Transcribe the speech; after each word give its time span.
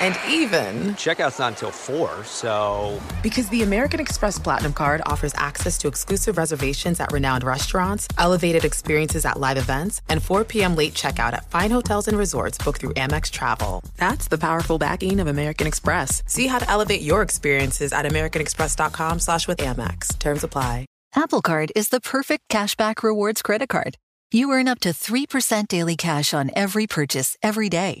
And 0.00 0.16
even, 0.28 0.94
Checkout's 0.94 1.38
not 1.38 1.52
until 1.52 1.70
4, 1.70 2.24
so. 2.24 3.00
because 3.22 3.48
the 3.48 3.62
American 3.62 4.00
Express 4.00 4.38
Platinum 4.38 4.72
card 4.72 5.02
offers 5.06 5.34
access 5.36 5.78
to 5.78 5.88
exclusive 5.88 6.36
reservations 6.36 7.00
at 7.00 7.12
renowned 7.12 7.44
restaurants, 7.44 8.06
elevated 8.18 8.64
experiences 8.64 9.24
at 9.24 9.38
live 9.38 9.56
events, 9.56 10.02
and 10.08 10.22
4 10.22 10.44
p.m. 10.44 10.76
late 10.76 10.94
checkout 10.94 11.32
at 11.32 11.50
fine 11.50 11.70
hotels 11.70 12.08
and 12.08 12.16
resorts 12.18 12.58
booked 12.58 12.80
through 12.80 12.94
Amex 12.94 13.30
Travel. 13.30 13.82
That's 13.96 14.28
the 14.28 14.38
powerful 14.38 14.78
backing 14.78 15.20
of 15.20 15.26
American 15.26 15.66
Express. 15.66 16.22
See 16.26 16.46
how 16.46 16.58
to 16.58 16.70
elevate 16.70 17.02
your 17.02 17.22
experiences 17.22 17.92
at 17.92 18.04
americanexpress.com 18.06 19.18
slash 19.20 19.48
with 19.48 19.58
Amex. 19.58 20.18
Terms 20.18 20.44
apply. 20.44 20.86
Apple 21.16 21.42
Card 21.42 21.70
is 21.76 21.90
the 21.90 22.00
perfect 22.00 22.48
cashback 22.48 23.02
rewards 23.02 23.42
credit 23.42 23.68
card. 23.68 23.96
You 24.32 24.50
earn 24.50 24.66
up 24.66 24.80
to 24.80 24.88
3% 24.90 25.68
daily 25.68 25.96
cash 25.96 26.34
on 26.34 26.50
every 26.56 26.86
purchase 26.88 27.36
every 27.42 27.68
day. 27.68 28.00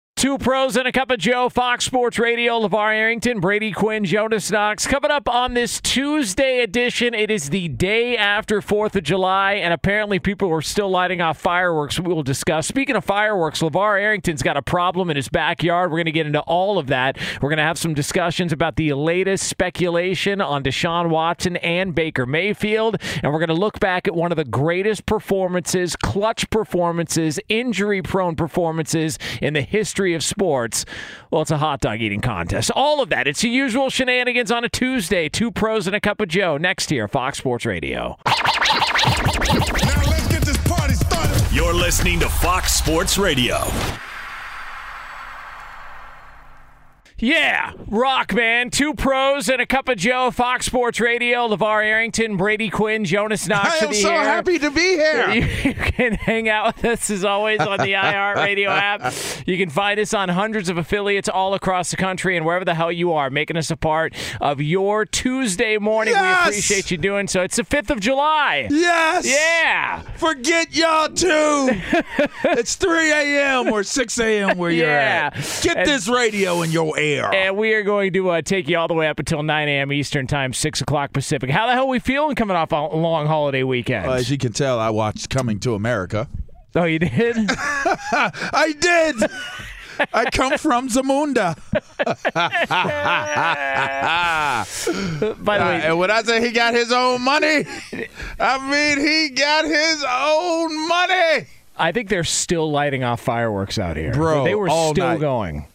Two 0.21 0.37
pros 0.37 0.77
and 0.77 0.87
a 0.87 0.91
cup 0.91 1.09
of 1.09 1.17
Joe, 1.17 1.49
Fox 1.49 1.83
Sports 1.83 2.19
Radio, 2.19 2.59
LeVar 2.59 2.93
Arrington, 2.93 3.39
Brady 3.39 3.71
Quinn, 3.71 4.05
Jonas 4.05 4.51
Knox. 4.51 4.85
Coming 4.85 5.09
up 5.09 5.27
on 5.27 5.55
this 5.55 5.81
Tuesday 5.81 6.59
edition, 6.59 7.15
it 7.15 7.31
is 7.31 7.49
the 7.49 7.69
day 7.69 8.15
after 8.15 8.61
4th 8.61 8.95
of 8.95 9.01
July, 9.01 9.53
and 9.53 9.73
apparently 9.73 10.19
people 10.19 10.53
are 10.53 10.61
still 10.61 10.91
lighting 10.91 11.21
off 11.21 11.39
fireworks. 11.39 11.99
We 11.99 12.13
will 12.13 12.21
discuss. 12.21 12.67
Speaking 12.67 12.95
of 12.95 13.03
fireworks, 13.03 13.63
LeVar 13.63 13.99
Arrington's 13.99 14.43
got 14.43 14.57
a 14.57 14.61
problem 14.61 15.09
in 15.09 15.15
his 15.15 15.27
backyard. 15.27 15.89
We're 15.89 15.97
going 15.97 16.05
to 16.05 16.11
get 16.11 16.27
into 16.27 16.41
all 16.41 16.77
of 16.77 16.85
that. 16.85 17.17
We're 17.41 17.49
going 17.49 17.57
to 17.57 17.63
have 17.63 17.79
some 17.79 17.95
discussions 17.95 18.53
about 18.53 18.75
the 18.75 18.93
latest 18.93 19.47
speculation 19.47 20.39
on 20.39 20.61
Deshaun 20.61 21.09
Watson 21.09 21.57
and 21.57 21.95
Baker 21.95 22.27
Mayfield, 22.27 22.97
and 23.23 23.33
we're 23.33 23.39
going 23.39 23.47
to 23.47 23.55
look 23.55 23.79
back 23.79 24.07
at 24.07 24.13
one 24.13 24.31
of 24.31 24.35
the 24.35 24.45
greatest 24.45 25.07
performances, 25.07 25.95
clutch 25.95 26.47
performances, 26.51 27.39
injury 27.49 28.03
prone 28.03 28.35
performances 28.35 29.17
in 29.41 29.55
the 29.55 29.61
history 29.63 30.10
of 30.13 30.23
sports. 30.23 30.85
Well, 31.29 31.41
it's 31.41 31.51
a 31.51 31.57
hot 31.57 31.81
dog 31.81 32.01
eating 32.01 32.21
contest. 32.21 32.71
All 32.75 33.01
of 33.01 33.09
that. 33.09 33.27
It's 33.27 33.41
the 33.41 33.49
usual 33.49 33.89
shenanigans 33.89 34.51
on 34.51 34.63
a 34.63 34.69
Tuesday. 34.69 35.29
Two 35.29 35.51
pros 35.51 35.87
and 35.87 35.95
a 35.95 36.01
cup 36.01 36.21
of 36.21 36.27
Joe. 36.27 36.57
Next 36.57 36.89
here, 36.89 37.07
Fox 37.07 37.37
Sports 37.37 37.65
Radio. 37.65 38.17
Now 38.25 38.35
let's 40.07 40.27
get 40.27 40.41
this 40.43 40.57
party 40.67 40.93
started. 40.93 41.55
You're 41.55 41.73
listening 41.73 42.19
to 42.19 42.29
Fox 42.29 42.73
Sports 42.73 43.17
Radio. 43.17 43.57
Yeah, 47.21 47.73
rock 47.87 48.33
man. 48.33 48.71
Two 48.71 48.95
pros 48.95 49.47
and 49.47 49.61
a 49.61 49.65
cup 49.67 49.87
of 49.89 49.97
Joe. 49.97 50.31
Fox 50.31 50.65
Sports 50.65 50.99
Radio. 50.99 51.47
LeVar 51.47 51.85
Arrington, 51.85 52.35
Brady 52.35 52.67
Quinn, 52.71 53.05
Jonas 53.05 53.47
Knox. 53.47 53.79
I 53.81 53.85
am 53.85 53.93
so 53.93 54.09
air. 54.11 54.23
happy 54.23 54.57
to 54.57 54.71
be 54.71 54.81
here. 54.81 55.29
You, 55.29 55.41
you 55.65 55.73
can 55.75 56.13
hang 56.15 56.49
out 56.49 56.75
with 56.77 56.85
us 56.85 57.09
as 57.11 57.23
always 57.23 57.59
on 57.61 57.77
the 57.77 57.85
iHeartRadio 57.93 58.67
app. 58.69 59.13
You 59.45 59.55
can 59.57 59.69
find 59.69 59.99
us 59.99 60.15
on 60.15 60.29
hundreds 60.29 60.67
of 60.67 60.77
affiliates 60.79 61.29
all 61.29 61.53
across 61.53 61.91
the 61.91 61.97
country 61.97 62.35
and 62.35 62.43
wherever 62.43 62.65
the 62.65 62.73
hell 62.73 62.91
you 62.91 63.11
are, 63.13 63.29
making 63.29 63.55
us 63.55 63.69
a 63.69 63.77
part 63.77 64.15
of 64.41 64.59
your 64.59 65.05
Tuesday 65.05 65.77
morning. 65.77 66.15
Yes! 66.15 66.47
We 66.47 66.49
appreciate 66.53 66.89
you 66.89 66.97
doing 66.97 67.27
so. 67.27 67.43
It's 67.43 67.57
the 67.57 67.63
5th 67.63 67.91
of 67.91 67.99
July. 67.99 68.67
Yes. 68.71 69.27
Yeah. 69.27 70.01
Forget 70.17 70.75
y'all 70.75 71.07
too. 71.09 71.69
it's 72.45 72.73
3 72.77 73.11
a.m. 73.11 73.71
or 73.71 73.83
6 73.83 74.19
a.m. 74.19 74.57
where 74.57 74.71
you're 74.71 74.87
Yeah. 74.87 75.29
at. 75.35 75.59
Get 75.61 75.77
And- 75.77 75.87
this 75.87 76.07
radio 76.07 76.63
in 76.63 76.71
your 76.71 76.97
ear. 76.97 77.10
And 77.19 77.57
we 77.57 77.73
are 77.73 77.83
going 77.83 78.13
to 78.13 78.29
uh, 78.29 78.41
take 78.41 78.67
you 78.67 78.77
all 78.77 78.87
the 78.87 78.93
way 78.93 79.07
up 79.07 79.19
until 79.19 79.43
9 79.43 79.67
a.m. 79.67 79.91
Eastern 79.91 80.27
Time, 80.27 80.53
6 80.53 80.81
o'clock 80.81 81.13
Pacific. 81.13 81.49
How 81.49 81.67
the 81.67 81.73
hell 81.73 81.83
are 81.83 81.87
we 81.87 81.99
feeling 81.99 82.35
coming 82.35 82.55
off 82.57 82.71
a 82.71 82.95
long 82.95 83.27
holiday 83.27 83.63
weekend? 83.63 84.07
Well, 84.07 84.15
as 84.15 84.29
you 84.29 84.37
can 84.37 84.53
tell, 84.53 84.79
I 84.79 84.89
watched 84.89 85.29
Coming 85.29 85.59
to 85.61 85.75
America. 85.75 86.27
oh, 86.75 86.83
you 86.85 86.99
did? 86.99 87.11
I 87.49 88.73
did. 88.79 89.15
I 90.13 90.25
come 90.31 90.57
from 90.57 90.89
Zamunda. 90.89 91.55
By 95.43 95.57
the 95.57 95.63
way, 95.63 95.81
and 95.83 95.99
when 95.99 96.11
I 96.11 96.21
say 96.23 96.41
he 96.41 96.51
got 96.51 96.73
his 96.73 96.91
own 96.91 97.21
money, 97.21 97.65
I 98.39 98.69
mean 98.71 99.05
he 99.05 99.29
got 99.29 99.65
his 99.65 100.03
own 100.09 100.87
money. 100.87 101.45
I 101.77 101.91
think 101.91 102.09
they're 102.09 102.23
still 102.23 102.69
lighting 102.71 103.03
off 103.03 103.21
fireworks 103.21 103.79
out 103.79 103.97
here. 103.97 104.13
Bro, 104.13 104.43
They 104.43 104.55
were 104.55 104.69
still 104.69 104.93
night. 104.93 105.19
going 105.19 105.65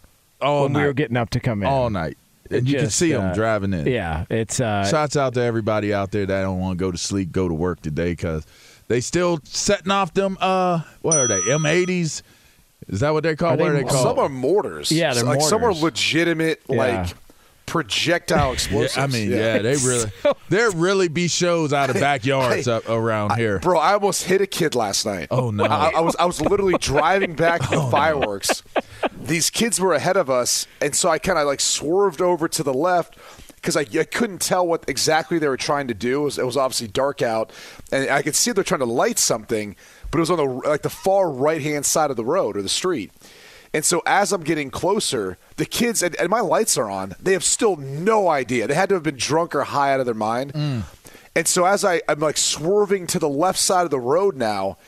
All 0.41 0.64
when 0.64 0.72
night. 0.72 0.80
we 0.80 0.86
were 0.86 0.92
getting 0.92 1.16
up 1.16 1.30
to 1.30 1.41
come 1.41 1.62
in. 1.62 1.69
all 1.69 1.91
night. 1.91 2.16
And 2.50 2.69
you 2.69 2.78
can 2.78 2.91
see 2.91 3.10
them 3.10 3.30
uh, 3.30 3.34
driving 3.34 3.72
in. 3.72 3.86
Yeah, 3.86 4.24
it's 4.30 4.60
uh, 4.60 4.84
Shouts 4.86 5.16
out 5.16 5.34
to 5.34 5.41
everybody 5.42 5.92
out 5.92 6.12
there 6.12 6.26
that 6.26 6.42
don't 6.42 6.60
want 6.60 6.78
to 6.78 6.84
go 6.84 6.92
to 6.92 6.98
sleep, 6.98 7.32
go 7.32 7.48
to 7.48 7.54
work 7.54 7.80
today 7.82 8.10
because 8.12 8.47
they 8.86 9.00
still 9.00 9.41
setting 9.42 9.91
off 9.91 10.14
them. 10.14 10.38
Uh, 10.41 10.82
what 11.02 11.16
are 11.16 11.26
they? 11.26 11.41
M80s? 11.41 12.22
Is 12.88 13.00
that 13.00 13.10
what 13.10 13.24
they 13.24 13.34
call? 13.34 13.54
Are 13.54 13.56
they 13.56 13.62
what 13.64 13.72
are 13.72 13.74
they 13.78 13.82
called? 13.82 14.02
Some 14.02 14.19
are 14.20 14.28
mortars. 14.28 14.92
Yeah, 14.92 15.12
they're 15.12 15.24
like 15.24 15.41
some 15.41 15.64
are 15.64 15.74
legitimate, 15.74 16.62
Yeah. 16.68 16.76
like 16.76 17.14
projectile 17.66 18.47
Yeah, 18.48 18.53
explosives. 18.53 18.97
I 18.97 19.06
mean, 19.08 19.28
yeah, 19.30 19.58
they 19.58 19.74
really, 19.74 20.10
there 20.48 20.70
really 20.70 21.08
be 21.08 21.26
shows 21.26 21.72
out 21.72 21.91
of 21.91 21.97
backyards 22.00 22.66
Hey, 22.66 22.72
up 22.72 22.88
around 22.88 23.34
here. 23.36 23.58
Bro, 23.58 23.80
I 23.80 23.94
almost 23.94 24.22
hit 24.22 24.41
a 24.41 24.47
kid 24.47 24.76
last 24.76 25.04
night. 25.04 25.28
Oh, 25.32 25.50
no. 25.50 25.64
I, 25.64 25.94
I 25.97 26.00
was 26.00 26.14
I 26.14 26.26
was 26.26 26.41
literally 26.41 26.76
driving 26.78 27.34
back 27.34 27.62
to 27.62 27.70
the 27.70 27.82
fireworks. 27.91 28.62
These 29.26 29.50
kids 29.50 29.81
were 29.81 29.92
ahead 29.92 30.16
of 30.16 30.31
us, 30.31 30.66
and 30.81 30.94
so 30.94 31.09
I 31.09 31.19
kind 31.19 31.38
of 31.38 31.47
like 31.47 31.60
swerved 31.60 32.20
over 32.20 32.48
to 32.48 32.62
the 32.62 32.75
left 32.75 33.18
because 33.56 33.77
I, 33.77 33.80
I 33.98 34.04
couldn't 34.04 34.41
tell 34.41 34.66
what 34.66 34.84
exactly 34.89 35.39
they 35.39 35.48
were 35.48 35.56
trying 35.56 35.89
to 35.89 35.95
do. 35.95 36.22
It 36.22 36.24
was, 36.24 36.39
it 36.39 36.47
was 36.47 36.56
obviously 36.56 36.89
dark 36.89 37.22
out, 37.22 37.51
and 37.91 38.09
I 38.09 38.22
could 38.22 38.36
see 38.36 38.53
they're 38.53 38.65
trying 38.65 38.80
to 38.80 38.86
light 38.86 39.18
something, 39.18 39.74
but 40.10 40.18
it 40.18 40.21
was 40.21 40.30
on 40.30 40.36
the 40.36 40.68
like 40.68 40.83
the 40.83 40.91
far 40.91 41.30
right 41.30 41.60
hand 41.60 41.84
side 41.84 42.10
of 42.10 42.16
the 42.16 42.24
road 42.24 42.56
or 42.56 42.62
the 42.62 42.68
street. 42.68 43.12
And 43.74 43.84
so 43.84 44.03
as 44.06 44.33
I'm 44.33 44.42
getting 44.42 44.71
closer, 44.71 45.36
the 45.56 45.66
kids 45.66 46.03
and, 46.03 46.16
and 46.16 46.30
my 46.30 46.41
lights 46.41 46.78
are 46.78 46.89
on. 46.89 47.15
They 47.21 47.33
have 47.33 47.45
still 47.45 47.77
no 47.77 48.28
idea. 48.28 48.66
They 48.66 48.74
had 48.74 48.89
to 48.89 48.95
have 48.95 49.03
been 49.03 49.16
drunk 49.16 49.54
or 49.54 49.65
high 49.65 49.92
out 49.92 50.01
of 50.01 50.06
their 50.06 50.15
mind. 50.15 50.54
Mm. 50.54 50.84
And 51.34 51.47
so 51.47 51.66
as 51.66 51.84
I, 51.84 52.01
I'm 52.09 52.21
like 52.21 52.39
swerving 52.39 53.06
to 53.09 53.18
the 53.18 53.28
left 53.28 53.59
side 53.59 53.84
of 53.84 53.91
the 53.91 54.01
road 54.01 54.36
now, 54.36 54.78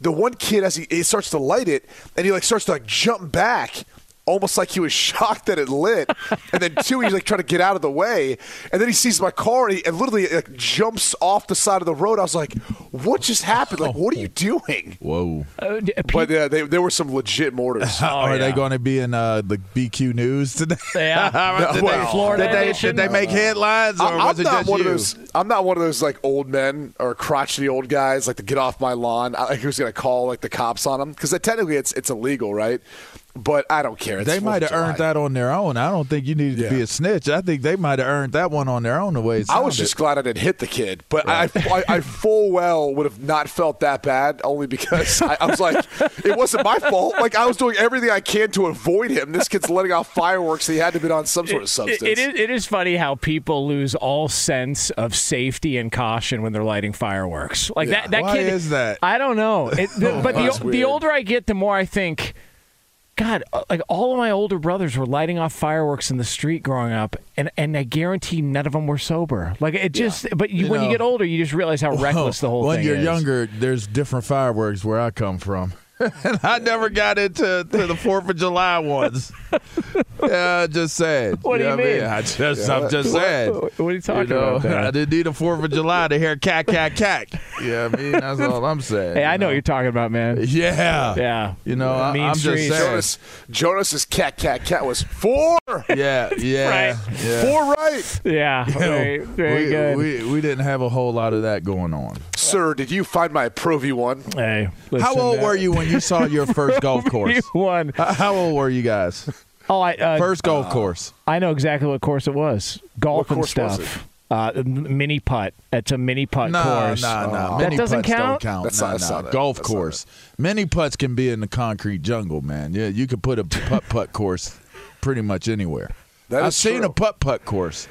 the 0.00 0.12
one 0.12 0.34
kid 0.34 0.64
as 0.64 0.76
he, 0.76 0.86
he 0.90 1.02
starts 1.02 1.30
to 1.30 1.38
light 1.38 1.68
it 1.68 1.84
and 2.16 2.24
he 2.24 2.32
like 2.32 2.42
starts 2.42 2.64
to 2.66 2.72
like 2.72 2.86
jump 2.86 3.32
back 3.32 3.84
almost 4.28 4.58
like 4.58 4.70
he 4.70 4.80
was 4.80 4.92
shocked 5.08 5.46
that 5.46 5.58
it 5.58 5.68
lit. 5.68 6.10
And 6.52 6.62
then 6.62 6.74
two, 6.84 7.00
he's 7.00 7.12
like 7.12 7.24
trying 7.24 7.38
to 7.38 7.46
get 7.46 7.60
out 7.60 7.76
of 7.76 7.82
the 7.82 7.90
way, 7.90 8.36
and 8.72 8.80
then 8.80 8.88
he 8.88 8.94
sees 8.94 9.20
my 9.20 9.30
car 9.30 9.68
and, 9.68 9.78
he, 9.78 9.86
and 9.86 9.96
literally 9.96 10.28
like 10.28 10.52
jumps 10.54 11.14
off 11.20 11.46
the 11.46 11.54
side 11.54 11.82
of 11.82 11.86
the 11.86 11.94
road. 11.94 12.18
I 12.18 12.22
was 12.22 12.34
like, 12.34 12.56
"What 12.90 13.22
just 13.22 13.42
happened? 13.42 13.80
Like, 13.80 13.94
what 13.94 14.14
are 14.14 14.18
you 14.18 14.28
doing?" 14.28 14.96
Whoa. 15.00 15.46
Uh, 15.58 15.80
d- 15.80 15.92
But 16.12 16.30
uh, 16.30 16.48
they, 16.48 16.62
there 16.62 16.82
were 16.82 16.90
some 16.90 17.12
legit 17.12 17.54
mortars. 17.54 18.00
Are 18.02 18.32
yeah. 18.32 18.38
they 18.38 18.52
going 18.52 18.72
to 18.72 18.78
be 18.78 18.98
in 18.98 19.14
uh, 19.14 19.42
the 19.42 19.58
BQ 19.74 20.14
News 20.14 20.54
today? 20.54 20.76
Yeah. 20.94 21.72
did, 21.72 21.82
well, 21.82 22.04
they, 22.04 22.10
Florida 22.10 22.44
did, 22.44 22.54
they, 22.54 22.72
did 22.72 22.96
they 22.96 23.08
make 23.08 23.30
headlines, 23.30 24.00
or 24.00 24.06
I'm, 24.06 24.20
I'm 24.20 24.40
it 24.40 24.44
not 24.44 24.52
just 24.60 24.70
one 24.70 24.80
you? 24.80 24.86
of 24.86 24.92
those. 24.92 25.16
I'm 25.34 25.48
not 25.48 25.64
one 25.64 25.76
of 25.76 25.82
those 25.82 26.02
like 26.02 26.18
old 26.22 26.48
men 26.48 26.94
or 26.98 27.14
crotchety 27.14 27.68
old 27.68 27.88
guys 27.88 28.26
like 28.26 28.36
to 28.36 28.42
get 28.42 28.58
off 28.58 28.80
my 28.80 28.92
lawn. 28.92 29.34
I, 29.36 29.44
like 29.44 29.60
who's 29.60 29.78
going 29.78 29.88
to 29.92 29.98
call 29.98 30.26
like 30.26 30.40
the 30.40 30.48
cops 30.48 30.86
on 30.86 31.00
them 31.00 31.12
because 31.12 31.30
technically 31.40 31.76
it's 31.76 31.92
it's 31.92 32.10
illegal, 32.10 32.52
right? 32.54 32.80
But 33.42 33.66
I 33.70 33.82
don't 33.82 33.98
care. 33.98 34.18
It's 34.18 34.26
They 34.28 34.40
might 34.40 34.62
have 34.62 34.72
earned 34.72 34.98
that 34.98 35.16
on 35.16 35.32
their 35.32 35.52
own. 35.52 35.76
I 35.76 35.90
don't 35.90 36.08
think 36.08 36.26
you 36.26 36.34
needed 36.34 36.58
to 36.64 36.70
be 36.70 36.80
a 36.80 36.86
snitch. 36.86 37.28
I 37.28 37.40
think 37.40 37.62
they 37.62 37.76
might 37.76 37.98
have 37.98 38.08
earned 38.08 38.32
that 38.32 38.50
one 38.50 38.68
on 38.68 38.82
their 38.82 39.00
own 39.00 39.14
the 39.14 39.20
way 39.20 39.40
it 39.40 39.50
I 39.50 39.60
was 39.60 39.76
just 39.76 39.96
glad 39.96 40.18
I 40.18 40.22
didn't 40.22 40.42
hit 40.42 40.58
the 40.58 40.66
kid, 40.66 41.04
but 41.08 41.28
I, 41.28 41.48
I, 41.54 41.84
I 41.88 42.00
full 42.00 42.50
well 42.50 42.94
would 42.94 43.06
have 43.06 43.22
not 43.22 43.48
felt 43.48 43.80
that 43.80 44.02
bad 44.02 44.40
only 44.44 44.66
because 44.66 45.22
I, 45.22 45.36
I 45.40 45.46
was 45.46 45.60
like, 45.60 45.84
it 46.24 46.36
wasn't 46.36 46.64
my 46.64 46.78
fault. 46.78 47.14
Like 47.20 47.36
I 47.36 47.46
was 47.46 47.56
doing 47.56 47.76
everything 47.76 48.10
I 48.10 48.20
can 48.20 48.50
to 48.52 48.66
avoid 48.66 49.10
him. 49.10 49.32
This 49.32 49.48
kid's 49.48 49.70
letting 49.70 49.92
off 49.92 50.12
fireworks. 50.12 50.66
He 50.66 50.76
had 50.76 50.92
to 50.94 51.00
be 51.00 51.10
on 51.10 51.26
some 51.26 51.46
sort 51.46 51.62
of 51.62 51.66
It- 51.66 51.70
substance. 51.70 52.02
it, 52.02 52.18
is, 52.18 52.28
it 52.34 52.50
is 52.50 52.66
funny 52.66 52.96
how 52.96 53.14
people 53.14 53.66
lose 53.66 53.94
all 53.94 54.28
sense 54.28 54.90
of 54.90 55.14
safety 55.14 55.76
and 55.78 55.92
caution 55.92 56.42
when 56.42 56.52
they're 56.52 56.64
lighting 56.64 56.92
fireworks. 56.92 57.70
Like 57.76 57.90
that. 57.90 58.10
That 58.10 58.22
Why 58.22 58.36
kid 58.38 58.52
is 58.52 58.70
that? 58.70 58.98
I 59.02 59.18
don't 59.18 59.36
know. 59.36 59.68
It, 59.68 59.90
the, 59.98 60.20
but 60.22 60.34
the, 60.34 60.70
the 60.70 60.84
older 60.84 61.10
I 61.10 61.22
get, 61.22 61.46
the 61.46 61.54
more 61.54 61.76
I 61.76 61.84
think. 61.84 62.34
God, 63.18 63.42
uh, 63.52 63.64
like 63.68 63.80
all 63.88 64.12
of 64.12 64.18
my 64.18 64.30
older 64.30 64.60
brothers 64.60 64.96
were 64.96 65.04
lighting 65.04 65.40
off 65.40 65.52
fireworks 65.52 66.08
in 66.12 66.18
the 66.18 66.24
street 66.24 66.62
growing 66.62 66.92
up, 66.92 67.16
and, 67.36 67.50
and 67.56 67.76
I 67.76 67.82
guarantee 67.82 68.40
none 68.42 68.64
of 68.64 68.72
them 68.72 68.86
were 68.86 68.96
sober. 68.96 69.56
Like 69.58 69.74
it 69.74 69.92
just, 69.92 70.28
but 70.36 70.50
you, 70.50 70.66
You 70.66 70.70
when 70.70 70.84
you 70.84 70.88
get 70.88 71.00
older, 71.00 71.24
you 71.24 71.36
just 71.36 71.52
realize 71.52 71.80
how 71.80 71.96
reckless 71.96 72.38
the 72.42 72.48
whole 72.48 72.64
when 72.64 72.78
thing 72.78 72.86
you're 72.86 73.00
younger, 73.00 73.46
there's 73.46 73.88
different 73.88 74.24
fireworks 74.24 74.84
where 74.84 75.00
I 75.00 75.10
come 75.10 75.38
from. 75.38 75.72
and 76.24 76.38
I 76.42 76.58
never 76.60 76.88
got 76.90 77.18
into 77.18 77.66
to 77.70 77.86
the 77.86 77.96
Fourth 77.96 78.28
of 78.28 78.36
July 78.36 78.78
ones. 78.78 79.32
yeah, 80.22 80.66
just 80.68 80.96
saying. 80.96 81.38
What 81.42 81.58
do 81.58 81.64
you 81.64 81.70
know 81.70 81.76
mean? 81.76 82.02
I, 82.02 82.18
I 82.18 82.22
just, 82.22 82.68
I'm 82.70 82.88
just 82.88 83.12
saying. 83.12 83.52
What 83.52 83.80
are 83.80 83.92
you 83.92 84.00
talking 84.00 84.28
you 84.28 84.34
know, 84.34 84.56
about? 84.56 84.62
there? 84.62 84.78
I 84.78 84.90
didn't 84.90 85.10
need 85.12 85.26
a 85.26 85.32
Fourth 85.32 85.62
of 85.64 85.70
July 85.72 86.08
to 86.08 86.18
hear 86.18 86.36
cack, 86.36 86.66
cack, 86.68 86.94
cack. 86.96 87.28
Yeah, 87.62 87.88
I 87.92 87.96
mean 87.96 88.12
that's 88.12 88.40
all 88.40 88.64
I'm 88.64 88.80
saying. 88.80 89.16
Hey, 89.16 89.24
I 89.24 89.32
you 89.32 89.38
know 89.38 89.46
what 89.46 89.52
you're 89.52 89.62
talking 89.62 89.88
about, 89.88 90.12
man. 90.12 90.38
Yeah, 90.46 91.14
Yeah, 91.16 91.54
You 91.64 91.76
know, 91.76 91.92
I, 91.92 92.10
I'm 92.16 92.34
streets. 92.34 92.66
just 92.68 92.78
saying. 92.78 92.90
Jonas 92.90 93.18
Jonas's 93.50 94.04
cat 94.04 94.36
cat 94.36 94.64
cat 94.64 94.84
was 94.86 95.02
four. 95.02 95.58
Yeah, 95.88 96.30
yeah, 96.38 96.92
Right. 96.94 96.96
yeah. 97.24 97.42
Four 97.42 97.74
right. 97.74 98.20
Yeah, 98.24 98.64
very, 98.66 99.18
very 99.18 99.64
we, 99.64 99.70
good. 99.70 99.96
We, 99.96 100.32
we 100.32 100.40
didn't 100.40 100.64
have 100.64 100.80
a 100.82 100.88
whole 100.88 101.12
lot 101.12 101.32
of 101.32 101.42
that 101.42 101.64
going 101.64 101.92
on. 101.94 102.16
Sir, 102.50 102.74
did 102.74 102.90
you 102.90 103.04
find 103.04 103.32
my 103.32 103.48
Pro 103.48 103.78
V 103.78 103.92
one? 103.92 104.22
hey, 104.34 104.68
How 105.00 105.14
old 105.16 105.38
uh, 105.38 105.42
were 105.42 105.56
you 105.56 105.72
when 105.72 105.88
you 105.88 106.00
saw 106.00 106.24
your 106.24 106.46
first 106.58 106.80
golf 106.80 107.04
course? 107.06 107.34
you 107.34 107.42
won. 107.60 107.92
How- 107.94 108.12
How 108.12 108.34
old 108.34 108.54
were 108.56 108.68
you 108.68 108.82
guys? 108.82 109.28
Oh, 109.70 109.80
I 109.82 109.92
uh, 109.96 110.16
First 110.16 110.44
golf 110.44 110.70
course. 110.70 111.12
I 111.26 111.40
know 111.40 111.50
exactly 111.50 111.88
what 111.90 112.00
course 112.00 112.26
it 112.26 112.32
was. 112.32 112.80
Golf 112.98 113.28
What 113.28 113.36
and 113.36 113.36
course 113.44 113.54
was 113.54 113.74
stuff. 113.74 114.08
Uh, 114.30 114.62
mini 114.64 115.20
putt. 115.20 115.52
It's 115.70 115.92
a 115.92 115.98
mini 115.98 116.24
putt 116.24 116.52
Nah, 116.52 116.62
course. 116.86 117.02
nah, 117.02 117.26
nah. 117.26 117.58
That 117.58 117.64
Mini 117.64 117.76
doesn't 117.76 117.98
putts 117.98 118.08
count? 118.08 118.40
don't 118.40 118.50
count. 118.50 118.64
That's 118.64 118.80
nah, 118.80 118.86
not- 118.86 118.92
that's 119.00 119.10
nah. 119.10 119.20
not. 119.20 119.30
Golf 119.32 119.56
That's 119.58 119.68
not 119.68 119.74
course. 119.76 120.06
Mini 120.38 120.64
putts 120.64 120.96
can 120.96 121.14
be 121.14 121.28
in 121.28 121.40
the 121.40 121.46
concrete 121.46 122.00
jungle, 122.00 122.40
man. 122.40 122.72
Yeah, 122.72 122.86
you 122.88 123.06
could 123.06 123.22
put 123.22 123.38
a 123.38 123.44
putt 123.44 123.84
putt 123.90 124.14
course 124.14 124.58
pretty 125.02 125.20
much 125.20 125.48
anywhere. 125.48 125.90
That 126.30 126.44
I've 126.44 126.48
is 126.48 126.56
seen 126.56 126.78
true. 126.78 126.86
a 126.86 126.90
putt 126.90 127.20
putt 127.20 127.44
course. 127.44 127.88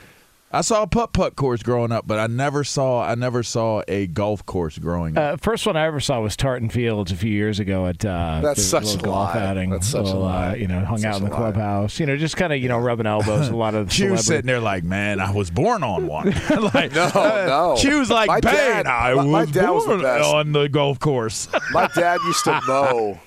I 0.49 0.61
saw 0.61 0.83
a 0.83 0.87
putt 0.87 1.11
putt 1.11 1.35
course 1.35 1.61
growing 1.61 1.91
up, 1.91 2.07
but 2.07 2.19
I 2.19 2.27
never 2.27 2.63
saw 2.63 3.03
I 3.03 3.15
never 3.15 3.43
saw 3.43 3.83
a 3.85 4.07
golf 4.07 4.45
course 4.45 4.77
growing 4.77 5.17
up. 5.17 5.33
Uh, 5.33 5.37
first 5.37 5.67
one 5.67 5.75
I 5.75 5.85
ever 5.85 5.99
saw 5.99 6.21
was 6.21 6.37
Tartan 6.37 6.69
Fields 6.69 7.11
a 7.11 7.17
few 7.17 7.29
years 7.31 7.59
ago 7.59 7.85
at 7.85 8.05
uh, 8.05 8.39
That's 8.41 8.61
the 8.61 8.81
such 8.81 8.95
a 8.95 9.03
golf 9.03 9.35
lie. 9.35 9.41
outing. 9.45 9.71
That's 9.71 9.87
such 9.87 10.03
a 10.03 10.05
Little, 10.05 10.21
lie. 10.21 10.51
Uh, 10.51 10.55
you 10.55 10.67
know, 10.69 10.79
hung 10.85 10.99
Such 10.99 11.07
out 11.09 11.17
in 11.17 11.25
the 11.25 11.31
lie. 11.31 11.35
clubhouse. 11.37 11.99
You 11.99 12.05
know, 12.05 12.15
just 12.15 12.37
kind 12.37 12.53
of 12.53 12.59
you 12.59 12.69
know 12.69 12.77
rubbing 12.79 13.07
elbows. 13.07 13.49
A 13.49 13.55
lot 13.57 13.75
of 13.75 13.89
Q 13.91 14.11
celebra- 14.13 14.19
sitting 14.19 14.45
there 14.45 14.61
like, 14.61 14.85
man, 14.85 15.19
I 15.19 15.31
was 15.31 15.51
born 15.51 15.83
on 15.83 16.07
one. 16.07 16.27
like, 16.73 16.93
No, 16.93 17.09
no. 17.13 17.75
Q's 17.77 18.09
like, 18.09 18.29
My 18.29 18.39
man, 18.41 18.85
dad- 18.85 18.87
I 18.87 19.13
my- 19.15 19.23
was 19.25 19.25
my 19.31 19.45
dad 19.45 19.69
was 19.71 19.83
the 19.83 19.89
born 19.89 20.01
best. 20.01 20.33
on 20.33 20.51
the 20.53 20.69
golf 20.69 20.97
course. 20.99 21.49
My 21.71 21.87
dad 21.93 22.19
used 22.25 22.45
to 22.45 22.61
mow 22.65 23.19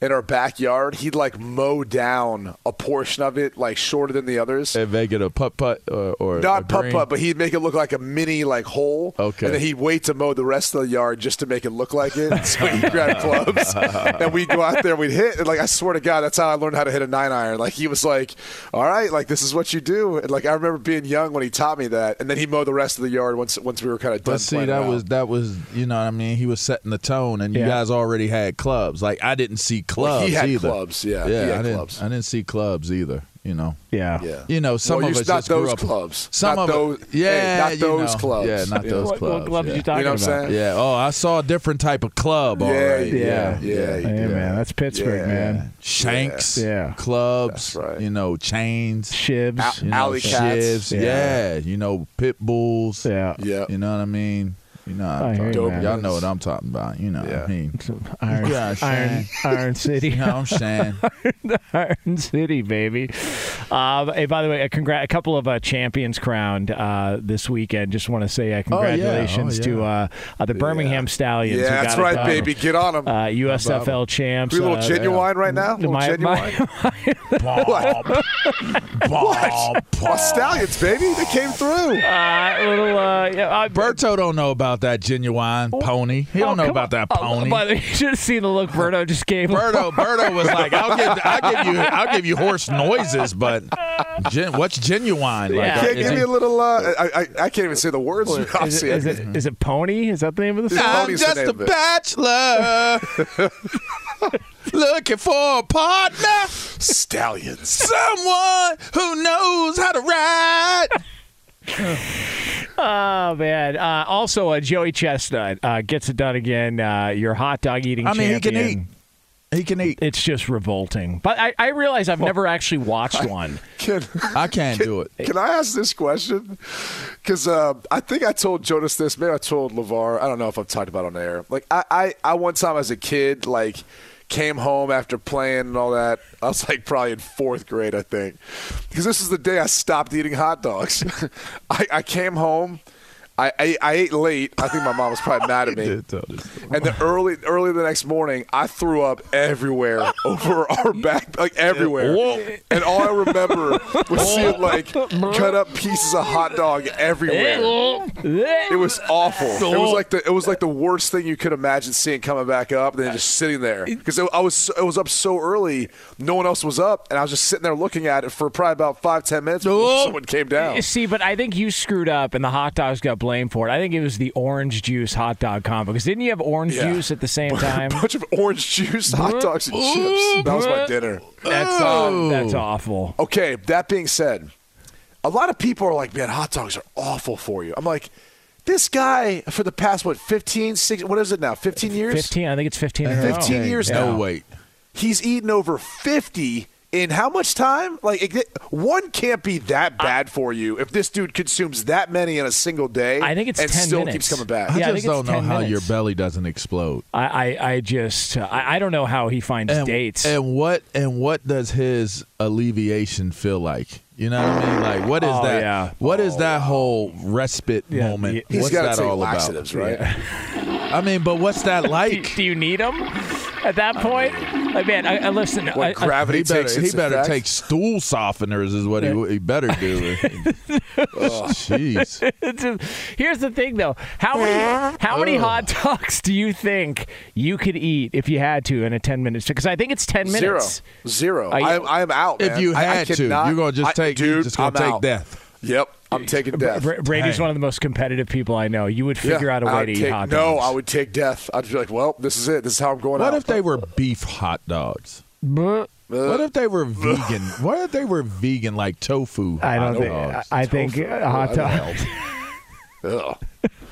in 0.00 0.12
our 0.12 0.22
backyard. 0.22 0.96
He'd 0.96 1.14
like 1.14 1.38
mow 1.38 1.84
down 1.84 2.56
a 2.66 2.72
portion 2.72 3.22
of 3.22 3.38
it, 3.38 3.56
like 3.56 3.76
shorter 3.76 4.12
than 4.12 4.26
the 4.26 4.38
others. 4.38 4.76
and 4.76 4.92
make 4.92 5.12
it 5.12 5.22
a 5.22 5.30
putt 5.30 5.56
putt 5.56 5.82
uh, 5.90 6.12
or, 6.12 6.36
or 6.36 6.40
Not 6.40 6.62
a 6.62 6.66
putt 6.66 6.92
putt, 6.92 7.08
but 7.08 7.18
he'd 7.18 7.36
make 7.36 7.54
it 7.54 7.60
look 7.60 7.74
like 7.74 7.92
a 7.92 7.98
mini 7.98 8.44
like 8.44 8.66
hole. 8.66 9.14
Okay. 9.18 9.46
And 9.46 9.54
then 9.54 9.60
he'd 9.60 9.74
wait 9.74 10.04
to 10.04 10.14
mow 10.14 10.34
the 10.34 10.44
rest 10.44 10.74
of 10.74 10.82
the 10.82 10.88
yard 10.88 11.18
just 11.18 11.38
to 11.40 11.46
make 11.46 11.64
it 11.64 11.70
look 11.70 11.94
like 11.94 12.16
it. 12.16 12.46
So 12.46 12.66
he'd 12.66 12.90
grab 12.92 13.18
clubs 13.20 13.74
and 13.74 14.32
we'd 14.32 14.48
go 14.48 14.62
out 14.62 14.82
there 14.82 14.92
and 14.92 15.00
we'd 15.00 15.10
hit. 15.10 15.38
And 15.38 15.46
like 15.46 15.60
I 15.60 15.66
swear 15.66 15.94
to 15.94 16.00
God, 16.00 16.20
that's 16.20 16.36
how 16.36 16.48
I 16.48 16.54
learned 16.54 16.76
how 16.76 16.84
to 16.84 16.90
hit 16.92 17.02
a 17.02 17.06
nine 17.06 17.32
iron. 17.32 17.58
Like 17.58 17.72
he 17.72 17.86
was 17.86 18.04
like, 18.04 18.34
All 18.74 18.84
right, 18.84 19.10
like 19.10 19.28
this 19.28 19.42
is 19.42 19.54
what 19.54 19.72
you 19.72 19.80
do. 19.80 20.18
And 20.18 20.30
like 20.30 20.44
I 20.44 20.52
remember 20.52 20.78
being 20.78 21.04
young 21.04 21.32
when 21.32 21.42
he 21.42 21.50
taught 21.50 21.78
me 21.78 21.88
that. 21.88 22.20
And 22.20 22.28
then 22.28 22.36
he 22.36 22.46
mowed 22.46 22.66
the 22.66 22.74
rest 22.74 22.98
of 22.98 23.02
the 23.02 23.10
yard 23.10 23.36
once 23.36 23.58
once 23.58 23.82
we 23.82 23.88
were 23.88 23.98
kind 23.98 24.14
of 24.14 24.22
done. 24.24 24.34
But 24.34 24.40
see, 24.40 24.58
that 24.58 24.68
around. 24.68 24.88
was 24.88 25.04
that 25.04 25.28
was 25.28 25.56
you 25.74 25.86
know 25.86 25.96
what 25.96 26.02
I 26.06 26.10
mean. 26.10 26.36
He 26.36 26.46
was 26.46 26.60
setting 26.60 26.90
the 26.90 26.98
tone, 26.98 27.40
and 27.40 27.54
you 27.54 27.64
guys 27.64 27.90
already 27.90 28.28
had 28.28 28.56
clubs. 28.56 29.02
Like 29.02 29.22
I 29.24 29.34
didn't 29.34 29.58
see 29.58 29.82
Well, 29.96 30.18
clubs 30.18 30.28
he 30.28 30.34
had 30.34 30.48
either. 30.48 30.68
clubs, 30.68 31.04
yeah, 31.04 31.26
he 31.26 31.32
yeah. 31.32 31.40
had 31.40 31.50
I 31.50 31.56
didn't. 31.62 31.74
clubs. 31.76 32.02
I 32.02 32.08
didn't 32.08 32.24
see 32.24 32.44
clubs 32.44 32.92
either. 32.92 33.22
You 33.44 33.54
know. 33.54 33.76
Yeah. 33.92 34.20
Yeah. 34.24 34.44
You 34.48 34.60
know, 34.60 34.76
some 34.76 34.96
Well, 35.02 35.06
of 35.08 35.16
us 35.18 35.28
not 35.28 35.36
just 35.36 35.48
grew 35.48 35.70
up- 35.70 35.78
clubs. 35.78 36.28
Some 36.32 36.56
Not 36.56 36.68
of 36.68 36.74
those- 36.74 36.98
yeah, 37.12 37.30
hey, 37.30 37.60
not 37.60 37.72
you 37.74 37.78
those 37.78 38.12
know. 38.14 38.18
clubs. 38.18 38.48
Yeah, 38.48 38.64
not 38.68 38.82
those 38.82 39.06
What, 39.06 39.18
clubs. 39.20 39.40
what 39.42 39.46
clubs 39.48 39.68
yeah. 39.68 39.74
you 39.76 39.82
talking 39.82 39.98
You 39.98 40.04
know 40.04 40.10
what 40.14 40.22
about? 40.24 40.42
saying? 40.42 40.52
Yeah. 40.54 40.72
Oh, 40.74 40.94
I 40.94 41.10
saw 41.10 41.38
a 41.38 41.42
different 41.44 41.80
type 41.80 42.02
of 42.02 42.16
club. 42.16 42.60
all 42.60 42.68
Yeah, 42.74 42.94
right. 42.94 43.06
you 43.06 43.18
Yeah. 43.20 43.58
did. 43.60 43.62
Yeah, 43.62 43.96
you 43.98 44.28
man, 44.30 44.56
that's 44.56 44.72
Pittsburgh, 44.72 45.28
Yeah. 45.28 45.32
man. 45.52 45.72
Shanks. 45.80 46.58
Yeah. 46.58 46.94
Clubs. 46.96 47.72
That's 47.72 47.76
right. 47.76 48.00
You 48.00 48.10
know, 48.10 48.36
chains. 48.36 49.12
Shivs. 49.12 49.60
Al- 49.60 49.72
You 49.80 49.90
know, 49.90 49.96
Alley 49.96 50.20
cats. 50.22 50.32
shivs. 50.34 50.92
Yeah. 50.92 51.00
Yeah. 51.54 51.56
You 51.58 51.76
know, 51.76 52.08
pit 52.16 52.34
bulls. 52.40 53.06
yeah. 53.06 53.36
Yeah. 53.38 53.66
You 53.68 53.78
know 53.78 53.92
what 53.92 54.00
I 54.02 54.06
mean? 54.06 54.56
You 54.86 54.94
know, 54.94 55.04
I 55.08 55.30
I'm 55.30 55.34
hear 55.34 55.46
you, 55.48 55.52
talking- 55.52 55.68
man. 55.70 55.82
y'all 55.82 56.00
know 56.00 56.12
what 56.12 56.22
I'm 56.22 56.38
talking 56.38 56.68
about. 56.68 57.00
You 57.00 57.10
know 57.10 57.20
what 57.22 57.30
Yeah. 57.30 57.42
I 57.42 57.46
mean? 57.48 57.78
Iron, 58.20 58.46
Yeah, 58.50 58.74
Iron, 58.82 59.24
Shane. 59.24 59.26
Iron 59.44 59.74
City. 59.74 60.10
You 60.10 60.16
know 60.16 60.26
what 60.26 60.34
I'm 60.36 60.46
saying? 60.46 60.94
Iron 61.72 62.16
City, 62.18 62.62
baby. 62.62 63.10
Um, 63.72 64.12
hey, 64.12 64.26
by 64.26 64.42
the 64.42 64.48
way, 64.48 64.62
a, 64.62 64.68
congr- 64.68 65.02
a 65.02 65.08
couple 65.08 65.36
of 65.36 65.48
uh, 65.48 65.58
champions 65.58 66.20
crowned 66.20 66.70
uh, 66.70 67.18
this 67.20 67.50
weekend. 67.50 67.90
Just 67.90 68.08
want 68.08 68.22
to 68.22 68.28
say 68.28 68.52
uh, 68.52 68.56
Oh, 68.56 68.58
yeah. 68.58 68.62
congratulations 68.62 69.58
Oh, 69.58 69.62
to 69.64 69.82
uh, 69.84 70.08
uh, 70.38 70.44
the 70.44 70.54
Birmingham 70.54 71.08
Stallions. 71.08 71.60
Yeah, 71.60 71.68
who 71.68 71.74
that's 71.82 71.94
got 71.96 71.98
it 71.98 72.02
right, 72.04 72.14
done. 72.14 72.26
baby. 72.26 72.54
Get 72.54 72.74
on 72.76 72.94
them. 72.94 73.08
Uh, 73.08 73.24
USFL 73.26 74.06
champs. 74.06 74.54
we 74.54 74.60
a 74.60 74.62
little 74.62 74.78
uh, 74.78 74.82
Ginuwine 74.82 75.34
right 75.34 75.52
now? 75.54 75.74
A 75.74 75.78
little 75.78 75.92
my- 75.92 76.08
Ginuwine? 76.10 77.42
Bob. 77.42 78.24
Bob. 79.10 79.84
Oh, 80.02 80.16
Stallions, 80.16 80.80
baby. 80.80 81.12
They 81.14 81.24
came 81.26 81.50
through. 81.50 81.98
Uh, 81.98 82.56
little, 82.60 82.98
uh, 82.98 83.26
yeah, 83.34 83.48
uh, 83.48 83.68
Berto 83.68 84.16
don't 84.16 84.36
know 84.36 84.52
about 84.52 84.75
that 84.80 85.00
Ginuwine 85.00 85.70
pony. 85.80 86.22
He 86.32 86.42
oh, 86.42 86.46
don't 86.46 86.56
know 86.56 86.62
come 86.64 86.70
about 86.70 86.90
that 86.90 87.08
pony. 87.10 87.46
Oh, 87.46 87.50
by 87.50 87.64
the 87.64 87.74
way, 87.74 87.80
you 87.80 87.94
should 87.94 88.08
have 88.10 88.18
seen 88.18 88.42
the 88.42 88.48
look 88.48 88.70
Berto 88.70 89.06
just 89.06 89.26
gave. 89.26 89.50
him. 89.50 89.56
Berto, 89.56 89.90
Berto 89.92 90.34
was 90.34 90.46
like, 90.46 90.72
"I'll 90.72 90.96
give, 90.96 91.18
I'll 91.24 91.64
give 91.64 91.74
you, 91.74 91.80
I'll 91.82 92.16
give 92.16 92.26
you 92.26 92.36
horse 92.36 92.68
noises, 92.68 93.34
but 93.34 93.64
gen, 94.30 94.52
what's 94.52 94.78
Ginuwine? 94.78 95.54
Yeah. 95.54 95.76
uh, 95.76 95.80
Can't 95.80 95.96
give 95.96 96.06
it- 96.12 96.14
me 96.16 96.20
a 96.22 96.26
little. 96.26 96.60
Uh, 96.60 96.92
I, 96.98 97.04
I 97.04 97.20
I 97.44 97.50
can't 97.50 97.64
even 97.64 97.76
say 97.76 97.90
the 97.90 98.00
words. 98.00 98.30
Is 98.36 98.54
Obviously, 98.54 98.90
it, 98.90 98.96
is, 98.98 99.06
it, 99.06 99.36
is 99.36 99.46
it 99.46 99.58
Pony? 99.60 100.08
Is 100.10 100.20
that 100.20 100.36
the 100.36 100.42
name 100.42 100.58
of 100.58 100.64
the 100.68 100.70
song? 100.76 100.84
I'm 100.86 101.06
Pony's 101.06 101.20
the 101.20 101.26
just 101.26 101.36
name 101.36 101.48
a 101.48 101.52
bachelor 101.52 103.00
looking 104.72 105.16
for 105.16 105.58
a 105.60 105.62
partner, 105.62 106.46
Stallions. 106.48 107.68
someone 107.68 108.76
who 108.94 109.22
knows 109.22 109.76
how 109.78 109.92
to 109.92 110.00
ride." 110.00 110.88
Oh 112.78 113.34
man! 113.36 113.76
Uh, 113.78 114.04
also, 114.06 114.50
uh, 114.50 114.60
Joey 114.60 114.92
Chestnut 114.92 115.58
uh, 115.62 115.80
gets 115.80 116.10
it 116.10 116.16
done 116.16 116.36
again. 116.36 116.78
Uh, 116.78 117.08
your 117.08 117.32
hot 117.32 117.62
dog 117.62 117.86
eating. 117.86 118.06
I 118.06 118.12
mean, 118.12 118.34
he 118.34 118.40
can 118.40 118.54
eat. 118.54 118.78
He 119.50 119.64
can 119.64 119.80
eat. 119.80 119.98
It's 120.02 120.22
just 120.22 120.48
revolting. 120.48 121.20
But 121.20 121.38
I, 121.38 121.54
I 121.58 121.68
realize 121.68 122.08
I've 122.08 122.20
never 122.20 122.46
actually 122.46 122.78
watched 122.78 123.24
one. 123.24 123.60
Can, 123.78 124.02
I 124.34 124.48
can't 124.48 124.78
do 124.80 125.02
it. 125.02 125.12
can 125.18 125.38
I 125.38 125.50
ask 125.50 125.74
this 125.76 125.92
question? 125.92 126.58
Because 127.22 127.46
uh, 127.46 127.74
I 127.90 128.00
think 128.00 128.24
I 128.24 128.32
told 128.32 128.64
Jonas 128.64 128.96
this. 128.96 129.16
Maybe 129.16 129.32
I 129.32 129.38
told 129.38 129.72
Levar. 129.72 130.20
I 130.20 130.26
don't 130.26 130.40
know 130.40 130.48
if 130.48 130.58
I've 130.58 130.66
talked 130.66 130.88
about 130.88 131.04
it 131.04 131.14
on 131.14 131.16
air. 131.16 131.44
Like 131.48 131.64
I, 131.70 131.84
I, 131.90 132.14
I 132.24 132.34
one 132.34 132.54
time 132.54 132.76
as 132.76 132.90
a 132.90 132.96
kid, 132.96 133.46
like 133.46 133.84
came 134.28 134.58
home 134.58 134.90
after 134.90 135.18
playing 135.18 135.60
and 135.60 135.76
all 135.76 135.92
that. 135.92 136.18
I 136.42 136.48
was 136.48 136.68
like 136.68 136.84
probably 136.84 137.12
in 137.12 137.18
fourth 137.18 137.66
grade, 137.66 137.94
I 137.94 138.02
think, 138.02 138.36
because 138.88 139.04
this 139.04 139.20
is 139.20 139.28
the 139.28 139.38
day 139.38 139.58
I 139.58 139.66
stopped 139.66 140.12
eating 140.12 140.32
hot 140.32 140.62
dogs. 140.62 141.04
I, 141.70 141.86
I 141.92 142.02
came 142.02 142.34
home. 142.34 142.80
I, 143.38 143.52
I 143.58 143.76
I 143.82 143.92
ate 143.94 144.12
late. 144.12 144.54
I 144.58 144.68
think 144.68 144.84
my 144.84 144.92
mom 144.92 145.10
was 145.10 145.20
probably 145.20 145.48
mad 145.48 145.68
at 145.68 145.76
me. 145.78 145.84
Did 145.84 146.08
tell. 146.08 146.24
And 146.70 146.84
the 146.84 146.94
early 147.00 147.36
early 147.44 147.72
the 147.72 147.82
next 147.82 148.04
morning, 148.06 148.44
I 148.52 148.66
threw 148.66 149.02
up 149.02 149.22
everywhere 149.34 150.00
over 150.24 150.70
our 150.70 150.92
back, 150.94 151.38
like 151.38 151.54
everywhere. 151.56 152.58
And 152.70 152.82
all 152.84 153.02
I 153.02 153.12
remember 153.12 153.70
was 154.10 154.34
seeing 154.34 154.60
like 154.60 154.86
cut 154.92 155.54
up 155.54 155.72
pieces 155.74 156.14
of 156.14 156.24
hot 156.24 156.56
dog 156.56 156.86
everywhere. 156.98 157.58
It 158.24 158.78
was 158.78 158.98
awful. 159.08 159.46
It 159.46 159.78
was 159.78 159.92
like 159.92 160.10
the 160.10 160.22
it 160.26 160.30
was 160.32 160.46
like 160.46 160.60
the 160.60 160.68
worst 160.68 161.12
thing 161.12 161.26
you 161.26 161.36
could 161.36 161.52
imagine 161.52 161.92
seeing 161.92 162.20
coming 162.20 162.46
back 162.46 162.72
up, 162.72 162.94
and 162.94 163.04
then 163.04 163.12
just 163.12 163.32
sitting 163.32 163.60
there 163.60 163.84
because 163.84 164.18
I 164.18 164.40
was 164.40 164.54
so- 164.54 164.72
I 164.78 164.82
was 164.82 164.98
up 164.98 165.08
so 165.08 165.38
early, 165.38 165.88
no 166.18 166.34
one 166.34 166.46
else 166.46 166.64
was 166.64 166.78
up, 166.78 167.06
and 167.10 167.18
I 167.18 167.22
was 167.22 167.30
just 167.30 167.44
sitting 167.44 167.62
there 167.62 167.74
looking 167.74 168.06
at 168.06 168.24
it 168.24 168.30
for 168.30 168.50
probably 168.50 168.72
about 168.72 169.02
five 169.02 169.24
ten 169.24 169.44
minutes 169.44 169.64
before 169.64 170.04
someone 170.04 170.24
came 170.24 170.48
down. 170.48 170.80
See, 170.82 171.06
but 171.06 171.22
I 171.22 171.36
think 171.36 171.56
you 171.56 171.70
screwed 171.70 172.08
up, 172.08 172.34
and 172.34 172.42
the 172.44 172.50
hot 172.50 172.74
dogs 172.74 173.00
got 173.00 173.18
blamed 173.26 173.50
for 173.52 173.68
it. 173.68 173.72
I 173.72 173.78
think 173.78 173.92
it 173.92 174.00
was 174.00 174.18
the 174.18 174.30
orange 174.32 174.82
juice 174.82 175.14
hot 175.14 175.38
dog 175.40 175.64
combo. 175.64 175.92
Because 175.92 176.04
didn't 176.04 176.22
you 176.22 176.30
have 176.30 176.40
orange 176.40 176.76
Yeah. 176.76 176.92
juice 176.92 177.10
at 177.10 177.20
the 177.20 177.26
same 177.28 177.56
time? 177.68 177.90
A 177.90 177.94
bunch 177.94 178.14
of 178.14 178.24
orange 178.30 178.74
juice, 178.74 179.12
hot 179.12 179.40
dogs, 179.40 179.66
and 179.68 179.76
chips. 179.76 180.44
That 180.44 180.54
was 180.54 180.66
my 180.66 180.86
dinner. 180.86 181.20
That's 181.42 181.80
uh, 181.80 182.28
that's 182.30 182.54
awful. 182.54 183.14
Okay, 183.18 183.56
that 183.66 183.88
being 183.88 184.06
said, 184.06 184.50
a 185.24 185.28
lot 185.28 185.50
of 185.50 185.58
people 185.58 185.86
are 185.88 185.94
like, 185.94 186.14
man, 186.14 186.28
hot 186.28 186.52
dogs 186.52 186.76
are 186.76 186.84
awful 186.94 187.36
for 187.36 187.64
you. 187.64 187.74
I'm 187.76 187.84
like, 187.84 188.10
this 188.64 188.88
guy 188.88 189.40
for 189.42 189.62
the 189.64 189.72
past, 189.72 190.04
what, 190.04 190.16
15, 190.18 190.76
16, 190.76 191.08
what 191.08 191.18
is 191.18 191.32
it 191.32 191.40
now, 191.40 191.54
15 191.54 191.92
years? 191.92 192.14
Fifteen. 192.14 192.48
I 192.48 192.54
think 192.56 192.66
it's 192.68 192.78
fifteen. 192.78 193.08
in 193.08 193.18
a 193.18 193.22
15 193.34 193.64
years 193.64 193.90
no 193.90 194.12
now. 194.12 194.16
wait. 194.16 194.44
He's 194.92 195.22
eaten 195.26 195.50
over 195.50 195.78
50 195.78 196.66
in 197.02 197.10
how 197.10 197.28
much 197.28 197.54
time? 197.54 197.98
Like, 198.02 198.46
one 198.70 199.10
can't 199.10 199.42
be 199.42 199.58
that 199.58 199.98
bad 199.98 200.30
for 200.30 200.52
you 200.52 200.78
if 200.78 200.90
this 200.90 201.08
dude 201.10 201.34
consumes 201.34 201.84
that 201.86 202.10
many 202.10 202.38
in 202.38 202.46
a 202.46 202.52
single 202.52 202.88
day 202.88 203.20
I 203.20 203.34
think 203.34 203.48
it's 203.48 203.60
and 203.60 203.70
10 203.70 203.86
still 203.86 203.98
minutes. 204.00 204.14
keeps 204.14 204.28
coming 204.30 204.46
back. 204.46 204.70
I 204.70 204.78
Yeah, 204.78 204.78
just 204.78 204.86
think 204.86 204.96
it's 204.98 205.06
don't 205.06 205.26
know 205.26 205.32
10 205.40 205.44
how 205.44 205.58
your 205.60 205.80
belly 205.82 206.14
doesn't 206.14 206.46
explode. 206.46 207.04
I, 207.14 207.26
I, 207.56 207.72
I 207.72 207.80
just 207.80 208.36
uh, 208.36 208.48
I, 208.50 208.76
I 208.76 208.78
don't 208.78 208.92
know 208.92 209.06
how 209.06 209.28
he 209.28 209.40
finds 209.40 209.72
And, 209.72 209.86
dates. 209.86 210.24
and 210.26 210.54
what 210.54 210.82
and 210.94 211.18
what 211.18 211.46
does 211.46 211.70
his 211.72 212.24
alleviation 212.40 213.32
feel 213.32 213.60
like? 213.60 214.00
You 214.16 214.30
know 214.30 214.42
what 214.42 214.64
I 214.64 214.70
mean? 214.72 214.82
Like 214.82 215.06
what 215.08 215.22
is 215.24 215.30
Oh, 215.32 215.42
that? 215.44 215.60
yeah. 215.60 215.90
What 215.98 216.20
is 216.20 216.38
that 216.38 216.62
whole 216.62 217.12
respite 217.22 217.84
Yeah, 217.90 218.08
moment? 218.08 218.44
he- 218.48 218.54
He's 218.56 218.62
what's 218.62 218.74
that 218.74 218.96
take 218.96 219.04
all 219.06 219.22
about? 219.22 219.74
right? 219.74 220.00
I 220.92 221.00
mean, 221.02 221.22
but 221.22 221.36
what's 221.36 221.62
that 221.64 221.84
like? 221.90 222.34
do 222.34 222.42
you 222.42 222.54
need 222.54 222.80
them 222.80 222.94
at 223.64 223.76
that 223.76 223.96
point? 223.96 224.32
Like, 224.74 224.86
man, 224.86 225.06
I, 225.06 225.18
I 225.18 225.28
listen. 225.30 225.66
When 225.66 225.88
I, 225.88 225.90
I, 225.90 225.92
gravity 225.92 226.38
he 226.38 226.44
better, 226.44 226.62
takes 226.68 226.92
he 226.92 226.96
better 226.96 227.14
effect. 227.16 227.28
take 227.28 227.46
stool 227.46 227.98
softeners, 227.98 228.74
is 228.74 228.86
what 228.86 229.02
he, 229.02 229.10
he 229.28 229.38
better 229.38 229.68
do. 229.80 230.16
Jeez. 230.96 232.32
It's 232.42 232.64
a- 232.64 232.78
here's 233.16 233.38
the 233.38 233.50
thing, 233.50 233.76
though. 233.76 233.96
How 234.18 234.36
many 234.38 234.96
how 235.00 235.18
many 235.18 235.36
hot 235.36 235.66
dogs 235.82 236.20
do 236.22 236.32
you 236.32 236.52
think 236.52 237.06
you 237.34 237.56
could 237.58 237.76
eat 237.76 238.10
if 238.12 238.28
you 238.28 238.38
had 238.38 238.64
to 238.66 238.84
in 238.84 238.92
a 238.92 238.98
ten 238.98 239.22
minutes? 239.22 239.46
Because 239.48 239.66
I 239.66 239.76
think 239.76 239.92
it's 239.92 240.06
ten 240.06 240.30
minutes. 240.30 240.82
Zero. 241.08 241.50
Are 241.50 241.60
you- 241.60 241.66
I, 241.66 241.76
I 241.76 242.02
am 242.02 242.10
out. 242.10 242.40
If 242.42 242.52
man. 242.52 242.60
you 242.60 242.74
I- 242.74 242.80
I 242.80 242.84
had 242.84 243.06
to, 243.08 243.22
you're 243.24 243.28
gonna 243.54 243.72
just 243.72 243.98
I- 243.98 244.05
take. 244.08 244.18
you're 244.20 244.34
dude, 244.36 244.44
just 244.44 244.56
gonna 244.56 244.68
I'm 244.68 244.74
take 244.74 244.94
out. 244.94 245.02
death. 245.02 245.42
Yep, 245.62 245.88
I'm 246.12 246.26
taking 246.26 246.56
death. 246.58 246.82
Bra- 246.82 247.00
Brady's 247.02 247.36
Dang. 247.36 247.42
one 247.42 247.50
of 247.50 247.56
the 247.56 247.60
most 247.60 247.80
competitive 247.80 248.28
people 248.28 248.54
I 248.56 248.68
know. 248.68 248.86
You 248.86 249.06
would 249.06 249.18
figure 249.18 249.48
Yeah, 249.48 249.56
out 249.56 249.62
a 249.62 249.66
way 249.66 249.72
I'd 249.72 249.86
to 249.86 249.92
eat 249.92 250.00
take- 250.00 250.12
hot 250.12 250.28
No. 250.28 250.58
I 250.58 250.70
would 250.70 250.86
take 250.86 251.12
death. 251.12 251.50
I'd 251.52 251.66
be 251.68 251.74
like, 251.74 251.90
well, 251.90 252.14
this 252.18 252.36
is 252.36 252.46
it. 252.48 252.62
This 252.62 252.74
is 252.74 252.78
how 252.78 252.92
I'm 252.92 252.98
going 253.00 253.20
What 253.20 253.32
out. 253.34 253.38
if 253.38 253.44
they 253.44 253.60
were 253.60 253.78
beef 253.78 254.22
hot 254.22 254.60
dogs? 254.68 255.22
Bleh. 255.44 255.86
What 256.08 256.40
if 256.40 256.52
they 256.52 256.68
were 256.68 256.84
vegan? 256.84 257.42
What 257.60 257.78
if 257.80 257.90
they 257.90 258.04
were 258.04 258.22
vegan, 258.22 258.76
like 258.76 259.00
tofu? 259.00 259.58
I 259.60 259.76
don't 259.76 259.94
hot 259.94 259.96
think. 260.02 260.12
dogs? 260.14 260.48
I, 260.52 260.60
I 260.60 260.66
think 260.66 260.96
hot 261.08 261.54
dogs. 261.54 262.06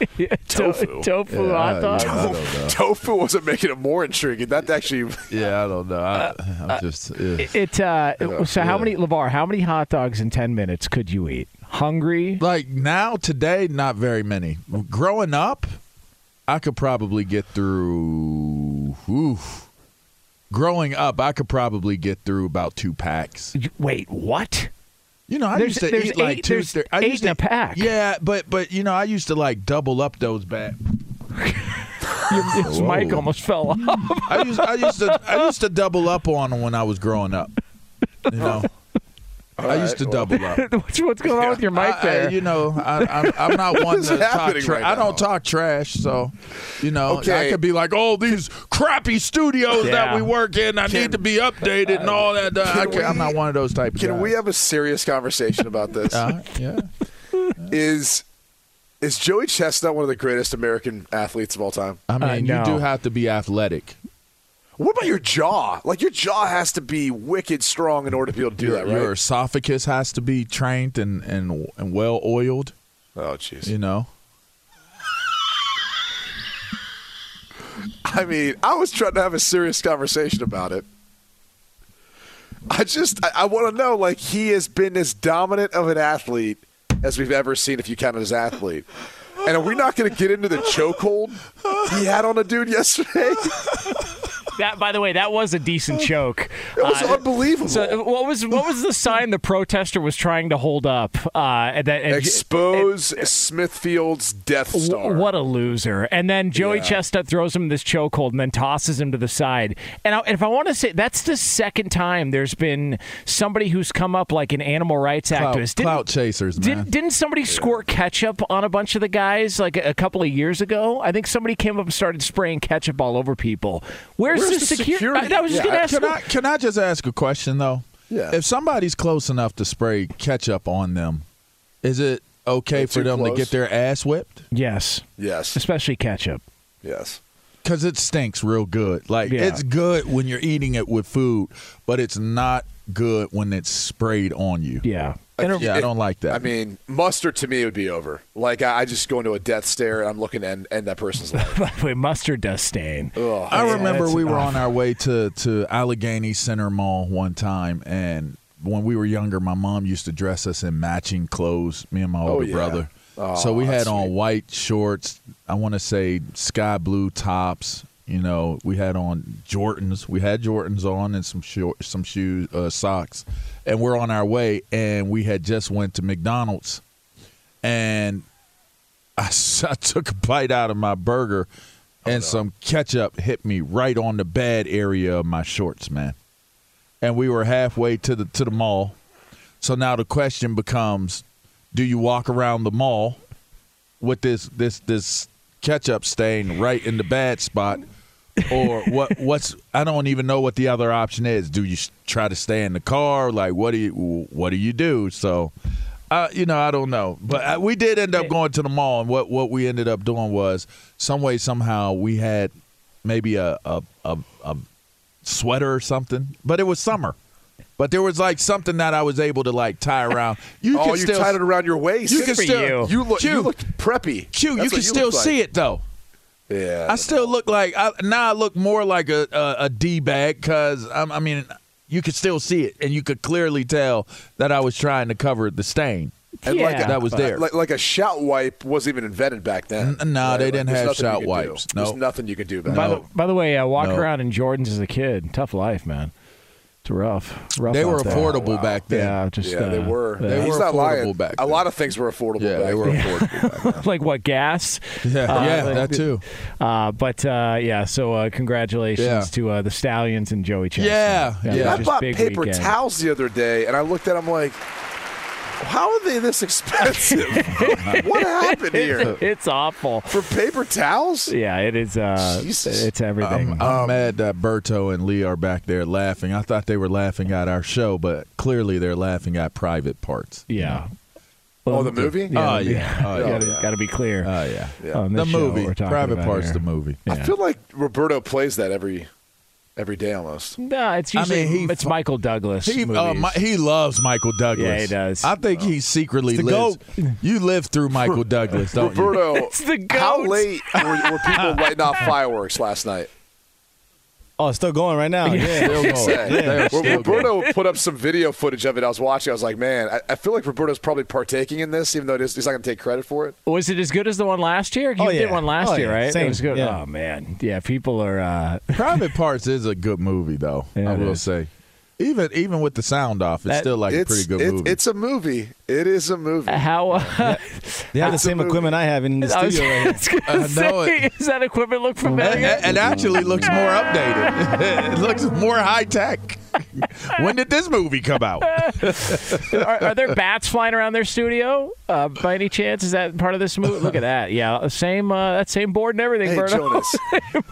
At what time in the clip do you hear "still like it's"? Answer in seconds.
323.60-324.10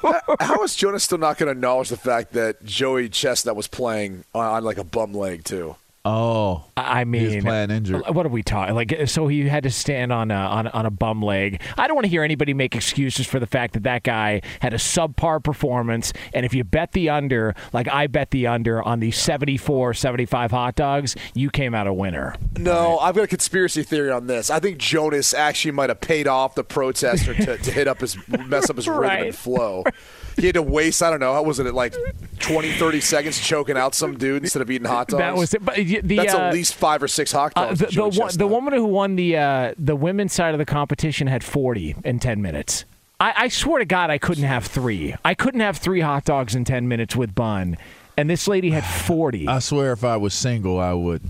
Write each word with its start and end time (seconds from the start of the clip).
how- 0.03 0.37
how 0.41 0.63
is 0.65 0.77
Jonas 0.77 1.03
still 1.05 1.19
not 1.19 1.39
going 1.39 1.47
to 1.47 1.53
acknowledge 1.53 1.89
the 1.89 1.97
fact 1.97 2.33
that 2.35 2.63
Joey 2.65 3.09
Chestnut 3.09 3.57
was 3.57 3.69
playing 3.69 4.25
on, 4.35 4.45
on 4.57 4.65
like 4.65 4.77
a 4.79 4.85
bum 4.85 5.15
leg 5.15 5.45
too? 5.45 5.77
Oh, 6.05 6.65
I 6.77 7.05
mean, 7.05 7.29
he 7.31 7.37
was 7.37 7.45
playing 7.45 7.71
injured. 7.71 8.03
Uh, 8.05 8.13
what 8.13 8.27
are 8.27 8.29
we 8.29 8.43
talking? 8.43 8.75
Like, 8.75 8.93
so 9.07 9.29
he 9.29 9.49
had 9.49 9.63
to 9.63 9.71
stand 9.71 10.13
on 10.13 10.33
a, 10.33 10.35
on, 10.35 10.67
a- 10.67 10.71
on 10.71 10.85
a 10.85 10.91
bum 10.91 11.23
leg. 11.23 11.63
I 11.79 11.87
don't 11.87 11.95
want 11.95 12.07
to 12.07 12.11
hear 12.11 12.25
anybody 12.25 12.55
make 12.55 12.75
excuses 12.75 13.25
for 13.29 13.39
the 13.39 13.47
fact 13.47 13.75
that 13.75 13.85
that 13.85 14.03
guy 14.03 14.43
had 14.61 14.75
a 14.75 14.79
subpar 14.79 15.45
performance. 15.45 16.13
And 16.35 16.45
if 16.45 16.55
you 16.55 16.65
bet 16.65 16.91
the 16.91 17.09
under, 17.09 17.55
like 17.73 17.87
I 17.87 18.09
bet 18.09 18.33
the 18.33 18.49
under 18.49 18.83
on 18.83 18.99
the 18.99 19.13
74, 19.13 19.95
75 19.95 20.51
hot 20.51 20.75
dogs, 20.75 21.15
you 21.35 21.51
came 21.51 21.73
out 21.73 21.87
a 21.87 21.93
winner. 21.95 22.35
No, 22.59 22.99
I've 22.99 23.15
got 23.15 23.23
a 23.23 23.29
conspiracy 23.29 23.85
theory 23.85 24.11
on 24.11 24.27
this. 24.27 24.51
I 24.51 24.59
think 24.59 24.79
Jonas 24.79 25.33
actually 25.33 25.71
might 25.71 25.89
have 25.89 26.01
paid 26.01 26.27
off 26.27 26.57
the 26.57 26.65
protester 26.65 27.33
to, 27.33 27.59
to 27.59 27.71
hit 27.71 27.87
up 27.87 28.01
his 28.01 28.17
mess 28.27 28.69
up 28.69 28.75
his 28.75 28.89
rhythm 28.89 29.03
Right. 29.03 29.27
and 29.27 29.35
flow. 29.37 29.85
He 30.37 30.47
had 30.47 30.55
to 30.55 30.63
waste, 30.63 31.03
I 31.03 31.11
don't 31.11 31.21
know, 31.21 31.33
how 31.33 31.43
was 31.43 31.59
it, 31.59 31.73
like 31.75 31.95
20, 32.41 32.73
30 32.73 33.01
seconds 33.01 33.41
choking 33.41 33.77
out 33.77 33.95
some 33.95 34.17
dude 34.17 34.43
instead 34.43 34.63
of 34.63 34.71
eating 34.71 34.87
hot 34.89 35.09
dogs? 35.09 35.19
That 35.21 35.37
was 35.37 35.55
it. 35.55 35.65
But 35.65 35.77
the, 35.77 36.01
That's 36.01 36.35
uh, 36.35 36.41
at 36.41 36.53
least 36.55 36.75
five 36.75 37.03
or 37.03 37.09
six 37.09 37.33
hot 37.33 37.53
Uh, 37.57 37.67
dogs. 37.67 37.79
the, 37.81 37.87
the, 37.87 38.09
one, 38.21 38.31
the 38.37 38.47
woman 38.47 38.73
who 38.75 38.85
won 38.85 39.17
the 39.17 39.37
uh, 39.37 39.75
the 39.79 39.95
women's 39.97 40.33
side 40.33 40.55
of 40.55 40.59
the 40.59 40.65
competition 40.65 41.27
had 41.27 41.45
40 41.45 41.97
in 42.05 42.19
10 42.19 42.41
minutes. 42.43 42.85
I, 43.21 43.35
I 43.37 43.49
swear 43.49 43.79
to 43.79 43.85
God, 43.85 44.11
I 44.11 44.19
couldn't 44.19 44.45
have 44.45 44.67
three. 44.67 45.15
I 45.25 45.35
couldn't 45.35 45.61
have 45.61 45.77
three 45.77 46.01
hot 46.01 46.25
dogs 46.25 46.55
in 46.55 46.65
10 46.65 46.89
minutes 46.89 47.15
with 47.15 47.35
bun. 47.35 47.77
And 48.17 48.29
this 48.29 48.49
lady 48.49 48.71
had 48.71 48.85
40. 49.07 49.47
I 49.49 49.59
swear, 49.61 49.93
if 49.93 50.03
I 50.03 50.17
was 50.17 50.35
single, 50.35 50.81
I 50.81 50.93
would. 50.93 51.23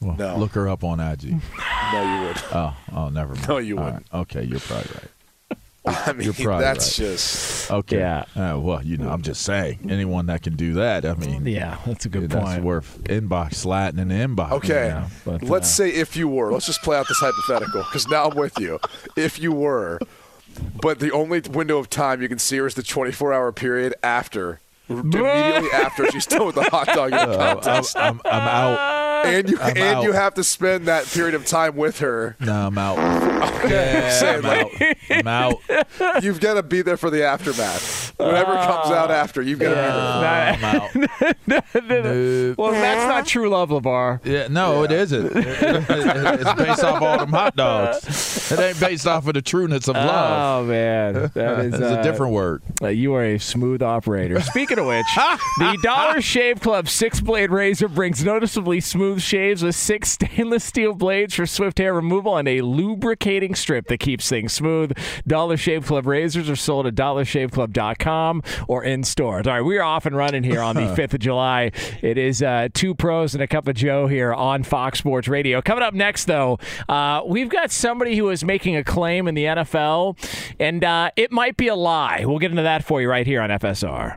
Well, 0.00 0.16
No. 0.16 0.36
look 0.36 0.52
her 0.52 0.68
up 0.68 0.84
on 0.84 1.00
IG. 1.00 1.36
No, 1.92 2.02
you 2.02 2.26
would. 2.26 2.36
Oh, 2.52 2.76
oh, 2.92 3.08
never 3.10 3.34
mind. 3.34 3.48
No, 3.48 3.58
you 3.58 3.76
wouldn't. 3.76 4.06
right. 4.12 4.20
Okay, 4.22 4.42
you're 4.42 4.58
probably 4.58 4.90
right. 4.94 5.10
I 5.86 6.12
mean, 6.14 6.24
You're 6.24 6.32
probably 6.34 6.64
that's 6.64 6.98
right. 6.98 7.06
just. 7.08 7.70
Okay. 7.70 7.98
Yeah. 7.98 8.24
Uh, 8.34 8.58
well, 8.58 8.82
you 8.82 8.96
know, 8.96 9.10
I'm 9.10 9.20
just 9.20 9.42
saying, 9.42 9.86
anyone 9.90 10.26
that 10.26 10.42
can 10.42 10.56
do 10.56 10.74
that, 10.74 11.04
I 11.04 11.14
mean, 11.14 11.44
yeah, 11.46 11.76
that's 11.84 12.06
a 12.06 12.08
good 12.08 12.30
that's 12.30 12.52
point. 12.52 12.64
worth 12.64 13.04
inbox 13.04 13.54
slating 13.54 13.98
in 13.98 14.08
the 14.08 14.14
inbox. 14.14 14.52
Okay, 14.52 14.86
Yeah, 14.86 15.08
but, 15.26 15.42
let's 15.42 15.68
uh, 15.68 15.84
say 15.84 15.90
if 15.90 16.16
you 16.16 16.26
were. 16.26 16.52
Let's 16.52 16.66
just 16.66 16.82
play 16.82 16.96
out 16.96 17.06
this 17.06 17.18
hypothetical 17.20 17.82
because 17.82 18.08
now 18.08 18.26
I'm 18.30 18.36
with 18.36 18.58
you. 18.58 18.80
If 19.14 19.38
you 19.38 19.52
were, 19.52 19.98
but 20.80 21.00
the 21.00 21.10
only 21.12 21.40
window 21.40 21.76
of 21.78 21.90
time 21.90 22.22
you 22.22 22.28
can 22.28 22.38
see 22.38 22.56
her 22.56 22.66
is 22.66 22.74
the 22.74 22.82
24 22.82 23.34
hour 23.34 23.52
period 23.52 23.94
after, 24.02 24.60
immediately 24.88 25.70
after 25.72 26.10
she's 26.10 26.26
done 26.26 26.46
with 26.46 26.54
the 26.56 26.62
hot 26.64 26.86
dog 26.88 27.08
eating 27.14 27.18
Uh, 27.18 27.36
I'm, 27.38 27.54
contest, 27.56 27.96
I'm, 27.96 28.20
I'm 28.24 28.42
out. 28.42 29.26
and 29.26 29.48
you 29.50 29.58
I'm 29.60 29.68
and 29.70 29.78
out. 29.78 30.02
you 30.04 30.12
have 30.12 30.34
to 30.34 30.44
spend 30.44 30.86
that 30.86 31.06
period 31.06 31.34
of 31.34 31.46
time 31.46 31.76
with 31.76 32.00
her. 32.00 32.36
No, 32.40 32.66
I'm 32.66 32.78
out. 32.78 32.96
Yeah, 33.68 34.10
saying, 34.10 34.44
I'm 34.44 35.26
out. 35.26 35.58
I'm 35.70 35.88
out. 36.06 36.22
You've 36.24 36.40
got 36.40 36.54
to 36.54 36.62
be 36.62 36.82
there 36.82 36.96
for 36.98 37.08
the 37.10 37.24
aftermath. 37.24 38.12
Whatever 38.18 38.54
comes 38.54 38.90
out 38.90 39.10
after, 39.10 39.40
you've 39.42 39.58
got 39.58 39.70
to 39.70 39.76
Yeah. 39.76 40.52
be 40.54 40.60
there. 40.60 40.70
I'm 40.70 40.80
out. 40.80 41.34
Nope. 41.46 42.58
well, 42.58 42.72
that's 42.72 43.06
not 43.08 43.26
true 43.26 43.48
love, 43.50 43.68
LeVar. 43.70 44.20
Yeah, 44.24 44.48
no, 44.48 44.82
it 44.84 44.92
isn't. 44.92 45.26
It- 45.36 45.46
it- 45.46 45.84
it's 46.40 46.52
based 46.54 46.82
off 46.84 47.02
all 47.02 47.18
them 47.18 47.30
hot 47.30 47.56
dogs. 47.56 48.50
It 48.52 48.58
ain't 48.58 48.80
based 48.80 49.06
off 49.06 49.26
of 49.26 49.34
the 49.34 49.42
trueness 49.42 49.88
of 49.88 49.94
love. 49.96 50.64
Oh, 50.64 50.68
man. 50.68 51.30
That 51.34 51.58
is 51.60 51.74
It's 51.74 51.82
uh, 51.82 51.98
a 52.00 52.02
different 52.02 52.32
word. 52.32 52.62
Uh, 52.82 52.88
you 52.88 53.14
are 53.14 53.24
a 53.24 53.38
smooth 53.38 53.82
operator. 53.82 54.40
Speaking 54.40 54.73
of 54.78 54.86
which, 54.86 55.06
the 55.58 55.78
Dollar 55.82 56.20
Shave 56.20 56.60
Club 56.60 56.88
six 56.88 57.20
blade 57.20 57.50
razor 57.50 57.88
brings 57.88 58.24
noticeably 58.24 58.80
smooth 58.80 59.20
shaves 59.20 59.62
with 59.62 59.74
six 59.74 60.10
stainless 60.12 60.64
steel 60.64 60.94
blades 60.94 61.34
for 61.34 61.46
swift 61.46 61.78
hair 61.78 61.94
removal 61.94 62.36
and 62.36 62.48
a 62.48 62.60
lubricating 62.62 63.54
strip 63.54 63.86
that 63.88 63.98
keeps 63.98 64.28
things 64.28 64.52
smooth. 64.52 64.92
Dollar 65.26 65.56
Shave 65.56 65.86
Club 65.86 66.06
razors 66.06 66.48
are 66.48 66.56
sold 66.56 66.86
at 66.86 66.94
dollarshaveclub.com 66.94 68.42
or 68.68 68.84
in 68.84 69.04
stores. 69.04 69.46
All 69.46 69.54
right, 69.54 69.62
we 69.62 69.78
are 69.78 69.82
off 69.82 70.06
and 70.06 70.16
running 70.16 70.42
here 70.42 70.60
on 70.60 70.76
the 70.76 70.82
5th 70.96 71.14
of 71.14 71.20
July. 71.20 71.70
It 72.02 72.18
is 72.18 72.42
uh, 72.42 72.68
two 72.72 72.94
pros 72.94 73.34
and 73.34 73.42
a 73.42 73.46
cup 73.46 73.68
of 73.68 73.74
Joe 73.74 74.06
here 74.06 74.32
on 74.32 74.62
Fox 74.62 74.98
Sports 74.98 75.28
Radio. 75.28 75.60
Coming 75.62 75.82
up 75.84 75.94
next, 75.94 76.24
though, 76.26 76.58
uh, 76.88 77.22
we've 77.26 77.48
got 77.48 77.70
somebody 77.70 78.16
who 78.16 78.30
is 78.30 78.44
making 78.44 78.76
a 78.76 78.84
claim 78.84 79.28
in 79.28 79.34
the 79.34 79.44
NFL, 79.44 80.16
and 80.58 80.84
uh, 80.84 81.10
it 81.16 81.32
might 81.32 81.56
be 81.56 81.68
a 81.68 81.74
lie. 81.74 82.24
We'll 82.24 82.38
get 82.38 82.50
into 82.50 82.62
that 82.62 82.84
for 82.84 83.00
you 83.00 83.08
right 83.08 83.26
here 83.26 83.40
on 83.40 83.50
FSR. 83.50 84.16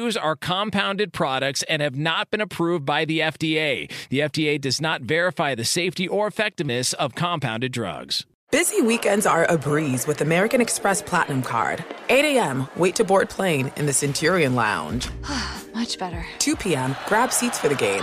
Chews 0.00 0.16
are 0.16 0.34
compounded 0.34 1.12
products 1.12 1.62
and 1.64 1.82
have 1.82 1.94
not 1.94 2.30
been 2.30 2.40
approved 2.40 2.86
by 2.86 3.04
the 3.04 3.18
FDA. 3.18 3.92
The 4.08 4.20
FDA 4.20 4.58
does 4.58 4.80
not 4.80 5.02
verify 5.02 5.54
the 5.54 5.62
safety 5.62 6.08
or 6.08 6.26
effectiveness 6.26 6.94
of 6.94 7.14
compounded 7.14 7.70
drugs. 7.70 8.24
Busy 8.50 8.80
weekends 8.80 9.26
are 9.26 9.44
a 9.44 9.58
breeze 9.58 10.06
with 10.06 10.22
American 10.22 10.62
Express 10.62 11.02
Platinum 11.02 11.42
Card. 11.42 11.84
8 12.08 12.24
a.m., 12.24 12.66
wait 12.76 12.94
to 12.96 13.04
board 13.04 13.28
plane 13.28 13.70
in 13.76 13.84
the 13.84 13.92
Centurion 13.92 14.54
Lounge. 14.54 15.10
Much 15.74 15.98
better. 15.98 16.24
2 16.38 16.56
p.m., 16.56 16.96
grab 17.06 17.30
seats 17.30 17.58
for 17.58 17.68
the 17.68 17.74
game. 17.74 18.02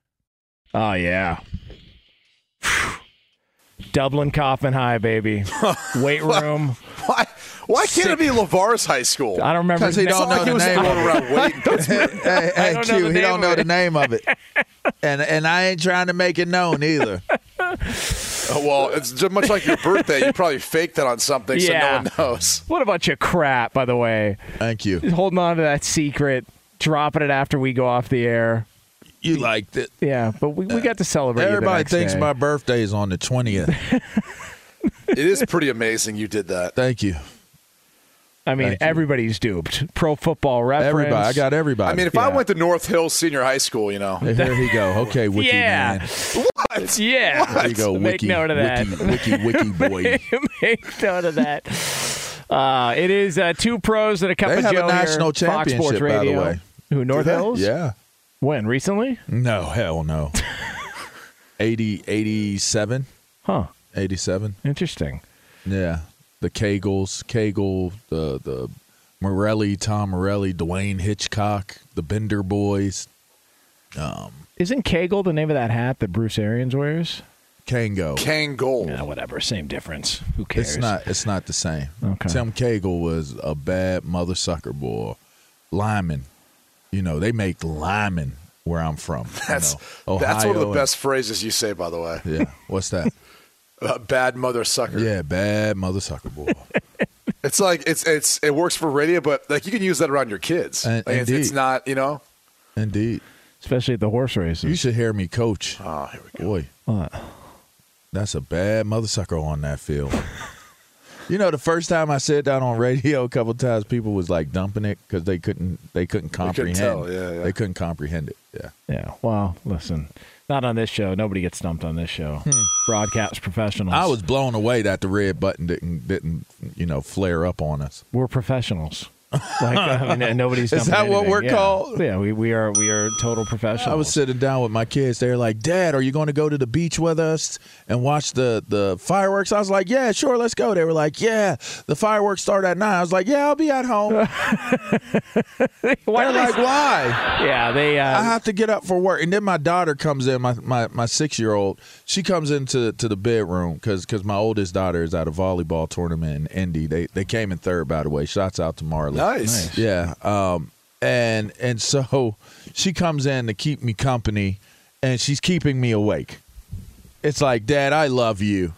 Oh 0.73 0.93
yeah. 0.93 1.39
Dublin 3.93 4.31
Coffman 4.31 4.73
High, 4.73 4.99
baby. 4.99 5.43
Weight 5.97 6.23
room. 6.23 6.77
Why? 7.05 7.25
Why 7.67 7.85
can't 7.87 8.09
it 8.11 8.19
be 8.19 8.31
Lavar's 8.31 8.85
high 8.85 9.03
school? 9.03 9.41
I 9.41 9.53
don't 9.53 9.63
remember. 9.63 9.85
Because 9.85 9.95
he 9.95 10.05
don't 10.05 10.29
name. 10.29 10.45
know 10.45 10.57
the 10.57 10.65
name 10.65 10.81
going 10.81 10.97
of 10.97 11.05
around 11.05 11.23
it. 11.23 11.67
waiting. 11.67 12.19
hey, 12.19 12.51
hey, 12.55 12.73
don't 12.73 12.87
know 12.87 12.97
Q, 12.97 13.09
he 13.09 13.21
don't 13.21 13.41
know 13.41 13.55
the 13.55 13.63
name 13.63 13.95
of 13.95 14.13
it, 14.13 14.25
and 15.03 15.21
and 15.21 15.47
I 15.47 15.67
ain't 15.67 15.81
trying 15.81 16.07
to 16.07 16.13
make 16.13 16.39
it 16.39 16.47
known 16.47 16.83
either. 16.83 17.21
Oh, 18.53 18.67
well, 18.67 18.89
it's 18.89 19.13
just 19.13 19.31
much 19.31 19.47
like 19.47 19.65
your 19.65 19.77
birthday. 19.77 20.25
You 20.25 20.33
probably 20.33 20.59
faked 20.59 20.97
it 20.97 21.05
on 21.07 21.19
something 21.19 21.57
so 21.57 21.71
no 21.71 21.91
one 21.93 22.09
knows. 22.17 22.63
What 22.67 22.81
a 22.81 22.85
bunch 22.85 23.07
of 23.07 23.17
crap, 23.19 23.71
by 23.71 23.85
the 23.85 23.95
way. 23.95 24.35
Thank 24.57 24.83
you. 24.83 24.99
Holding 25.11 25.39
on 25.39 25.55
to 25.55 25.61
that 25.61 25.85
secret, 25.85 26.45
dropping 26.79 27.21
it 27.21 27.29
after 27.29 27.57
we 27.57 27.71
go 27.71 27.87
off 27.87 28.09
the 28.09 28.25
air. 28.27 28.65
You 29.21 29.37
liked 29.37 29.77
it. 29.77 29.89
Yeah, 30.01 30.31
but 30.39 30.49
we, 30.49 30.65
we 30.65 30.81
got 30.81 30.97
to 30.97 31.03
celebrate. 31.03 31.43
you 31.43 31.49
the 31.49 31.55
Everybody 31.57 31.79
next 31.81 31.91
thinks 31.91 32.13
day. 32.13 32.19
my 32.19 32.33
birthday 32.33 32.81
is 32.81 32.93
on 32.93 33.09
the 33.09 33.17
twentieth. 33.17 33.69
It 35.07 35.19
is 35.19 35.43
pretty 35.47 35.69
amazing 35.69 36.15
you 36.15 36.27
did 36.27 36.47
that. 36.47 36.73
Thank 36.73 37.03
you. 37.03 37.15
I 38.47 38.55
mean, 38.55 38.69
Thank 38.69 38.81
you. 38.81 38.87
everybody's 38.87 39.37
duped. 39.39 39.93
Pro 39.93 40.15
Football 40.15 40.63
Reference. 40.63 40.89
Everybody, 40.89 41.27
I 41.27 41.33
got 41.33 41.53
everybody. 41.53 41.91
I 41.91 41.95
mean, 41.95 42.07
if 42.07 42.17
I 42.17 42.29
went 42.29 42.47
to 42.47 42.55
North 42.55 42.87
Hills 42.87 43.13
Senior 43.13 43.43
High 43.43 43.59
School, 43.59 43.91
you 43.91 43.99
know, 43.99 44.17
there 44.21 44.53
you 44.53 44.71
go. 44.73 44.93
Okay, 45.07 45.27
wiki 45.27 45.49
Yeah. 45.49 45.97
man. 45.99 46.07
what? 46.07 46.97
Yeah. 46.97 47.53
There 47.53 47.67
you 47.67 47.75
go. 47.75 47.91
Wiki. 47.91 48.03
Make 48.03 48.11
Wiki, 48.13 48.27
note 48.27 48.49
of 48.51 48.57
that. 48.57 48.87
wiki, 48.87 49.31
wiki, 49.45 49.69
wiki 49.69 49.69
boy. 49.89 50.19
Make 50.63 51.01
note 51.03 51.25
of 51.25 51.35
that. 51.35 51.67
Uh, 52.49 52.95
it 52.97 53.11
is 53.11 53.37
uh, 53.37 53.53
two 53.53 53.77
pros 53.79 54.23
and 54.23 54.31
a 54.31 54.35
cup 54.35 54.49
They 54.49 54.57
of 54.57 54.63
have 54.63 54.71
a 54.71 54.75
Joe 54.75 54.87
here, 54.87 54.95
national 54.95 55.33
Fox 55.33 55.71
Sports 55.73 55.99
championship, 55.99 55.99
by 55.99 56.07
the 56.07 56.19
Radio. 56.25 56.41
way. 56.43 56.59
Who 56.89 57.05
North? 57.05 57.25
Hills? 57.27 57.59
Yeah. 57.59 57.91
When 58.41 58.65
recently? 58.67 59.19
No, 59.27 59.65
hell 59.65 60.03
no. 60.03 60.31
80, 61.59 62.03
87, 62.07 63.05
Huh. 63.43 63.67
87. 63.95 64.55
Interesting. 64.65 65.21
Yeah, 65.65 65.99
the 66.39 66.49
Kegels, 66.49 67.25
Kegel, 67.27 67.93
the 68.09 68.39
the 68.43 68.69
Morelli, 69.21 69.75
Tom 69.75 70.09
Morelli, 70.09 70.53
Dwayne 70.55 70.99
Hitchcock, 71.01 71.77
the 71.93 72.01
Bender 72.01 72.41
Boys, 72.41 73.07
um, 73.95 74.31
Isn't 74.57 74.81
Kegel 74.83 75.21
the 75.21 75.33
name 75.33 75.51
of 75.51 75.53
that 75.53 75.69
hat 75.69 75.99
that 75.99 76.11
Bruce 76.11 76.39
Arians 76.39 76.75
wears? 76.75 77.21
Kango. 77.67 78.17
Kangol. 78.17 78.87
Yeah, 78.87 79.03
whatever. 79.03 79.39
Same 79.39 79.67
difference. 79.67 80.19
Who 80.35 80.45
cares? 80.45 80.69
It's 80.69 80.77
not. 80.77 81.05
It's 81.05 81.25
not 81.27 81.45
the 81.45 81.53
same. 81.53 81.89
Okay. 82.03 82.27
Tim 82.29 82.51
Cagle 82.51 82.99
was 83.01 83.35
a 83.43 83.53
bad 83.53 84.03
mother 84.03 84.33
sucker 84.33 84.73
boy, 84.73 85.13
lineman. 85.69 86.23
You 86.91 87.01
know 87.01 87.19
they 87.19 87.31
make 87.31 87.63
linemen 87.63 88.33
where 88.63 88.81
I'm 88.81 88.95
from. 88.97 89.27
you 89.27 89.41
That's 89.47 89.75
know, 90.07 90.19
that's 90.19 90.45
one 90.45 90.55
of 90.55 90.61
Ohio 90.61 90.73
the 90.73 90.79
best 90.79 90.97
phrases 90.97 91.43
you 91.43 91.51
say, 91.51 91.73
by 91.73 91.89
the 91.89 91.99
way. 91.99 92.21
yeah. 92.25 92.51
What's 92.67 92.89
that? 92.89 93.11
Uh, 93.83 93.97
bad 93.97 94.35
mother 94.35 94.63
sucker. 94.63 94.99
yeah, 94.99 95.23
bad 95.23 95.75
mother 95.75 95.99
sucker 95.99 96.29
boy. 96.29 96.51
It's 97.43 97.59
like 97.59 97.81
it's 97.87 98.03
it's 98.05 98.37
it 98.43 98.53
works 98.53 98.75
for 98.75 98.91
radio, 98.91 99.19
but 99.21 99.49
like 99.49 99.65
you 99.65 99.71
can 99.71 99.81
use 99.81 99.97
that 99.97 100.11
around 100.11 100.29
your 100.29 100.37
kids. 100.37 100.85
And- 100.85 101.03
Like, 101.07 101.15
it's, 101.17 101.31
it's 101.31 101.51
not, 101.51 101.87
you 101.87 101.95
know. 101.95 102.21
Indeed. 102.77 103.21
Especially 103.59 103.95
at 103.95 103.99
the 103.99 104.11
horse 104.11 104.37
races. 104.37 104.65
You 104.69 104.75
should 104.75 104.93
hear 104.93 105.11
me 105.13 105.27
coach. 105.27 105.77
Oh, 105.83 106.05
here 106.11 106.21
we 106.23 106.29
go. 106.39 106.45
Boy, 106.45 106.65
What? 106.85 107.11
that's 108.13 108.35
a 108.35 108.41
bad 108.41 108.85
mother 108.85 109.07
sucker 109.07 109.37
on 109.39 109.61
that 109.61 109.79
field. 109.79 110.13
you 111.31 111.37
know, 111.37 111.49
the 111.49 111.57
first 111.57 111.87
time 111.87 112.11
I 112.11 112.17
said 112.17 112.45
that 112.45 112.61
on 112.61 112.77
radio, 112.77 113.23
a 113.23 113.29
couple 113.29 113.53
times, 113.53 113.85
people 113.85 114.13
was 114.13 114.29
like 114.29 114.51
dumping 114.51 114.83
it 114.83 114.99
because 115.07 115.23
they 115.23 115.39
couldn't 115.39 115.79
they 115.93 116.05
couldn't 116.05 116.29
couldn't 116.29 116.47
comprehend. 116.47 116.75
tell, 116.75 117.11
yeah, 117.11 117.31
yeah. 117.31 117.43
They 117.43 117.53
couldn't 117.53 117.75
comprehend 117.75 118.29
it. 118.29 118.37
Yeah. 118.53 118.69
Yeah. 118.89 119.11
Well, 119.21 119.55
listen. 119.63 120.09
Not 120.49 120.65
on 120.65 120.75
this 120.75 120.89
show. 120.89 121.15
Nobody 121.15 121.39
gets 121.39 121.57
stumped 121.57 121.85
on 121.85 121.95
this 121.95 122.09
show. 122.09 122.43
Broadcast 122.85 123.41
professionals. 123.41 123.93
Hmm. 123.93 124.01
I 124.01 124.05
was 124.07 124.21
blown 124.21 124.53
away 124.53 124.81
that 124.81 124.99
the 124.99 125.07
red 125.07 125.39
button 125.39 125.67
didn't 125.67 126.07
didn't 126.09 126.45
you 126.75 126.85
know 126.85 126.99
flare 126.99 127.45
up 127.45 127.61
on 127.61 127.81
us. 127.81 128.03
We're 128.11 128.27
professionals. 128.27 129.09
Like 129.31 129.41
I 129.77 130.15
mean, 130.17 130.35
nobody's. 130.37 130.73
Is 130.73 130.87
that 130.87 131.07
what 131.07 131.13
anything. 131.19 131.31
we're 131.31 131.43
Yeah. 131.43 131.51
called? 131.51 131.99
Yeah, 131.99 132.17
we, 132.17 132.33
we 132.33 132.51
are 132.53 132.71
we 132.73 132.89
are 132.89 133.09
total 133.21 133.45
professionals. 133.45 133.87
I 133.87 133.95
was 133.95 134.11
sitting 134.11 134.37
down 134.37 134.61
with 134.61 134.71
my 134.71 134.83
kids. 134.85 135.19
They're 135.19 135.37
like, 135.37 135.59
"Dad, 135.59 135.95
are 135.95 136.01
you 136.01 136.11
going 136.11 136.27
to 136.27 136.33
go 136.33 136.49
to 136.49 136.57
the 136.57 136.67
beach 136.67 136.99
with 136.99 137.19
us 137.19 137.57
and 137.87 138.03
watch 138.03 138.33
the 138.33 138.63
the 138.67 138.97
fireworks?" 138.99 139.51
I 139.53 139.59
was 139.59 139.69
like, 139.69 139.89
"Yeah, 139.89 140.11
sure, 140.11 140.37
let's 140.37 140.53
go." 140.53 140.73
They 140.73 140.83
were 140.83 140.91
like, 140.93 141.21
"Yeah, 141.21 141.55
the 141.85 141.95
fireworks 141.95 142.41
start 142.41 142.65
at 142.65 142.77
9. 142.77 142.87
I 142.93 142.99
was 142.99 143.13
like, 143.13 143.27
"Yeah, 143.27 143.47
I'll 143.47 143.55
be 143.55 143.69
at 143.69 143.85
home." 143.85 144.13
Why 146.05 146.25
They're 146.25 146.33
they- 146.33 146.39
like, 146.39 146.57
"Why?" 146.57 147.05
yeah, 147.45 147.71
they. 147.71 147.99
Uh, 147.99 148.19
I 148.19 148.23
have 148.23 148.43
to 148.45 148.53
get 148.53 148.69
up 148.69 148.83
for 148.85 148.99
work, 148.99 149.21
and 149.21 149.31
then 149.31 149.43
my 149.43 149.57
daughter 149.57 149.95
comes 149.95 150.27
in. 150.27 150.41
My 150.41 150.53
my, 150.61 150.87
my 150.91 151.05
six 151.05 151.39
year 151.39 151.53
old, 151.53 151.79
she 152.05 152.21
comes 152.23 152.51
into 152.51 152.91
to 152.93 153.07
the 153.07 153.17
bedroom 153.17 153.75
because 153.75 154.05
because 154.05 154.23
my 154.23 154.35
oldest 154.35 154.73
daughter 154.73 155.03
is 155.03 155.13
at 155.13 155.27
a 155.27 155.31
volleyball 155.31 155.87
tournament 155.87 156.47
in 156.51 156.57
Indy. 156.57 156.87
They 156.87 157.07
they 157.13 157.23
came 157.25 157.51
in 157.51 157.57
third, 157.57 157.87
by 157.87 158.03
the 158.03 158.09
way. 158.09 158.25
Shots 158.25 158.59
out 158.59 158.77
to 158.77 158.83
Marley. 158.83 159.20
Nice. 159.21 159.77
Yeah. 159.77 160.13
Um. 160.21 160.71
And 161.01 161.51
and 161.59 161.81
so 161.81 162.35
she 162.73 162.93
comes 162.93 163.25
in 163.25 163.47
to 163.47 163.53
keep 163.53 163.81
me 163.81 163.93
company, 163.93 164.59
and 165.01 165.19
she's 165.19 165.39
keeping 165.39 165.79
me 165.81 165.91
awake. 165.91 166.37
It's 167.23 167.41
like, 167.41 167.65
Dad, 167.65 167.93
I 167.93 168.07
love 168.07 168.41
you. 168.41 168.73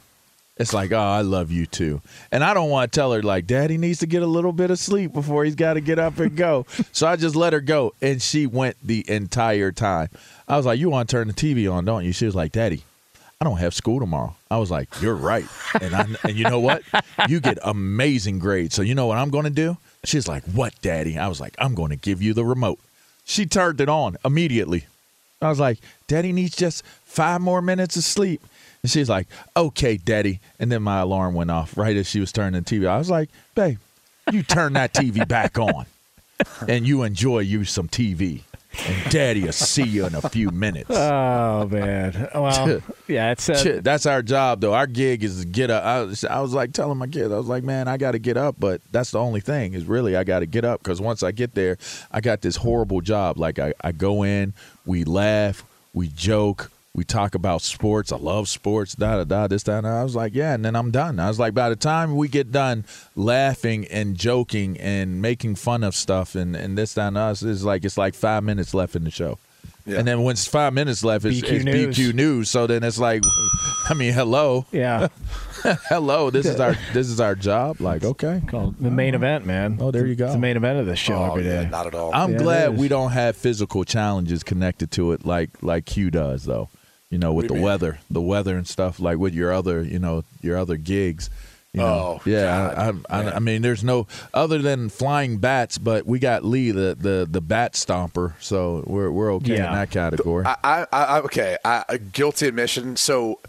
It's 0.58 0.73
like, 0.73 0.91
oh, 0.91 0.97
I 0.99 1.21
love 1.21 1.51
you 1.51 1.65
too. 1.65 2.01
And 2.32 2.43
I 2.43 2.53
don't 2.53 2.69
want 2.69 2.91
to 2.91 2.99
tell 2.99 3.12
her 3.13 3.23
like, 3.23 3.47
Daddy 3.47 3.77
needs 3.77 3.99
to 3.99 4.06
get 4.06 4.21
a 4.21 4.27
little 4.27 4.51
bit 4.51 4.69
of 4.69 4.77
sleep 4.77 5.12
before 5.12 5.45
he's 5.45 5.56
got 5.56 5.73
to 5.73 5.82
get 5.82 5.97
up 5.97 6.19
and 6.19 6.36
go. 6.36 6.65
so 6.91 7.08
I 7.08 7.15
just 7.15 7.36
let 7.36 7.53
her 7.53 7.62
go, 7.62 7.93
and 8.01 8.21
she 8.21 8.45
went 8.45 8.77
the 8.84 9.03
entire 9.10 9.71
time. 9.71 10.10
I 10.47 10.58
was 10.58 10.65
like, 10.65 10.79
you 10.79 10.89
want 10.89 11.10
to 11.10 11.15
turn 11.15 11.27
the 11.27 11.34
TV 11.34 11.71
on, 11.71 11.86
don't 11.86 12.06
you? 12.06 12.12
She 12.13 12.25
was 12.25 12.36
like, 12.36 12.51
Daddy, 12.51 12.84
I 13.41 13.45
don't 13.45 13.58
have 13.58 13.73
school 13.73 13.99
tomorrow. 13.99 14.36
I 14.51 14.58
was 14.58 14.69
like, 14.69 14.89
you're 15.01 15.15
right. 15.15 15.45
And 15.82 15.95
I, 15.95 16.08
and 16.23 16.36
you 16.36 16.43
know 16.43 16.60
what? 16.60 16.84
You 17.27 17.39
get 17.39 17.58
amazing 17.63 18.39
grades. 18.39 18.75
So 18.75 18.84
you 18.84 18.93
know 18.93 19.08
what 19.08 19.17
I'm 19.17 19.32
going 19.32 19.45
to 19.45 19.49
do? 19.49 19.77
She's 20.05 20.27
like, 20.27 20.43
what, 20.43 20.73
Daddy? 20.81 21.17
I 21.17 21.27
was 21.27 21.39
like, 21.39 21.55
I'm 21.57 21.75
going 21.75 21.89
to 21.91 21.95
give 21.95 22.21
you 22.21 22.33
the 22.33 22.43
remote. 22.43 22.79
She 23.25 23.45
turned 23.45 23.79
it 23.79 23.89
on 23.89 24.17
immediately. 24.25 24.85
I 25.41 25.49
was 25.49 25.59
like, 25.59 25.79
Daddy 26.07 26.31
needs 26.31 26.55
just 26.55 26.85
five 26.85 27.41
more 27.41 27.61
minutes 27.61 27.95
of 27.95 28.03
sleep. 28.03 28.41
And 28.81 28.91
she's 28.91 29.09
like, 29.09 29.27
okay, 29.55 29.97
Daddy. 29.97 30.39
And 30.59 30.71
then 30.71 30.83
my 30.83 30.99
alarm 30.99 31.33
went 31.33 31.51
off 31.51 31.77
right 31.77 31.95
as 31.95 32.07
she 32.07 32.19
was 32.19 32.31
turning 32.31 32.61
the 32.61 32.69
TV. 32.69 32.87
I 32.87 32.97
was 32.97 33.09
like, 33.09 33.29
babe, 33.55 33.77
you 34.31 34.43
turn 34.43 34.73
that 34.73 34.93
TV 34.93 35.25
back 35.27 35.57
on 35.57 35.85
and 36.67 36.85
you 36.85 37.03
enjoy 37.03 37.39
you 37.39 37.63
some 37.63 37.87
TV. 37.87 38.41
And 38.86 39.12
Daddy 39.12 39.43
will 39.43 39.51
see 39.51 39.83
you 39.83 40.05
in 40.05 40.15
a 40.15 40.29
few 40.29 40.49
minutes. 40.49 40.89
oh 40.89 41.67
man. 41.67 42.29
Well, 42.33 42.81
yeah, 43.07 43.31
it's. 43.31 43.47
Uh, 43.49 43.79
that's 43.83 44.05
our 44.05 44.21
job, 44.21 44.62
though. 44.62 44.73
Our 44.73 44.88
gig 44.88 45.23
is 45.23 45.41
to 45.41 45.47
get 45.47 45.69
up. 45.69 45.83
I 45.83 46.01
was, 46.01 46.25
I 46.25 46.39
was 46.39 46.53
like 46.53 46.73
telling 46.73 46.97
my 46.97 47.07
kids, 47.07 47.31
I 47.31 47.38
was 47.38 47.47
like, 47.47 47.63
man, 47.63 47.88
I 47.88 47.97
got 47.97 48.12
to 48.12 48.19
get 48.19 48.38
up, 48.38 48.55
but 48.59 48.81
that's 48.91 49.12
the 49.12 49.19
only 49.19 49.41
thing 49.41 49.73
is 49.73 49.86
really 49.86 50.15
I 50.15 50.23
got 50.23 50.39
to 50.39 50.45
get 50.45 50.65
up 50.65 50.81
because 50.81 50.99
once 50.99 51.23
I 51.23 51.31
get 51.31 51.53
there, 51.53 51.77
I 52.12 52.21
got 52.21 52.41
this 52.41 52.55
horrible 52.55 53.01
job. 53.01 53.38
Like 53.38 53.59
I, 53.59 53.73
I 53.81 53.91
go 53.91 54.23
in, 54.23 54.53
we 54.86 55.03
laugh, 55.03 55.63
we 55.93 56.07
joke, 56.07 56.71
we 56.95 57.03
talk 57.03 57.34
about 57.34 57.62
sports. 57.63 58.12
I 58.12 58.17
love 58.17 58.47
sports, 58.47 58.93
da 58.93 59.17
da 59.17 59.23
da, 59.23 59.47
this, 59.47 59.63
that. 59.63 59.79
And 59.79 59.88
I 59.88 60.03
was 60.03 60.15
like, 60.15 60.36
yeah, 60.36 60.53
and 60.53 60.63
then 60.63 60.75
I'm 60.75 60.91
done. 60.91 61.19
I 61.19 61.27
was 61.27 61.39
like, 61.39 61.56
by 61.56 61.69
the 61.69 61.75
time 61.75 62.15
we 62.15 62.27
get 62.27 62.51
done 62.51 62.86
laughing 63.15 63.86
and 63.88 64.15
joking 64.15 64.77
and 64.79 65.19
making 65.21 65.56
fun 65.56 65.84
of 65.84 65.95
stuff 65.95 66.36
and, 66.36 66.56
and 66.56 66.77
this, 66.77 66.93
that, 66.93 67.08
and 67.08 67.17
us, 67.17 67.41
it's 67.41 67.63
like 67.63 67.84
it's 67.84 67.97
like 67.97 68.13
five 68.13 68.43
minutes 68.43 68.73
left 68.75 68.95
in 68.95 69.06
the 69.06 69.12
show. 69.12 69.39
Yeah. 69.86 69.97
And 69.99 70.08
then 70.08 70.21
when 70.23 70.34
it's 70.34 70.47
five 70.47 70.73
minutes 70.73 71.03
left, 71.03 71.25
it's, 71.25 71.41
BQ 71.41 71.51
it's 71.51 71.65
News. 71.65 71.97
BQ 71.97 72.13
News. 72.13 72.49
So 72.49 72.67
then 72.67 72.84
it's 72.84 72.99
like, 72.99 73.21
I 73.89 73.95
mean, 73.95 74.13
hello, 74.13 74.65
yeah. 74.71 75.08
hello. 75.89 76.29
This 76.29 76.45
is 76.45 76.60
our 76.60 76.75
this 76.93 77.10
is 77.10 77.19
our 77.19 77.34
job. 77.34 77.82
Like, 77.82 78.03
okay, 78.03 78.41
Called 78.47 78.77
the 78.79 78.91
main 78.91 79.15
event, 79.15 79.45
man. 79.47 79.79
Oh, 79.82 79.89
there 79.89 80.06
you 80.06 80.15
go. 80.15 80.25
It's 80.25 80.36
the 80.36 80.39
main 80.39 80.58
event 80.58 80.77
of 80.79 80.86
the 80.86 80.95
show 80.95 81.15
Oh, 81.15 81.32
every 81.32 81.45
yeah, 81.45 81.63
not 81.69 81.88
at 81.88 81.95
all. 81.95 82.12
I'm 82.13 82.34
Yeah, 82.34 82.38
glad 82.38 82.77
we 82.77 82.88
don't 82.88 83.12
have 83.12 83.36
physical 83.36 83.84
challenges 83.84 84.43
connected 84.43 84.91
to 84.91 85.12
it 85.13 85.25
like 85.25 85.49
like 85.63 85.86
Q 85.86 86.12
does, 86.12 86.45
though. 86.45 86.69
You 87.13 87.19
know, 87.19 87.32
with 87.32 87.43
What 87.43 87.47
the 87.49 87.54
mean? 87.56 87.63
weather, 87.63 87.99
the 88.10 88.21
weather 88.21 88.58
and 88.58 88.67
stuff, 88.67 88.99
like 88.99 89.19
with 89.19 89.36
your 89.36 89.54
other, 89.54 89.84
you 89.84 89.99
know, 89.99 90.23
your 90.41 90.58
other 90.58 90.78
gigs. 90.78 91.30
You 91.71 91.82
know, 91.82 91.86
Oh, 91.86 92.21
yeah. 92.26 92.73
God. 92.76 93.04
I, 93.10 93.17
I, 93.17 93.23
I, 93.23 93.36
I 93.36 93.39
mean, 93.39 93.62
there's 93.62 93.84
no 93.84 94.08
other 94.34 94.58
than 94.60 94.89
flying 94.89 95.38
bats, 95.38 95.78
but 95.78 96.08
we 96.08 96.17
got 96.17 96.43
Lee, 96.43 96.71
the 96.71 96.95
the 96.99 97.28
the 97.30 97.39
bat 97.41 97.73
stomper, 97.73 98.34
so 98.39 98.84
we're 98.88 99.12
we're 99.12 99.32
okay 99.36 99.58
Yeah. 99.58 99.67
in 99.67 99.73
that 99.73 99.91
category. 99.91 100.43
I, 100.45 100.56
I, 100.63 100.86
I 100.91 101.19
okay. 101.21 101.58
I, 101.63 101.84
a 101.89 101.97
guilty 101.99 102.47
admission. 102.47 102.95
So, 102.95 103.39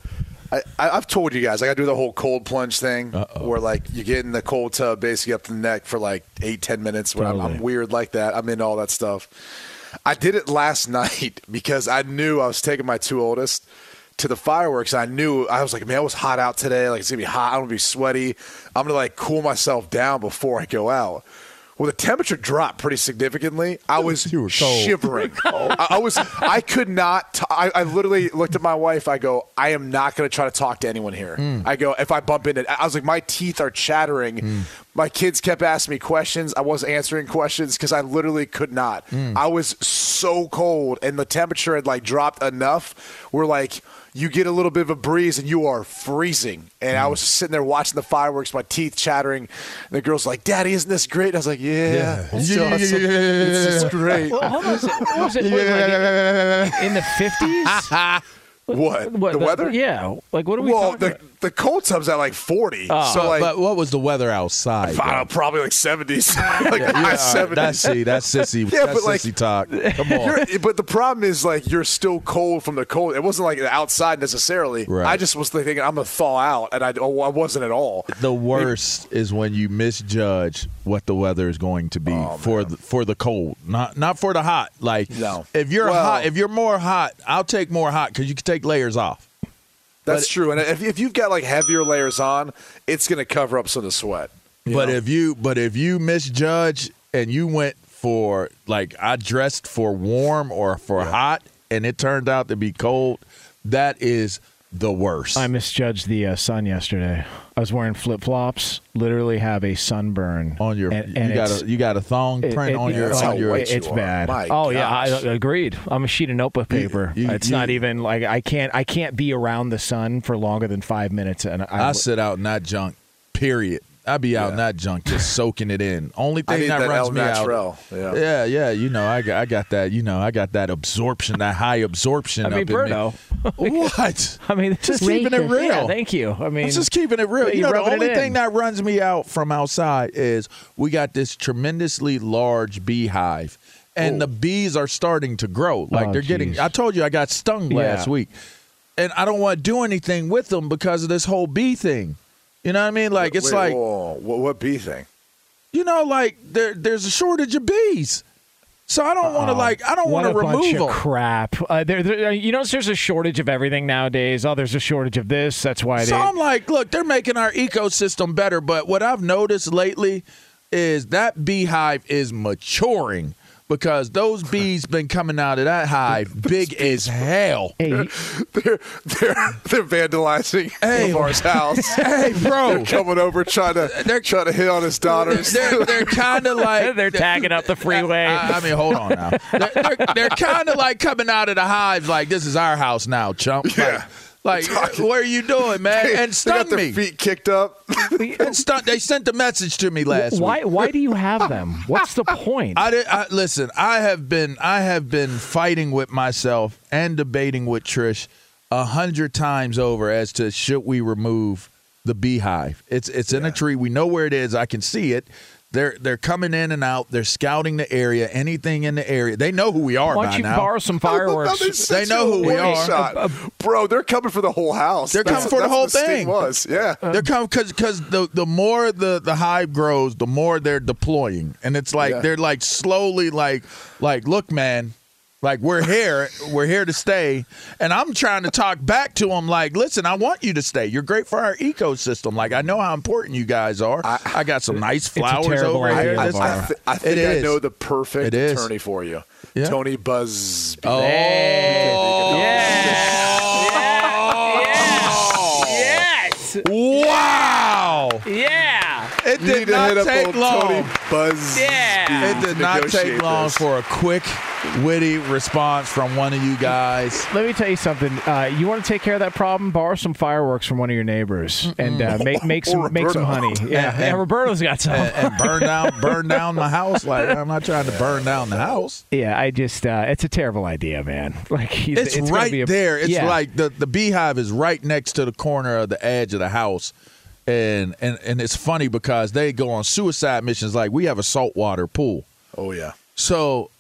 I, 0.53 0.61
I, 0.79 0.91
I've 0.91 1.07
told 1.07 1.33
you 1.35 1.41
guys 1.41 1.63
I 1.63 1.67
got 1.67 1.77
to 1.77 1.83
do 1.83 1.87
the 1.87 1.97
whole 1.97 2.13
cold 2.13 2.45
plunge 2.45 2.79
thing, 2.81 3.15
Uh-oh. 3.15 3.47
where 3.47 3.61
like 3.61 3.83
you 3.95 4.05
get 4.05 4.25
in 4.27 4.33
the 4.33 4.43
cold 4.43 4.73
tub, 4.75 5.01
basically 5.01 5.33
up 5.33 5.43
to 5.45 5.53
the 5.53 5.59
neck 5.59 5.85
for 5.87 5.99
like 5.99 6.25
eight, 6.43 6.61
ten 6.63 6.83
minutes. 6.83 7.15
When 7.17 7.27
I'm, 7.27 7.41
I'm 7.41 7.61
weird 7.61 7.93
like 7.93 8.13
that, 8.13 8.35
I'm 8.37 8.47
into 8.49 8.65
all 8.65 8.77
that 8.77 8.91
stuff. 8.91 9.29
I 10.05 10.15
did 10.15 10.35
it 10.35 10.49
last 10.49 10.89
night 10.89 11.41
because 11.51 11.89
I 11.89 12.03
knew 12.03 12.41
I 12.41 12.47
was 12.47 12.61
taking 12.61 12.87
my 12.87 12.99
two 12.99 13.21
oldest 13.21 13.67
to 14.19 14.29
the 14.29 14.37
fireworks. 14.37 14.95
I 14.95 15.07
knew 15.07 15.47
I 15.47 15.63
was 15.63 15.73
like, 15.73 15.87
man, 15.87 15.99
it 15.99 16.03
was 16.03 16.15
hot 16.15 16.39
out 16.39 16.57
today. 16.57 16.89
Like 16.89 17.01
it's 17.01 17.11
gonna 17.11 17.19
be 17.19 17.25
hot. 17.25 17.53
I'm 17.53 17.61
gonna 17.61 17.71
be 17.71 17.79
sweaty. 17.79 18.37
I'm 18.75 18.85
gonna 18.85 18.95
like 18.95 19.17
cool 19.17 19.43
myself 19.43 19.91
down 19.91 20.21
before 20.21 20.61
I 20.61 20.67
go 20.67 20.91
out. 20.91 21.25
Well, 21.77 21.87
the 21.89 21.93
temperature 21.93 22.37
dropped 22.37 22.79
pretty 22.79 22.97
significantly. 22.97 23.79
I 23.89 23.99
was 23.99 24.33
You 24.33 24.43
were 24.43 24.49
cold. 24.49 24.85
shivering. 24.85 25.33
I, 25.45 25.87
I 25.91 25.99
was. 25.99 26.17
I 26.17 26.61
could 26.61 26.89
not. 26.89 27.35
T- 27.35 27.43
I, 27.51 27.73
I 27.75 27.83
literally 27.83 28.29
looked 28.29 28.55
at 28.55 28.63
my 28.63 28.75
wife. 28.77 29.09
I 29.09 29.19
go. 29.19 29.49
I 29.57 29.71
am 29.71 29.91
not 29.91 30.15
going 30.15 30.29
to 30.31 30.33
try 30.35 30.45
to 30.45 30.53
talk 30.53 30.81
to 30.81 30.89
anyone 30.89 31.13
here. 31.15 31.35
Hmm. 31.37 31.63
I 31.67 31.75
go. 31.75 31.95
If 31.99 32.13
I 32.13 32.21
bump 32.21 32.47
into, 32.47 32.65
I 32.81 32.85
was 32.85 32.95
like, 32.95 33.03
my 33.05 33.21
teeth 33.21 33.61
are 33.61 33.71
chattering. 33.73 34.39
Hmm. 34.39 34.61
My 34.95 35.09
kids 35.09 35.41
kept 35.41 35.63
asking 35.63 35.95
me 35.95 35.99
questions. 35.99 36.55
I 36.57 36.61
wasn't 36.61 36.93
answering 36.93 37.27
questions 37.27 37.77
because 37.77 37.91
I 37.93 38.03
literally 38.03 38.47
could 38.47 38.73
not. 38.73 39.05
Hmm. 39.09 39.33
I 39.37 39.49
was 39.49 39.71
so 39.85 40.49
cold, 40.51 41.01
and 41.03 41.19
the 41.19 41.25
temperature 41.25 41.75
had 41.75 41.87
like 41.87 42.05
dropped 42.05 42.41
enough. 42.41 43.29
We're 43.33 43.47
like 43.47 43.83
you 44.17 44.29
get 44.29 44.47
a 44.47 44.51
little 44.53 44.71
bit 44.71 44.81
of 44.83 44.91
a 44.91 44.95
breeze 44.95 45.39
and 45.41 45.49
you 45.49 45.67
are 45.67 45.83
freezing. 45.83 46.71
And 46.81 46.97
I 46.97 47.09
was 47.09 47.19
just 47.21 47.35
sitting 47.35 47.51
there 47.53 47.65
watching 47.65 47.97
the 47.97 48.03
fireworks, 48.03 48.55
my 48.55 48.63
teeth 48.63 48.95
chattering. 48.97 49.43
And 49.89 49.91
the 49.91 50.01
girl's 50.01 50.25
like, 50.25 50.45
"Daddy, 50.45 50.73
isn't 50.73 50.89
this 50.89 51.07
great?" 51.09 51.29
And 51.29 51.37
I 51.37 51.39
was 51.41 51.47
like, 51.49 51.61
"Yeah, 51.61 51.95
Yeah. 51.95 52.29
it's 52.33 52.51
awesome. 52.57 53.01
It's 53.11 53.81
just 53.83 53.91
great." 53.91 54.31
Well, 54.31 54.49
hold 54.49 54.65
on 54.67 54.75
a 54.75 54.79
second. 54.79 55.07
What 55.07 55.19
was 55.19 55.37
it? 55.37 55.45
What, 55.45 56.73
like, 56.73 56.83
in 56.85 56.95
the 56.95 57.03
fifties? 57.19 57.69
What? 58.67 59.13
What, 59.13 59.33
the, 59.33 59.39
weather? 59.39 59.71
Yeah. 59.71 60.17
Like, 60.33 60.49
what 60.49 60.59
are 60.59 60.63
we 60.63 60.73
Well, 60.73 60.93
talking 60.93 60.99
the 61.01 61.15
about? 61.17 61.41
the 61.41 61.51
cold 61.51 61.85
tub's 61.85 62.09
at 62.09 62.17
like 62.17 62.33
40. 62.33 62.89
Oh. 62.91 63.13
so 63.13 63.21
But, 63.21 63.29
like 63.29 63.41
but 63.43 63.59
what 63.59 63.77
was 63.77 63.91
the 63.91 63.99
weather 63.99 64.31
outside? 64.31 64.99
I 64.99 65.19
know, 65.19 65.25
probably 65.27 65.61
like 65.61 65.71
70s. 65.73 66.35
like 66.71 66.81
Yeah, 66.81 66.93
high 66.93 66.99
all 66.99 67.03
right, 67.05 67.19
70s. 67.19 67.55
That's 67.55 67.79
see, 67.79 68.03
that's 68.05 68.35
sissy. 68.35 68.65
Yeah, 68.73 68.87
that's 68.87 69.01
but, 69.03 69.05
like, 69.07 69.21
sissy 69.21 69.35
talk. 69.35 69.69
Come 69.97 70.13
on. 70.13 70.47
But 70.63 70.77
the 70.79 70.83
problem 70.85 71.25
is 71.25 71.45
like 71.45 71.71
you're 71.71 71.85
still 71.85 72.21
cold 72.21 72.63
from 72.63 72.77
the 72.77 72.87
cold. 72.87 73.15
It 73.17 73.23
wasn't 73.23 73.45
like 73.45 73.59
outside 73.61 74.21
necessarily. 74.21 74.85
Right. 74.87 75.07
I 75.07 75.17
just 75.19 75.37
was 75.37 75.51
thinking 75.51 75.81
I'm 75.81 75.97
gonna 75.97 76.05
thaw 76.07 76.39
out, 76.39 76.71
and 76.73 76.83
I, 76.83 76.95
oh, 77.01 77.21
I 77.21 77.29
wasn't 77.29 77.65
at 77.67 77.71
all. 77.71 78.07
The 78.21 78.33
worst 78.33 79.13
is 79.13 79.33
when 79.33 79.53
you 79.53 79.69
misjudge 79.69 80.69
what 80.85 81.07
the 81.07 81.15
weather 81.15 81.49
is 81.49 81.59
going 81.59 81.89
to 81.91 82.01
be 82.01 82.13
Oh, 82.13 82.37
for 82.39 82.63
the, 82.65 82.77
for 82.77 83.05
the 83.05 83.15
cold, 83.15 83.57
not 83.67 83.97
not 83.97 84.19
for 84.19 84.33
the 84.33 84.43
hot. 84.43 84.71
Like 84.81 85.11
No. 85.11 85.47
if 85.55 85.71
you're 85.73 85.87
Well- 85.91 86.05
hot, 86.05 86.27
if 86.27 86.37
you're 86.37 86.49
more 86.49 86.79
hot, 86.79 87.13
I'll 87.27 87.45
take 87.45 87.71
more 87.71 87.91
hot 87.91 88.09
because 88.11 88.27
you 88.29 88.35
can 88.35 88.45
take 88.45 88.54
layers 88.63 88.97
off. 88.97 89.27
That's 90.05 90.25
But- 90.25 90.31
true. 90.31 90.51
And 90.51 90.61
if, 90.61 90.83
if 90.83 90.99
you've 90.99 91.15
got 91.15 91.31
like 91.31 91.45
heavier 91.45 91.83
layers 91.83 92.21
on, 92.21 92.53
it's 92.87 93.09
gonna 93.09 93.25
cover 93.25 93.57
up 93.59 93.69
some 93.69 93.81
of 93.81 93.85
the 93.85 93.91
sweat. 93.93 94.31
But 94.67 94.89
know? 94.89 94.95
if 94.95 95.09
you 95.09 95.35
but 95.35 95.57
if 95.59 95.77
you 95.77 95.99
misjudge 95.99 96.91
and 97.13 97.31
you 97.31 97.47
went 97.47 97.77
for 97.87 98.51
like 98.67 98.95
I 99.01 99.17
dressed 99.17 99.67
for 99.67 99.93
warm 99.93 100.53
or 100.53 100.77
for 100.77 101.05
hot 101.05 101.43
and 101.71 101.87
it 101.87 101.97
turned 101.97 102.29
out 102.29 102.49
to 102.49 102.57
be 102.57 102.73
cold, 102.73 103.21
that 103.65 104.01
is 104.03 104.41
the 104.75 104.93
worst. 104.93 105.37
I 105.37 105.47
misjudged 105.47 106.09
the 106.09 106.27
uh, 106.27 106.37
sun 106.37 106.67
yesterday. 106.67 107.25
I 107.57 107.61
was 107.61 107.73
wearing 107.73 107.95
flip 107.95 108.23
flops. 108.23 108.81
Literally 108.95 109.39
have 109.39 109.63
a 109.63 109.77
sunburn 109.77 110.57
on 110.61 110.77
your 110.77 110.93
and, 110.93 111.17
you 111.17 111.35
got 111.35 111.63
a 111.63 111.67
you 111.67 111.77
got 111.77 111.97
a 111.97 112.01
thong 112.01 112.43
it- 112.43 112.55
print 112.55 112.73
it- 112.73 112.77
on 112.77 112.93
your 112.93 113.09
that's 113.11 113.23
on 113.23 113.39
your 113.39 113.51
white 113.51 113.71
you 113.71 113.77
it's 113.77 113.89
bad. 113.89 114.29
My 114.29 114.49
oh 114.49 114.71
yeah, 114.71 114.89
I 114.89 115.07
agreed. 115.07 115.79
I'm 115.87 116.03
a 116.05 116.09
sheet 116.09 116.31
of 116.31 116.37
notebook 116.37 116.69
paper. 116.69 117.13
you- 117.15 117.31
it's 117.31 117.49
you- 117.49 117.57
not 117.57 117.71
even 117.71 117.99
like 117.99 118.25
I 118.25 118.41
can't 118.41 118.75
I 118.75 118.83
can't 118.83 119.15
be 119.15 119.33
around 119.33 119.69
the 119.69 119.79
sun 119.79 120.21
for 120.21 120.37
longer 120.37 120.67
than 120.67 120.81
five 120.81 121.13
minutes. 121.13 121.45
And 121.45 121.63
I, 121.63 121.89
I 121.89 121.93
sit 121.93 122.19
out 122.19 122.37
in 122.39 122.43
that 122.43 122.65
junk. 122.65 122.97
Period. 123.33 123.83
I 124.07 124.19
be 124.19 124.37
out 124.37 124.51
in 124.51 124.57
that 124.57 124.77
junk 124.77 125.05
just 125.05 125.33
soaking 125.37 125.71
it 125.71 125.81
in. 125.81 126.13
Only 126.17 126.43
I 126.47 126.53
thing 126.53 126.61
need 126.63 126.71
that, 126.71 126.81
that 126.81 126.89
runs 126.89 127.09
El 127.09 127.13
me 127.13 127.21
Naturel. 127.23 127.79
out. 127.93 127.97
Yeah. 127.97 128.15
yeah, 128.15 128.45
yeah. 128.45 128.71
You 128.71 128.91
know, 128.91 129.07
I 129.07 129.23
got, 129.23 129.41
I 129.41 129.45
got 129.47 129.71
that. 129.71 129.93
You 129.93 130.03
know, 130.03 130.19
I 130.19 130.31
got 130.31 130.53
that 130.53 130.69
absorption, 130.69 131.39
that 131.39 131.55
high 131.57 131.77
absorption. 131.77 132.45
I 132.45 132.51
mean, 132.51 132.55
up 132.55 132.61
in 132.61 132.67
Bruno. 132.75 133.11
me. 133.11 133.71
What? 133.81 134.39
I 134.49 134.55
mean, 134.55 134.77
Just 134.83 135.03
is 135.03 135.09
keeping 135.09 135.33
it 135.33 135.49
real. 135.51 135.65
Yeah, 135.65 135.87
thank 135.87 136.13
you. 136.13 136.33
I 136.33 136.49
mean, 136.51 136.67
I'm 136.67 136.71
just 136.71 136.91
keeping 136.91 137.19
it 137.21 137.29
real. 137.29 137.49
You 137.49 137.57
you 137.57 137.61
know, 137.63 137.73
the 137.73 137.81
only 137.93 138.15
thing 138.15 138.35
that 138.35 138.53
runs 138.53 138.83
me 138.83 139.01
out 139.01 139.27
from 139.27 139.51
outside 139.53 140.11
is 140.15 140.49
we 140.77 140.91
got 140.91 141.13
this 141.15 141.35
tremendously 141.37 142.19
large 142.19 142.85
beehive, 142.85 143.57
and 143.97 144.21
the 144.21 144.27
bees 144.27 144.77
are 144.77 144.87
starting 144.89 145.37
to 145.39 145.49
grow. 145.49 145.89
Like 145.91 146.09
Oh, 146.09 146.13
they're 146.13 146.23
getting. 146.23 146.59
I 146.59 146.69
told 146.69 146.95
you 146.97 147.05
I 147.05 147.09
got 147.11 147.31
stung 147.31 147.69
last 147.71 148.07
Yeah. 148.07 148.13
week, 148.13 148.29
and 148.99 149.13
I 149.13 149.25
don't 149.25 149.41
want 149.41 149.59
to 149.59 149.63
do 149.63 149.83
anything 149.83 150.29
with 150.29 150.49
them 150.49 150.69
because 150.69 151.03
of 151.03 151.09
this 151.09 151.25
whole 151.27 151.47
bee 151.47 151.75
thing. 151.75 152.17
You 152.65 152.73
know 152.73 152.81
what 152.81 152.89
I 152.89 152.91
mean? 152.91 153.13
Like 153.13 153.35
it's 153.35 153.53
Wait, 153.53 153.59
like 153.59 153.75
whoa, 153.75 154.15
what, 154.21 154.39
what 154.39 154.59
bee 154.59 154.79
thing? 154.79 155.07
you 155.73 155.85
know, 155.85 156.03
like 156.05 156.37
there 156.43 156.75
there's 156.75 157.05
a 157.05 157.11
shortage 157.11 157.55
of 157.55 157.67
bees. 157.67 158.25
So 158.87 159.05
I 159.05 159.15
don't 159.15 159.33
want 159.35 159.49
to 159.49 159.55
like 159.55 159.83
I 159.85 159.95
don't 159.95 160.11
want 160.11 160.27
a 160.27 160.31
to 160.31 160.35
bunch 160.35 160.49
remove 160.57 160.81
of 160.81 160.89
them. 160.89 160.97
crap. 160.97 161.57
Uh, 161.71 161.85
there, 161.85 162.03
there, 162.03 162.33
you 162.33 162.53
know, 162.53 162.65
there's 162.65 162.89
a 162.89 162.95
shortage 162.95 163.41
of 163.41 163.49
everything 163.49 163.87
nowadays. 163.87 164.45
Oh, 164.45 164.55
there's 164.55 164.75
a 164.75 164.81
shortage 164.81 165.17
of 165.17 165.29
this. 165.29 165.61
That's 165.63 165.83
why 165.83 165.99
it 165.99 166.03
is 166.03 166.09
So 166.11 166.17
they. 166.17 166.23
I'm 166.23 166.37
like, 166.37 166.69
look, 166.69 166.91
they're 166.91 167.03
making 167.05 167.37
our 167.37 167.51
ecosystem 167.53 168.35
better, 168.35 168.61
but 168.61 168.87
what 168.87 169.03
I've 169.03 169.23
noticed 169.23 169.73
lately 169.73 170.23
is 170.71 171.07
that 171.07 171.45
beehive 171.45 172.05
is 172.11 172.33
maturing 172.33 173.35
because 173.69 174.11
those 174.11 174.43
bees 174.51 174.87
been 174.87 175.09
coming 175.09 175.39
out 175.39 175.59
of 175.59 175.65
that 175.65 175.89
hive 175.89 176.41
big 176.43 176.75
as 176.75 177.07
hell. 177.07 177.75
Hey, 177.79 177.91
They're 177.91 178.05
they're 178.53 178.79
they're 179.65 179.83
vandalizing 179.85 180.71
Hey. 180.83 181.13
Lamar's 181.13 181.41
house. 181.41 181.79
Hey, 181.97 182.33
bro. 182.43 182.75
They're 182.77 182.85
coming 182.85 183.19
over 183.19 183.45
trying 183.45 183.75
to 183.75 183.91
They're- 184.05 184.21
trying 184.21 184.47
to 184.47 184.53
hit 184.53 184.69
on 184.69 184.83
his 184.83 184.99
daughters. 184.99 185.53
They're, 185.55 185.85
they're 185.85 186.05
kind 186.05 186.47
of 186.47 186.57
like 186.59 186.97
they're 186.97 187.11
tagging 187.11 187.53
up 187.53 187.65
the 187.65 187.77
freeway. 187.77 188.25
I, 188.25 188.59
I 188.59 188.61
mean, 188.61 188.75
hold 188.75 188.95
on 188.95 189.11
now. 189.11 189.31
They're, 189.53 189.71
they're, 189.75 190.07
they're 190.15 190.29
kind 190.31 190.69
of 190.69 190.77
like 190.77 190.99
coming 190.99 191.29
out 191.29 191.49
of 191.49 191.55
the 191.57 191.63
hives, 191.65 192.09
like 192.09 192.29
this 192.29 192.47
is 192.47 192.57
our 192.57 192.77
house 192.77 193.07
now, 193.07 193.33
chump. 193.33 193.77
Yeah. 193.77 193.95
Like, 193.97 194.05
like 194.45 194.67
what 194.99 195.19
are 195.19 195.25
you 195.25 195.43
doing, 195.43 195.83
man? 195.83 196.07
And 196.15 196.15
they 196.15 196.27
got 196.27 196.35
stung 196.35 196.69
their 196.69 196.79
me. 196.79 196.93
feet 196.93 197.19
kicked 197.19 197.49
up. 197.49 197.83
And 198.39 198.55
stung, 198.55 198.83
they 198.85 198.99
sent 198.99 199.27
a 199.29 199.33
message 199.33 199.79
to 199.79 199.91
me 199.91 200.05
last 200.05 200.41
why? 200.41 200.59
week. 200.59 200.67
Why 200.67 200.91
do 200.91 200.99
you 200.99 201.13
have 201.15 201.49
them? 201.49 201.83
What's 201.87 202.15
the 202.15 202.25
point? 202.25 202.79
I 202.79 202.91
did. 202.91 203.07
I, 203.07 203.27
listen, 203.31 203.71
I 203.77 204.01
have 204.01 204.29
been 204.29 204.57
I 204.61 204.81
have 204.81 205.11
been 205.11 205.31
fighting 205.31 205.91
with 205.91 206.11
myself 206.11 206.79
and 206.93 207.17
debating 207.17 207.67
with 207.67 207.85
Trish 207.85 208.29
a 208.71 208.85
hundred 208.85 209.35
times 209.35 209.79
over 209.79 210.11
as 210.11 210.33
to 210.35 210.51
should 210.51 210.85
we 210.85 211.01
remove 211.01 211.71
the 212.05 212.15
beehive. 212.15 212.83
It's 212.89 213.09
it's 213.09 213.33
in 213.33 213.45
a 213.45 213.53
tree. 213.53 213.77
We 213.77 213.89
know 213.89 214.07
where 214.07 214.27
it 214.27 214.33
is. 214.33 214.55
I 214.55 214.67
can 214.67 214.81
see 214.81 215.13
it. 215.13 215.29
They're 215.75 215.97
they're 216.01 216.17
coming 216.17 216.55
in 216.55 216.73
and 216.73 216.83
out. 216.83 217.11
They're 217.11 217.25
scouting 217.25 217.77
the 217.77 217.93
area. 217.93 218.29
Anything 218.29 218.85
in 218.85 218.95
the 218.95 219.09
area. 219.11 219.37
They 219.37 219.53
know 219.53 219.73
who 219.73 219.81
we 219.81 219.97
are 219.97 220.17
Why 220.17 220.25
by 220.27 220.31
don't 220.31 220.39
you 220.39 220.43
now. 220.45 220.57
borrow 220.57 220.79
some 220.79 220.99
fireworks? 221.01 221.59
they 221.59 221.73
sent 221.73 222.09
They 222.09 222.15
know 222.15 222.31
who 222.33 222.47
we 222.47 222.55
are. 222.55 222.87
shot. 222.87 223.31
Bro, 223.59 223.89
they're 223.89 224.03
coming 224.05 224.31
for 224.31 224.41
the 224.41 224.53
whole 224.53 224.73
house. 224.73 225.13
They're 225.13 225.25
That's- 225.25 225.45
coming 225.45 225.51
for 225.51 225.63
the 225.63 225.69
whole 225.69 225.83
what 225.83 225.91
sting 225.91 226.07
thing. 226.07 226.29
Was 226.29 226.67
yeah. 226.71 226.95
Uh, 227.03 227.13
they're 227.13 227.23
coming 227.23 227.49
because 227.49 227.73
because 227.73 228.01
the 228.09 228.29
the 228.33 228.47
more 228.47 228.93
the 228.93 229.21
the 229.23 229.35
hive 229.35 229.73
grows, 229.73 230.15
the 230.17 230.27
more 230.27 230.61
they're 230.61 230.81
deploying, 230.81 231.57
and 231.63 231.77
it's 231.77 231.95
like 231.95 232.13
Yeah. 232.13 232.21
they're 232.21 232.37
like 232.37 232.63
slowly 232.63 233.31
like 233.31 233.65
like 234.01 234.27
look, 234.29 234.51
man, 234.53 234.95
like 235.45 235.61
we're 235.61 235.85
here, 235.85 236.29
we're 236.51 236.67
here 236.67 236.85
to 236.85 236.93
stay, 236.93 237.45
and 237.79 237.93
I'm 237.93 238.13
trying 238.15 238.43
to 238.45 238.51
talk 238.51 238.79
back 238.81 239.15
to 239.17 239.27
them 239.29 239.47
like, 239.47 239.77
listen, 239.77 240.07
I 240.07 240.15
want 240.15 240.43
you 240.43 240.55
to 240.55 240.63
stay. 240.63 240.87
You're 240.87 241.03
great 241.03 241.27
for 241.29 241.39
our 241.39 241.55
ecosystem. 241.59 242.33
Like 242.35 242.53
I 242.53 242.63
know 242.63 242.81
how 242.81 242.95
important 242.95 243.37
you 243.37 243.45
guys 243.45 243.81
are. 243.81 244.01
I, 244.05 244.43
got 244.45 244.63
some 244.63 244.81
nice 244.81 245.07
a 245.07 245.11
flowers 245.11 245.47
terrible 245.47 245.77
over 245.85 245.89
here. 246.03 246.19
I, 246.19 246.29
I, 246.29 246.67
th- 246.67 246.81
I 246.87 246.97
think 246.97 247.17
It 247.19 247.27
I 247.29 247.33
is. 247.35 247.43
know 247.45 247.59
the 247.59 247.71
perfect 247.71 248.27
It 248.29 248.35
is. 248.35 248.53
attorney 248.53 248.79
for 248.79 249.05
you. 249.05 249.23
Yeah. 249.55 249.69
Tony 249.69 249.97
Buzz. 249.97 250.77
Oh. 250.83 251.01
yeah, 251.01 252.37
yes, 255.69 256.57
Yes. 256.57 256.63
Wow! 256.67 258.21
Yeah. 258.27 258.54
It 259.45 259.53
need 259.53 259.59
did 259.61 259.67
to 259.67 259.73
not 259.73 259.97
hit 259.97 260.05
take 260.07 260.27
old 260.27 260.37
long. 260.37 260.61
Tony 260.69 260.89
Buzz. 261.11 261.61
Yeah. 261.61 262.39
It 262.39 262.45
did 262.47 262.59
not 262.59 262.89
take 262.89 263.23
long 263.23 263.49
for 263.51 263.79
a 263.79 263.83
quick, 263.83 264.23
witty 264.83 265.19
response 265.19 265.89
from 265.89 266.17
one 266.17 266.33
of 266.33 266.43
you 266.43 266.57
guys. 266.57 267.25
Let 267.35 267.47
me 267.47 267.53
tell 267.53 267.69
you 267.69 267.77
something. 267.77 268.13
Uh, 268.27 268.51
you 268.59 268.67
want 268.67 268.85
to 268.85 268.89
take 268.89 269.03
care 269.03 269.15
of 269.15 269.21
that 269.21 269.35
problem? 269.35 269.71
Borrow 269.71 269.95
some 269.95 270.15
fireworks 270.15 270.67
from 270.67 270.79
one 270.79 270.91
of 270.91 270.95
your 270.95 271.05
neighbors 271.05 271.73
and 271.79 272.01
uh, 272.03 272.19
make 272.23 272.45
make 272.45 272.65
some 272.67 272.93
make 272.93 273.09
some 273.11 273.25
honey. 273.25 273.53
Yeah, 273.61 273.63
And- 273.63 273.71
yeah. 273.71 273.95
and- 274.11 274.19
Roberto's 274.19 274.61
got 274.63 274.81
some. 274.81 274.95
and, 274.95 275.15
and 275.15 275.39
burn 275.39 275.61
down 275.63 276.01
burn 276.01 276.29
down 276.29 276.57
the 276.57 276.69
house. 276.69 277.05
Like 277.05 277.29
I'm 277.29 277.49
not 277.49 277.65
trying 277.65 277.85
to 277.87 277.93
burn 277.99 278.25
down 278.25 278.51
the 278.51 278.57
house. 278.57 279.05
yeah, 279.11 279.39
I 279.39 279.51
just 279.51 279.87
uh, 279.87 280.05
it's 280.09 280.25
a 280.25 280.29
terrible 280.29 280.65
idea, 280.65 281.03
man. 281.05 281.35
Like 281.51 281.71
he's, 281.71 281.99
It's, 281.99 282.17
gonna 282.17 282.33
right 282.33 282.51
be 282.53 282.63
a- 282.63 282.67
there. 282.67 282.99
It's 282.99 283.09
yeah. 283.09 283.27
like 283.29 283.55
the 283.57 283.69
the 283.71 283.87
beehive 283.87 284.39
is 284.39 284.51
right 284.51 284.83
next 284.83 285.13
to 285.15 285.25
the 285.25 285.33
corner 285.33 285.77
of 285.79 285.89
the 285.89 286.05
edge 286.05 286.33
of 286.35 286.41
the 286.41 286.49
house. 286.49 286.93
And, 287.47 287.95
and 288.01 288.19
and 288.25 288.41
it's 288.41 288.57
funny 288.57 288.89
because 288.89 289.33
they 289.33 289.53
go 289.53 289.71
on 289.71 289.85
suicide 289.85 290.45
missions 290.45 290.75
like 290.75 290.91
we 290.93 291.05
have 291.05 291.19
a 291.19 291.23
saltwater 291.23 291.87
pool. 291.87 292.25
Oh 292.57 292.73
yeah. 292.73 292.93
So 293.17 293.71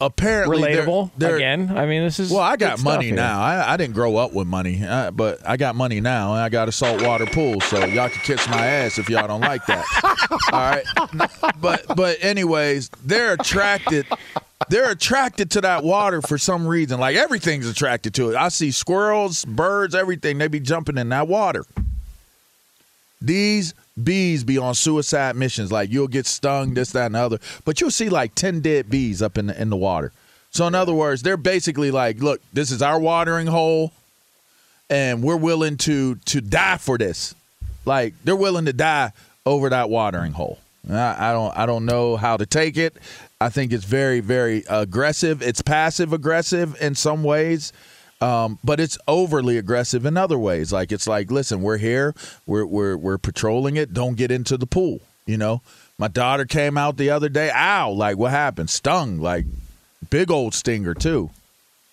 apparently 0.00 0.62
they're- 0.62 0.84
relatable 0.86 1.10
they're- 1.18 1.36
again. 1.36 1.76
I 1.76 1.86
mean, 1.86 2.04
this 2.04 2.20
is 2.20 2.30
Well, 2.30 2.42
I 2.42 2.56
got 2.56 2.80
money 2.82 3.10
now. 3.10 3.40
I, 3.40 3.72
I 3.72 3.76
didn't 3.76 3.94
grow 3.94 4.16
up 4.16 4.32
with 4.32 4.46
money, 4.46 4.84
uh, 4.84 5.10
but 5.10 5.40
I 5.44 5.56
got 5.56 5.74
money 5.74 6.00
now, 6.00 6.34
and 6.34 6.40
I 6.42 6.48
got 6.48 6.68
a 6.68 6.72
saltwater 6.72 7.26
pool, 7.26 7.60
so 7.60 7.84
y'all 7.86 8.08
can 8.08 8.20
kiss 8.22 8.48
my 8.48 8.64
ass 8.64 8.98
if 8.98 9.10
y'all 9.10 9.26
don't 9.26 9.40
like 9.40 9.66
that. 9.66 9.84
All 10.52 10.60
right, 10.60 10.84
but 11.60 11.84
but 11.96 12.18
anyways, 12.22 12.88
they're 13.04 13.32
attracted. 13.32 14.06
They're 14.68 14.90
attracted 14.90 15.50
to 15.52 15.60
that 15.62 15.82
water 15.82 16.20
for 16.22 16.38
some 16.38 16.66
reason. 16.68 17.00
Like 17.00 17.16
everything's 17.16 17.66
attracted 17.66 18.14
to 18.14 18.30
it. 18.30 18.36
I 18.36 18.48
see 18.50 18.70
squirrels, 18.70 19.44
birds, 19.44 19.94
everything. 19.94 20.38
They 20.38 20.46
be 20.48 20.60
jumping 20.60 20.98
in 20.98 21.08
that 21.08 21.26
water. 21.26 21.64
These 23.20 23.74
bees 24.02 24.44
be 24.44 24.58
on 24.58 24.74
suicide 24.74 25.36
missions. 25.36 25.72
Like 25.72 25.90
you'll 25.90 26.08
get 26.08 26.26
stung, 26.26 26.74
this, 26.74 26.92
that, 26.92 27.06
and 27.06 27.14
the 27.14 27.20
other. 27.20 27.38
But 27.64 27.80
you'll 27.80 27.90
see 27.90 28.08
like 28.08 28.34
ten 28.34 28.60
dead 28.60 28.90
bees 28.90 29.22
up 29.22 29.38
in 29.38 29.46
the 29.46 29.60
in 29.60 29.70
the 29.70 29.76
water. 29.76 30.12
So 30.50 30.66
in 30.66 30.74
other 30.74 30.94
words, 30.94 31.22
they're 31.22 31.36
basically 31.36 31.90
like, 31.90 32.20
look, 32.20 32.40
this 32.52 32.70
is 32.70 32.80
our 32.80 32.98
watering 32.98 33.46
hole, 33.46 33.92
and 34.88 35.22
we're 35.22 35.36
willing 35.36 35.76
to 35.78 36.16
to 36.16 36.40
die 36.40 36.78
for 36.78 36.96
this. 36.96 37.34
Like 37.84 38.14
they're 38.24 38.36
willing 38.36 38.66
to 38.66 38.72
die 38.72 39.12
over 39.46 39.68
that 39.70 39.90
watering 39.90 40.32
hole. 40.32 40.58
I, 40.88 41.30
I 41.30 41.32
don't 41.32 41.56
I 41.56 41.66
don't 41.66 41.84
know 41.84 42.16
how 42.16 42.36
to 42.36 42.46
take 42.46 42.76
it. 42.76 42.96
I 43.40 43.48
think 43.50 43.72
it's 43.72 43.84
very 43.84 44.20
very 44.20 44.64
aggressive. 44.68 45.42
It's 45.42 45.62
passive 45.62 46.12
aggressive 46.12 46.80
in 46.80 46.94
some 46.94 47.22
ways. 47.24 47.72
Um, 48.20 48.58
but 48.64 48.80
it's 48.80 48.98
overly 49.06 49.58
aggressive 49.58 50.04
in 50.04 50.16
other 50.16 50.38
ways. 50.38 50.72
Like 50.72 50.90
it's 50.90 51.06
like, 51.06 51.30
listen, 51.30 51.62
we're 51.62 51.76
here, 51.78 52.14
we're 52.46 52.66
we're 52.66 52.96
we're 52.96 53.18
patrolling 53.18 53.76
it. 53.76 53.92
Don't 53.94 54.16
get 54.16 54.30
into 54.30 54.56
the 54.56 54.66
pool. 54.66 55.00
You 55.26 55.36
know, 55.36 55.62
my 55.98 56.08
daughter 56.08 56.44
came 56.44 56.76
out 56.78 56.96
the 56.96 57.10
other 57.10 57.28
day. 57.28 57.50
Ow! 57.54 57.90
Like 57.92 58.16
what 58.16 58.30
happened? 58.32 58.70
Stung. 58.70 59.20
Like 59.20 59.46
big 60.10 60.30
old 60.30 60.54
stinger 60.54 60.94
too. 60.94 61.30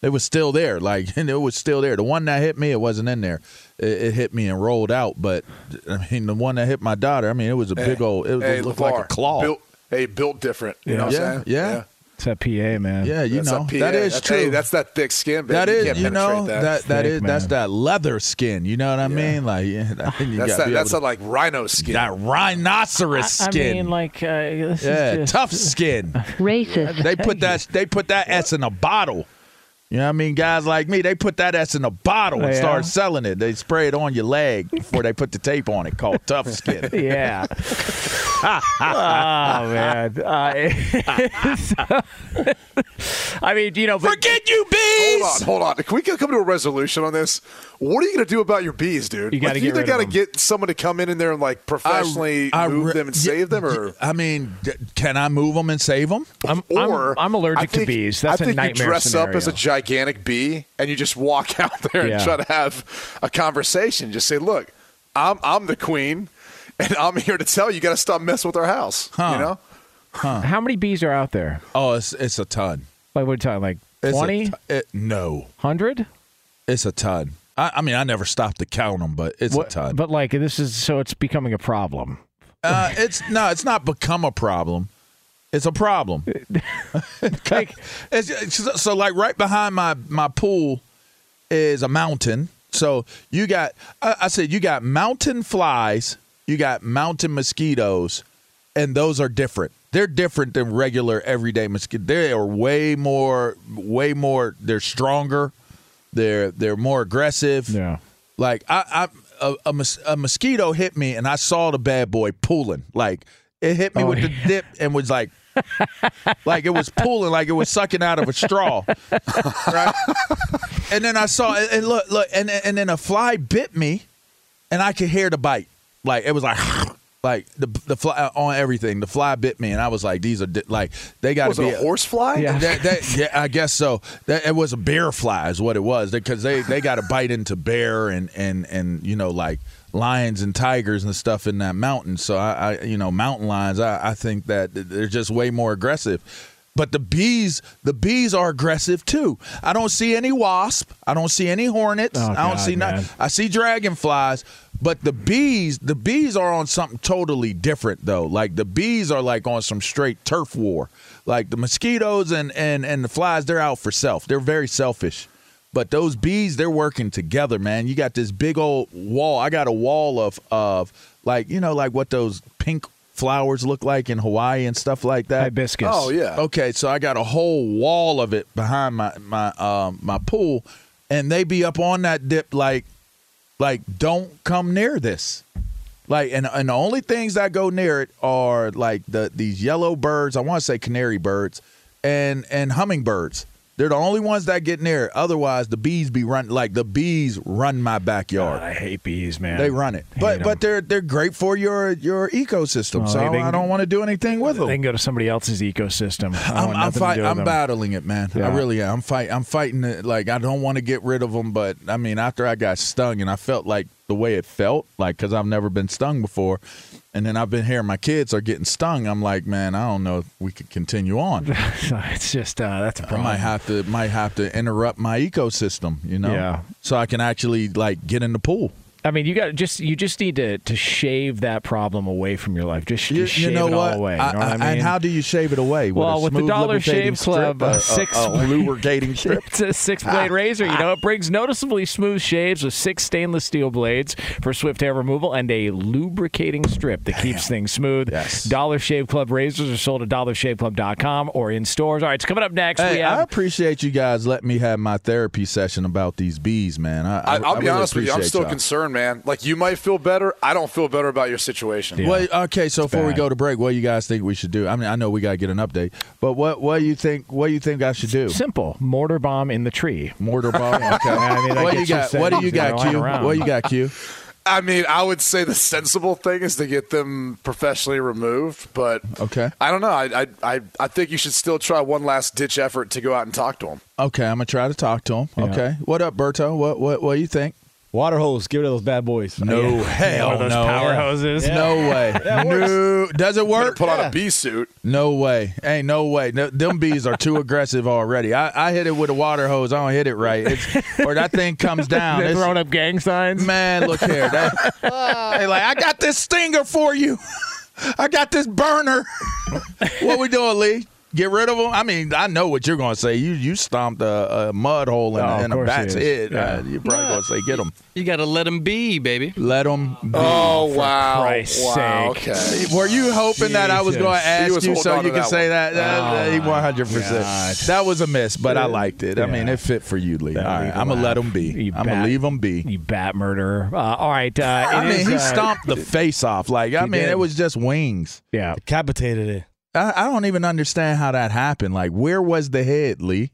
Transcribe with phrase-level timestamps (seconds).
[0.01, 1.95] It was still there, like and it was still there.
[1.95, 3.41] The one that hit me, it wasn't in there.
[3.77, 5.43] It, it hit me and rolled out, but
[5.89, 8.25] I mean, the one that hit my daughter, I mean, it was a big old.
[8.25, 9.41] It, hey, it looked LeVar, like a claw.
[9.41, 10.77] Built, hey, built different.
[10.85, 10.97] You Yeah.
[10.97, 11.43] know what yeah, I'm saying?
[11.47, 11.83] yeah,
[12.15, 13.05] It's that PA, man.
[13.05, 13.23] yeah.
[13.23, 13.77] You That's know PA.
[13.79, 14.37] that is that's, true.
[14.37, 15.53] Hey, that's that thick skin, baby.
[15.53, 18.63] that you you know, penetrate that that Thick, is that's that leather skin.
[18.63, 19.43] You know what I mean?
[19.43, 20.57] Like, yeah, That's gotta that.
[20.69, 21.93] That's able that like rhino skin.
[21.93, 23.75] that rhinoceros I skin.
[23.77, 26.11] mean, like, uh, this yeah, is just, tough skin.
[26.39, 27.03] Racist.
[27.03, 29.25] They put that they put that S in a bottle.
[29.91, 30.33] You know what I mean?
[30.35, 32.59] Guys like me, they put that S in a bottle and Yeah.
[32.59, 33.37] start selling it.
[33.39, 36.47] They spray it on your leg before they put the tape on it called tough
[36.47, 36.89] skin.
[36.93, 37.45] Yeah.
[38.43, 38.61] oh
[39.73, 40.21] man.
[40.21, 40.69] Uh,
[43.41, 45.21] I mean, you know, but Forget you bees.
[45.21, 45.75] Hold on, hold on.
[45.83, 47.39] Can we come to a resolution on this?
[47.79, 49.33] What are you going to do about your bees, dude?
[49.33, 51.41] You gotta like, get either got to get someone to come in in there and
[51.41, 55.17] like professionally I move re- them and yeah, save them, or I mean, d- can
[55.17, 56.25] I move them and save them?
[56.47, 58.21] I'm, or I'm, I'm allergic think- to bees.
[58.21, 59.29] That's I a think nightmare you dress scenario.
[59.31, 62.15] up as a gigantic bee and you just walk out there Yeah.
[62.15, 64.11] and try to have a conversation.
[64.11, 64.71] Just say, "Look,
[65.15, 66.29] I'm I'm the queen,
[66.79, 69.31] and I'm here to tell you, you got to stop messing with our house." Huh.
[69.33, 69.59] You know?
[70.13, 71.61] How many bees are out there?
[71.73, 72.85] Oh, it's it's a ton.
[73.13, 73.61] Like, what are you talking?
[73.61, 74.49] Like 20?
[74.69, 76.05] t- no, 100?
[76.67, 77.31] it's a ton.
[77.57, 79.95] I, I mean, I never stopped to count them, but it's a ton.
[79.95, 82.17] But like, this is so it's becoming a problem.
[82.63, 84.89] Uh, it's no, it's not become a problem.
[85.53, 86.23] It's a problem.
[87.51, 87.71] Like,
[88.11, 90.81] It's, it's- so like right behind my my pool
[91.51, 92.49] is a mountain.
[92.71, 93.71] So you got
[94.01, 96.17] I, I said you got mountain flies,
[96.47, 98.23] you got mountain mosquitoes,
[98.75, 99.71] and those are different.
[99.91, 102.03] They're different than regular everyday mosquito.
[102.03, 105.51] They are way more way more they're stronger.
[106.13, 107.69] They're they're more aggressive.
[107.69, 107.97] yeah.
[108.37, 108.83] Like I,
[109.41, 112.83] I a, a, mos- a mosquito hit me and I saw the bad boy pulling.
[112.93, 113.25] Like
[113.61, 115.29] it hit me Oh, with the dip and was like
[116.45, 118.83] like it was pulling like it was sucking out of a straw.
[119.67, 119.93] right?
[120.91, 124.03] And then I saw and and look look and and then a fly bit me
[124.69, 125.69] and I could hear the bite.
[126.05, 126.57] Like it was like
[127.23, 128.99] like the the fly uh, on everything.
[128.99, 130.91] The fly bit me and I was like these are di- like
[131.21, 132.35] they got to be it a horse fly?
[132.35, 132.57] Yeah.
[132.59, 134.01] that, that, yeah, I guess so.
[134.27, 137.01] That, it was a bear fly, is what it was, because they, they got to
[137.09, 139.59] bite into bear and, and, and you know like
[139.91, 142.17] lions and tigers and stuff in that mountain.
[142.17, 145.73] So I, I you know mountain lions, I, I think that they're just way more
[145.73, 146.21] aggressive.
[146.77, 149.39] But the bees, the bees are aggressive too.
[149.63, 150.91] I don't see any wasp.
[151.07, 152.19] I don't see any hornets.
[152.19, 152.95] Oh, I don't God, see man.
[152.95, 153.15] nothing.
[153.17, 154.43] I see dragonflies,
[154.81, 158.25] but the bees, the bees are on something totally different though.
[158.25, 160.89] Like the bees are like on some straight turf war.
[161.25, 164.25] Like the mosquitoes and and and the flies, they're out for self.
[164.27, 165.27] They're very selfish.
[165.73, 167.87] But those bees, they're working together, man.
[167.87, 169.39] You got this big old wall.
[169.39, 173.83] I got a wall of of like you know like what those pink flowers look
[173.83, 175.43] like in Hawaii and stuff like that.
[175.43, 175.87] Hibiscus.
[175.91, 176.35] Oh yeah.
[176.37, 180.63] Okay, so I got a whole wall of it behind my my um my pool,
[181.09, 182.85] and they be up on that dip like
[183.59, 185.43] like don't come near this.
[186.07, 189.95] Like and and the only things that go near it are like the these yellow
[189.95, 190.35] birds.
[190.35, 191.61] I want to say canary birds,
[192.03, 193.45] and and hummingbirds.
[193.77, 195.11] They're the only ones that get near it.
[195.15, 198.61] Otherwise, the bees be run like the bees run my backyard.
[198.61, 199.57] God, I hate bees, man.
[199.57, 203.03] They run it, but but they're they're great for your your ecosystem.
[203.03, 204.67] Oh, so they- they I don't can- want to do anything with them.
[204.67, 206.33] They can go to somebody else's ecosystem.
[206.49, 208.29] I'm, I'm, fight, I'm battling it, man.
[208.33, 208.93] I really am.
[208.95, 209.29] I'm fight.
[209.29, 210.05] I'm fighting it.
[210.05, 212.77] Like I don't want to get rid of them, but I mean, after I got
[212.77, 216.21] stung and I felt like the way it felt, like because I've never been stung
[216.21, 216.59] before,
[217.13, 219.07] and then I've been hearing my kids are getting stung.
[219.07, 221.45] I'm like, man, I don't know if we could continue on.
[222.13, 223.21] It's just uh, that's a problem.
[223.21, 226.61] I might have to might have to interrupt my ecosystem, you know, Yeah.
[226.81, 228.71] so I can actually like get in the pool.
[229.05, 232.55] I mean, you got just you just need to to shave that problem away from
[232.55, 232.85] your life.
[232.85, 233.93] Just, You, just you shave know it what?
[233.93, 234.15] all away.
[234.15, 234.61] You I- what I I- mean?
[234.63, 235.91] And how do you shave it away?
[235.91, 237.61] Well, a with the Dollar Shave Club, strip?
[237.61, 239.45] uh, A- a- six- a lubricating strip.
[239.47, 240.65] It's a six blade razor.
[240.65, 244.93] You know, it brings noticeably smooth shaves with six stainless steel blades for swift hair
[244.93, 248.09] removal and a lubricating strip that keeps things smooth.
[248.11, 248.43] Yes.
[248.45, 252.01] Dollar Shave Club razors are sold at dollarshaveclub.com or in stores.
[252.03, 252.81] All right, it's coming up next.
[252.81, 256.79] we Hey, I appreciate you guys letting me have my therapy session about these bees,
[256.79, 257.05] man.
[257.05, 258.13] I, I, I, I'll I be really honest with you.
[258.13, 258.49] I'm still y'all.
[258.49, 259.21] concerned, man.
[259.25, 260.33] Like you might feel better.
[260.41, 261.99] I don't feel better about your situation.
[261.99, 262.09] Yeah.
[262.09, 264.49] Well, okay, so before we go to break, what do you guys think we should
[264.51, 264.67] do?
[264.67, 266.95] I mean, I know we got to get an update, but what what do you
[266.95, 267.31] think?
[267.31, 268.29] What do you think I should do?
[268.29, 270.13] simple mortar bomb in the tree.
[270.17, 270.81] Mortar bomb.
[270.95, 271.09] Okay.
[271.09, 272.13] I mean, that what do you got?
[272.13, 273.25] What do you settings, you know, got, Q?
[273.25, 273.89] What do you got, Q?
[274.47, 279.01] I mean, I would say the sensible thing is to get them professionally removed, but
[279.19, 279.49] Okay.
[279.59, 279.89] I don't know.
[279.89, 283.13] I I I, I think you should still try one last ditch effort to go
[283.15, 283.81] out and talk to them.
[283.97, 285.29] Okay, I'm gonna try to talk to them.
[285.35, 285.43] Yeah.
[285.45, 285.77] Okay.
[285.85, 286.55] What up, Berto?
[286.55, 287.55] What what what do you think?
[287.95, 288.47] Water hose.
[288.47, 289.39] Get rid of those bad boys.
[289.39, 290.65] No hell One of those no.
[290.65, 291.01] power Yeah.
[291.01, 291.47] hoses.
[291.47, 292.11] No way.
[292.25, 292.69] Yeah, it works.
[292.69, 293.07] no.
[293.17, 293.77] Does it work?
[293.77, 294.69] put on a bee suit.
[294.83, 295.53] No way.
[295.63, 296.31] Ain't no way.
[296.31, 298.33] No, them bees are too aggressive already.
[298.33, 299.71] I, I hit it with a water hose.
[299.73, 300.45] I don't hit it right.
[300.45, 302.19] It's, or that thing comes down.
[302.19, 303.45] They're It's- throwing up gang signs.
[303.45, 304.29] Man, look here.
[304.29, 304.53] That,
[305.39, 307.17] they like, I got this stinger for you.
[307.97, 309.05] I got this burner.
[310.01, 310.87] what we doing, Lee?
[311.15, 311.71] Get rid of them?
[311.71, 313.15] I mean, I know what you're going to say.
[313.15, 315.93] You you stomped a, a mud hole in, Oh, a- of in a course bat's
[315.93, 316.31] head.
[316.33, 316.39] Yeah.
[316.57, 317.71] Uh, you're probably going to say, get them.
[317.95, 319.33] You got to let them be, baby.
[319.37, 320.11] Let them be.
[320.13, 321.21] Oh wow!
[321.21, 322.13] Christ's wow.
[322.13, 322.27] sake.
[322.27, 322.65] Okay.
[322.75, 325.43] Were you hoping that I was going to ask you so you to can say
[325.43, 325.49] one.
[325.49, 325.73] that?
[325.73, 327.09] That- Oh, 100%.
[327.21, 327.55] God.
[327.67, 329.17] That was a miss, but I liked it.
[329.19, 330.35] I mean, it fit for you, Lee.
[330.35, 331.23] All That'll I'm going to let out.
[331.23, 331.43] them be.
[331.65, 332.61] You I'm gonna leave them be.
[332.61, 333.69] You bat murderer.
[333.71, 334.37] Uh, all right.
[334.37, 336.49] Uh, I it mean, is, he uh, stomped the face off.
[336.49, 337.09] Like, I mean, did.
[337.11, 338.21] it was just wings.
[338.31, 338.55] Yeah.
[338.55, 339.43] Decapitated it.
[339.75, 341.73] I, I don't even understand how that happened.
[341.73, 343.31] Like, where was the head, Lee?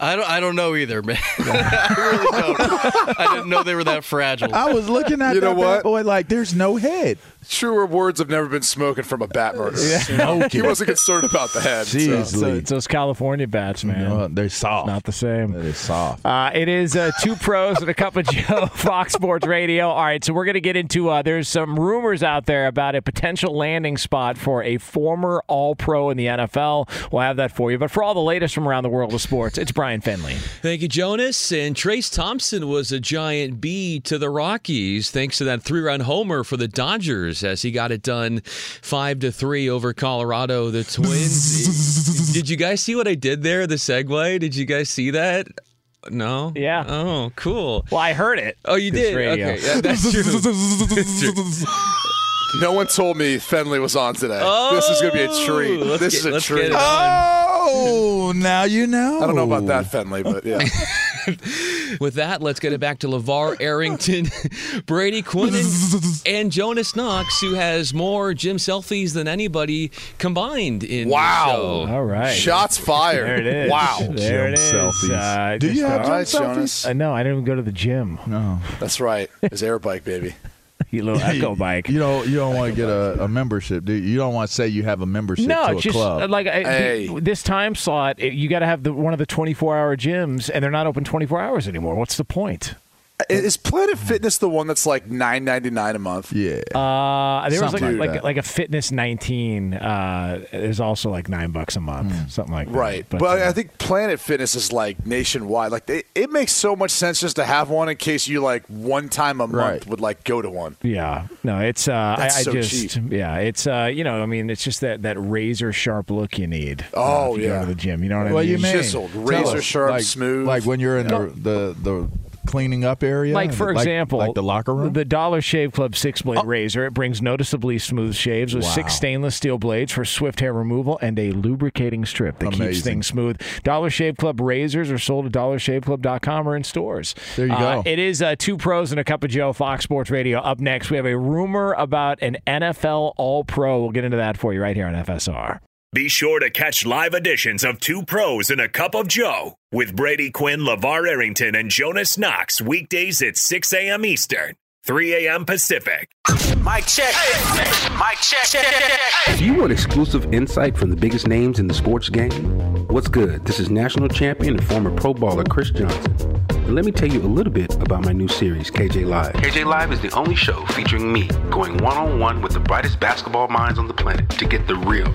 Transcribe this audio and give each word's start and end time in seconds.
I 0.00 0.16
don't. 0.16 0.28
I 0.28 0.40
don't 0.40 0.56
know 0.56 0.74
either, 0.74 1.00
man. 1.02 1.16
I 1.38 1.94
really 1.96 2.40
don't. 2.42 3.20
I 3.20 3.34
didn't 3.36 3.48
know 3.48 3.62
they 3.62 3.76
were 3.76 3.84
that 3.84 4.02
fragile. 4.02 4.52
I 4.52 4.72
was 4.72 4.88
looking 4.88 5.22
at 5.22 5.36
You 5.36 5.40
know 5.40 5.50
that 5.54 5.60
bad 5.60 5.74
what? 5.76 5.82
boy 5.84 6.02
like, 6.02 6.28
there's 6.28 6.54
no 6.54 6.74
head. 6.76 7.18
Truer 7.48 7.86
words 7.86 8.18
have 8.18 8.28
never 8.30 8.46
been 8.48 8.62
spoken 8.62 9.04
from 9.04 9.22
a 9.22 9.28
bat 9.28 9.56
murderer. 9.56 10.48
he 10.50 10.62
wasn't 10.62 10.88
concerned 10.88 11.24
about 11.24 11.52
the 11.52 11.60
head. 11.60 11.86
so. 11.86 11.98
Jeez, 11.98 12.26
So 12.26 12.38
Lee. 12.46 12.58
it's 12.58 12.70
those 12.70 12.86
California 12.86 13.46
bats, 13.46 13.84
man. 13.84 14.06
Uh, 14.10 14.28
they're 14.30 14.48
soft. 14.48 14.86
Not 14.86 15.04
the 15.04 15.12
same. 15.12 15.52
They're 15.52 15.74
soft. 15.74 16.24
Uh, 16.24 16.50
it 16.54 16.68
is 16.68 16.96
uh, 16.96 17.10
two 17.20 17.36
pros 17.36 17.78
and 17.80 17.88
a 17.88 17.94
cup 17.94 18.16
of 18.16 18.26
Joe, 18.30 18.66
Fox 18.66 19.12
Sports 19.12 19.46
Radio. 19.46 19.88
All 19.90 20.04
right, 20.04 20.22
so 20.24 20.32
we're 20.32 20.44
going 20.44 20.54
to 20.54 20.60
get 20.60 20.76
into. 20.76 21.08
Uh, 21.10 21.22
there's 21.22 21.48
some 21.48 21.78
rumors 21.78 22.22
out 22.22 22.46
there 22.46 22.66
about 22.66 22.94
a 22.94 23.02
potential 23.02 23.56
landing 23.56 23.96
spot 23.96 24.36
for 24.38 24.62
a 24.62 24.78
former 24.78 25.42
All 25.46 25.74
Pro 25.74 26.10
in 26.10 26.16
the 26.16 26.26
NFL. 26.26 26.88
We'll 27.12 27.22
have 27.22 27.36
that 27.36 27.52
for 27.52 27.70
you. 27.70 27.78
But 27.78 27.90
for 27.90 28.02
all 28.02 28.14
the 28.14 28.20
latest 28.20 28.54
from 28.54 28.66
around 28.68 28.82
the 28.82 28.88
world 28.88 29.12
of 29.14 29.20
sports, 29.20 29.58
it's 29.58 29.72
Brian 29.72 30.00
Finley. 30.00 30.34
Thank 30.62 30.82
you, 30.82 30.88
Jonas. 30.88 31.52
And 31.52 31.74
Trayce 31.76 32.12
Thompson 32.12 32.68
was 32.68 32.92
a 32.92 33.00
giant 33.00 33.60
B 33.60 34.00
to 34.00 34.18
the 34.18 34.30
Rockies 34.30 35.10
thanks 35.10 35.38
to 35.38 35.44
that 35.44 35.62
three-run 35.62 36.00
homer 36.00 36.44
for 36.44 36.56
the 36.56 36.68
Dodgers 36.68 37.33
as 37.42 37.62
he 37.62 37.70
got 37.70 37.90
it 37.90 38.02
done 38.02 38.42
five 38.44 39.18
to 39.20 39.32
three 39.32 39.68
over 39.68 39.92
Colorado. 39.92 40.70
The 40.70 40.84
Twins. 40.84 42.32
did 42.32 42.48
you 42.48 42.56
guys 42.56 42.80
see 42.80 42.94
what 42.94 43.08
I 43.08 43.14
did 43.14 43.42
there? 43.42 43.66
The 43.66 43.76
segue. 43.76 44.40
Did 44.40 44.54
you 44.54 44.64
guys 44.64 44.88
see 44.90 45.10
that? 45.10 45.46
No. 46.10 46.52
Yeah. 46.54 46.84
Oh, 46.86 47.32
cool. 47.36 47.86
Well, 47.90 48.00
I 48.00 48.12
heard 48.12 48.38
it. 48.38 48.58
Oh, 48.64 48.74
you 48.74 48.90
did. 48.90 49.16
radio. 49.16 49.48
Okay, 49.52 49.66
yeah, 49.66 49.80
that's 49.80 50.12
true. 50.12 50.22
That's 50.22 51.20
true. 51.20 52.60
No 52.60 52.72
one 52.72 52.86
told 52.86 53.16
me 53.16 53.36
Fenley 53.36 53.80
was 53.80 53.96
on 53.96 54.14
today. 54.14 54.40
Oh, 54.40 54.76
this 54.76 54.88
is 54.88 55.00
going 55.00 55.12
to 55.12 55.18
be 55.18 55.24
a 55.24 55.28
oh, 55.28 55.46
treat. 55.46 55.98
This 55.98 56.22
get- 56.22 56.34
is 56.34 56.44
a 56.44 56.46
treat. 56.46 56.68
get. 56.68 56.72
Oh, 56.76 58.32
now 58.36 58.62
you 58.62 58.86
know. 58.86 59.20
I 59.20 59.26
don't 59.26 59.34
know 59.34 59.42
about 59.44 59.66
that, 59.66 59.86
Fenley, 59.86 60.22
but 60.22 60.44
yeah. 60.44 60.60
With 62.00 62.14
that, 62.14 62.42
let's 62.42 62.60
get 62.60 62.72
it 62.72 62.80
back 62.80 62.98
to 63.00 63.06
LeVar 63.08 63.60
Arrington, 63.60 64.26
Brady 64.86 65.22
Quinn, 65.22 65.54
and, 65.54 66.22
and 66.26 66.52
Jonas 66.52 66.94
Knox, 66.96 67.40
who 67.40 67.54
has 67.54 67.92
more 67.94 68.34
gym 68.34 68.56
selfies 68.56 69.14
than 69.14 69.28
anybody 69.28 69.90
combined 70.18 70.84
in 70.84 71.08
Wow. 71.08 71.46
the 71.46 71.52
show. 71.52 71.84
Wow! 71.86 71.94
All 71.94 72.04
right. 72.04 72.30
Shots 72.34 72.78
fired. 72.78 73.26
There 73.26 73.36
it 73.38 73.46
is. 73.46 73.70
Wow. 73.70 73.98
There 74.10 74.44
Gym 74.46 74.54
is. 74.54 74.60
selfies. 74.60 75.10
Uh, 75.54 75.58
Do 75.58 75.72
you 75.72 75.84
have 75.84 76.02
gym 76.02 76.10
right, 76.10 76.26
selfies? 76.26 76.40
Jonas. 76.54 76.86
Uh, 76.86 76.92
no, 76.92 77.12
I 77.14 77.22
didn't 77.22 77.38
even 77.38 77.44
go 77.44 77.54
to 77.54 77.62
the 77.62 77.72
gym. 77.72 78.18
No. 78.26 78.60
That's 78.80 79.00
right. 79.00 79.30
His 79.50 79.62
air 79.62 79.78
bike, 79.78 80.04
baby. 80.04 80.34
You 80.94 81.02
little 81.04 81.20
echo 81.22 81.54
bike. 81.54 81.88
You 81.88 81.98
don't. 81.98 82.26
You 82.28 82.36
don't 82.36 82.54
want 82.54 82.70
to 82.70 82.76
get 82.76 82.88
a, 82.88 83.24
a 83.24 83.28
membership, 83.28 83.84
do 83.84 83.92
you? 83.92 84.00
You 84.12 84.16
don't 84.18 84.32
want 84.34 84.48
to 84.48 84.54
say 84.54 84.68
you 84.68 84.82
have 84.84 85.00
a 85.00 85.06
membership 85.06 85.46
No, 85.46 85.66
to 85.66 85.72
a 85.72 85.74
it's 85.74 85.82
just 85.82 85.94
club. 85.96 86.22
uh, 86.22 86.28
like 86.28 86.46
I, 86.46 86.62
Hey. 86.62 87.06
th- 87.08 87.22
this 87.24 87.42
time 87.42 87.74
slot. 87.74 88.16
it- 88.18 88.32
You 88.34 88.48
got 88.48 88.60
to 88.60 88.66
have 88.66 88.82
the, 88.82 88.92
one 88.92 89.12
of 89.12 89.18
the 89.18 89.26
24 89.26 89.76
hour 89.76 89.96
gyms, 89.96 90.50
and 90.52 90.62
they're 90.62 90.70
not 90.70 90.86
open 90.86 91.04
24 91.04 91.40
hours 91.40 91.68
anymore. 91.68 91.94
What's 91.94 92.16
the 92.16 92.24
point? 92.24 92.74
Is 93.28 93.56
Planet 93.56 93.98
Fitness 93.98 94.38
the 94.38 94.48
one 94.48 94.66
that's 94.66 94.86
like 94.86 95.08
nine 95.10 95.44
ninety 95.44 95.70
nine 95.70 95.96
a 95.96 95.98
month? 95.98 96.32
yeah. 96.32 96.60
Uh, 96.74 97.48
there 97.48 97.62
was 97.62 97.72
like 97.72 97.82
like 97.82 98.10
like, 98.10 98.22
like 98.24 98.36
a 98.36 98.42
Fitness 98.42 98.90
19. 98.92 99.74
Uh, 99.74 100.44
there's 100.52 100.80
also 100.80 101.10
like 101.10 101.28
nine 101.28 101.50
bucks 101.50 101.76
a 101.76 101.80
month, 101.80 102.30
something 102.30 102.54
like 102.54 102.68
that. 102.70 102.76
Right, 102.78 103.06
but, 103.08 103.22
uh, 103.22 103.48
I 103.48 103.52
think 103.52 103.78
Planet 103.78 104.20
Fitness 104.20 104.54
is 104.54 104.72
like 104.72 105.06
nationwide. 105.06 105.72
Like 105.72 105.88
it, 105.88 106.06
it 106.14 106.30
makes 106.30 106.52
so 106.52 106.74
much 106.76 106.90
sense 106.90 107.20
just 107.20 107.36
to 107.36 107.44
have 107.44 107.70
one 107.70 107.88
in 107.88 107.96
case 107.96 108.28
you 108.28 108.40
like 108.42 108.64
one 108.66 109.08
time 109.08 109.40
a 109.40 109.46
month 109.46 109.54
Right. 109.54 109.86
would 109.86 110.00
like 110.00 110.24
go 110.24 110.42
to 110.42 110.50
one. 110.50 110.76
Yeah, 110.82 111.26
no, 111.42 111.60
it's 111.60 111.88
uh, 111.88 112.16
That's 112.18 112.36
I, 112.36 112.40
I 112.40 112.42
so 112.42 112.52
just 112.52 112.94
cheap. 112.94 113.12
yeah, 113.12 113.36
it's 113.38 113.66
uh, 113.66 113.90
you 113.92 114.04
know, 114.04 114.22
I 114.22 114.26
mean, 114.26 114.50
it's 114.50 114.62
just 114.64 114.80
that 114.80 115.02
that 115.02 115.16
razor 115.18 115.72
sharp 115.72 116.10
look 116.10 116.38
you 116.38 116.46
need. 116.46 116.82
uh, 116.94 117.00
Oh, 117.28 117.34
if 117.34 117.40
you 117.42 117.48
yeah. 117.48 117.60
go 117.60 117.60
to 117.60 117.66
the 117.66 117.74
gym. 117.74 118.02
You 118.02 118.08
know 118.08 118.18
what 118.18 118.26
I 118.28 118.32
what 118.32 118.44
mean? 118.46 118.56
you 118.56 118.58
mean? 118.62 118.72
Chiseled, 118.76 119.12
Tell 119.12 119.22
razor 119.22 119.58
us. 119.58 119.64
sharp, 119.64 119.90
like, 119.90 120.02
smooth. 120.02 120.46
Like 120.46 120.64
when 120.64 120.80
you're 120.80 120.98
in 120.98 121.06
the, 121.08 121.32
the 121.36 121.76
the 121.82 122.08
cleaning 122.46 122.84
up 122.84 123.02
area. 123.02 123.34
Like 123.34 123.52
for 123.52 123.74
Like- 123.74 123.82
example, 123.82 124.18
like 124.18 124.34
the 124.34 124.42
locker 124.42 124.74
room. 124.74 124.92
the 124.92 125.04
Dollar 125.04 125.40
Shave 125.40 125.72
Club 125.72 125.96
six 125.96 126.22
blade 126.22 126.44
razor. 126.44 126.86
It 126.86 126.94
brings 126.94 127.20
noticeably 127.22 127.78
smooth 127.78 128.14
shaves 128.14 128.54
with 128.54 128.64
Wow. 128.64 128.70
six 128.70 128.94
stainless 128.94 129.34
steel 129.36 129.58
blades 129.58 129.92
for 129.92 130.04
swift 130.04 130.40
hair 130.40 130.52
removal 130.52 130.98
and 131.02 131.18
a 131.18 131.30
lubricating 131.32 132.04
strip 132.04 132.38
that 132.38 132.52
keeps 132.52 132.80
things 132.82 133.06
smooth. 133.06 133.40
Dollar 133.62 133.90
Shave 133.90 134.16
Club 134.16 134.40
razors 134.40 134.90
are 134.90 134.98
sold 134.98 135.26
at 135.26 135.32
dollarshaveclub.com 135.32 136.48
or 136.48 136.56
in 136.56 136.64
stores. 136.64 137.14
There 137.36 137.46
you 137.46 137.52
Uh, 137.52 137.82
go. 137.82 137.82
it 137.88 137.98
is 137.98 138.22
uh, 138.22 138.34
two 138.38 138.56
pros 138.56 138.90
and 138.92 139.00
a 139.00 139.04
cup 139.04 139.24
of 139.24 139.30
Joe. 139.30 139.52
Fox 139.52 139.84
Sports 139.84 140.10
Radio. 140.10 140.38
Up 140.40 140.60
next, 140.60 140.90
we 140.90 140.96
have 140.96 141.06
a 141.06 141.16
rumor 141.16 141.74
about 141.78 142.18
an 142.22 142.36
NFL 142.46 143.12
All 143.16 143.44
Pro. 143.44 143.80
We'll 143.80 143.90
get 143.90 144.04
into 144.04 144.16
that 144.16 144.36
for 144.36 144.52
you 144.54 144.60
right 144.62 144.76
here 144.76 144.86
on 144.86 144.94
FSR. 144.94 145.60
Be 145.94 146.08
sure 146.08 146.40
to 146.40 146.50
catch 146.50 146.84
live 146.84 147.14
editions 147.14 147.62
of 147.62 147.78
Two 147.78 148.02
Pros 148.02 148.50
and 148.50 148.60
a 148.60 148.68
Cup 148.68 148.96
of 148.96 149.06
Joe 149.06 149.58
with 149.70 149.94
Brady 149.94 150.28
Quinn, 150.28 150.62
LeVar 150.62 151.08
Arrington, 151.08 151.54
and 151.54 151.70
Jonas 151.70 152.18
Knox 152.18 152.60
weekdays 152.60 153.22
at 153.22 153.36
6 153.36 153.72
a.m. 153.72 154.04
Eastern, 154.04 154.56
3 154.82 155.14
a.m. 155.28 155.44
Pacific. 155.44 156.10
Mic 156.64 156.86
check. 156.86 157.14
Mic 157.92 158.18
check. 158.20 158.44
If 159.28 159.40
you 159.40 159.54
want 159.54 159.70
exclusive 159.70 160.34
insight 160.34 160.76
from 160.76 160.90
the 160.90 160.96
biggest 160.96 161.28
names 161.28 161.60
in 161.60 161.68
the 161.68 161.74
sports 161.74 162.08
game, 162.08 162.88
what's 162.88 163.06
good? 163.06 163.44
This 163.44 163.60
is 163.60 163.70
national 163.70 164.08
champion 164.08 164.54
and 164.54 164.64
former 164.64 164.90
pro 164.90 165.14
baller 165.14 165.48
Chris 165.48 165.70
Johnson. 165.70 166.16
And 166.50 166.74
let 166.74 166.84
me 166.84 166.90
tell 166.90 167.08
you 167.08 167.20
a 167.20 167.30
little 167.30 167.52
bit 167.52 167.72
about 167.80 168.04
my 168.04 168.12
new 168.12 168.26
series, 168.26 168.68
KJ 168.68 169.06
Live. 169.06 169.34
KJ 169.34 169.64
Live 169.64 169.92
is 169.92 170.00
the 170.00 170.10
only 170.10 170.34
show 170.34 170.66
featuring 170.66 171.12
me 171.12 171.28
going 171.50 171.76
one 171.76 171.96
on 171.96 172.18
one 172.18 172.42
with 172.42 172.54
the 172.54 172.60
brightest 172.60 172.98
basketball 172.98 173.46
minds 173.46 173.78
on 173.78 173.86
the 173.86 173.94
planet 173.94 174.28
to 174.30 174.44
get 174.44 174.66
the 174.66 174.74
real. 174.74 175.14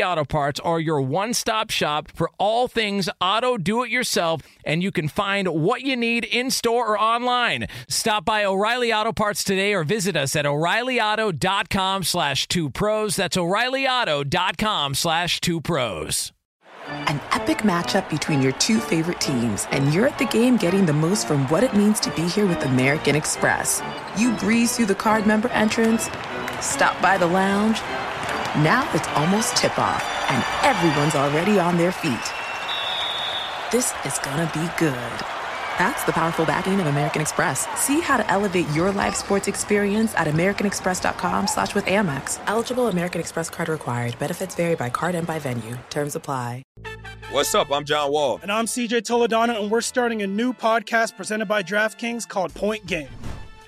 Auto 0.03 0.25
Parts 0.25 0.59
are 0.59 0.79
your 0.79 1.01
one 1.01 1.33
stop 1.33 1.69
shop 1.69 2.11
for 2.13 2.29
all 2.37 2.67
things 2.67 3.09
auto 3.19 3.57
do 3.57 3.83
it 3.83 3.89
yourself, 3.89 4.41
and 4.65 4.81
you 4.81 4.91
can 4.91 5.07
find 5.07 5.47
what 5.47 5.81
you 5.81 5.95
need 5.95 6.25
in 6.25 6.51
store 6.51 6.87
or 6.87 6.99
online. 6.99 7.67
Stop 7.87 8.25
by 8.25 8.43
O'Reilly 8.43 8.93
Auto 8.93 9.11
Parts 9.11 9.43
today 9.43 9.73
or 9.73 9.83
visit 9.83 10.15
us 10.15 10.35
at 10.35 10.45
o'ReillyAuto.com 10.45 12.03
slash 12.03 12.47
two 12.47 12.69
pros. 12.69 13.15
That's 13.15 13.37
o'ReillyAuto.com 13.37 14.95
slash 14.95 15.41
two 15.41 15.61
pros. 15.61 16.31
An 16.87 17.21
epic 17.31 17.59
matchup 17.59 18.09
between 18.09 18.41
your 18.41 18.53
two 18.53 18.79
favorite 18.79 19.21
teams, 19.21 19.67
and 19.71 19.93
you're 19.93 20.07
at 20.07 20.17
the 20.17 20.25
game 20.25 20.57
getting 20.57 20.85
the 20.85 20.93
most 20.93 21.27
from 21.27 21.47
what 21.47 21.63
it 21.63 21.75
means 21.75 21.99
to 22.01 22.11
be 22.15 22.27
here 22.27 22.47
with 22.47 22.65
American 22.65 23.15
Express. 23.15 23.81
You 24.17 24.33
breeze 24.37 24.75
through 24.75 24.87
the 24.87 24.95
card 24.95 25.27
member 25.27 25.47
entrance, 25.49 26.09
stop 26.59 26.99
by 27.01 27.17
the 27.17 27.27
lounge. 27.27 27.79
Now 28.57 28.85
it's 28.93 29.07
almost 29.09 29.55
tip 29.55 29.79
off, 29.79 30.03
and 30.29 30.43
everyone's 30.65 31.15
already 31.15 31.57
on 31.57 31.77
their 31.77 31.93
feet. 31.93 32.11
This 33.71 33.93
is 34.05 34.19
gonna 34.19 34.51
be 34.53 34.69
good. 34.77 35.25
That's 35.77 36.03
the 36.03 36.11
powerful 36.11 36.45
backing 36.45 36.81
of 36.81 36.87
American 36.87 37.21
Express. 37.21 37.65
See 37.79 38.01
how 38.01 38.17
to 38.17 38.29
elevate 38.29 38.67
your 38.71 38.91
live 38.91 39.15
sports 39.15 39.47
experience 39.47 40.13
at 40.15 40.27
americanexpress.com 40.27 41.47
slash 41.47 41.73
with 41.73 41.85
Amex. 41.85 42.41
Eligible 42.45 42.89
American 42.89 43.21
Express 43.21 43.49
card 43.49 43.69
required. 43.69 44.19
Benefits 44.19 44.53
vary 44.53 44.75
by 44.75 44.89
card 44.89 45.15
and 45.15 45.25
by 45.25 45.39
venue. 45.39 45.77
Terms 45.89 46.17
apply. 46.17 46.63
What's 47.31 47.55
up? 47.55 47.71
I'm 47.71 47.85
John 47.85 48.11
Wall. 48.11 48.41
And 48.41 48.51
I'm 48.51 48.65
CJ 48.65 49.03
Toledano, 49.03 49.61
and 49.61 49.71
we're 49.71 49.79
starting 49.79 50.23
a 50.23 50.27
new 50.27 50.51
podcast 50.51 51.15
presented 51.15 51.45
by 51.45 51.63
DraftKings 51.63 52.27
called 52.27 52.53
Point 52.53 52.85
Game. 52.85 53.07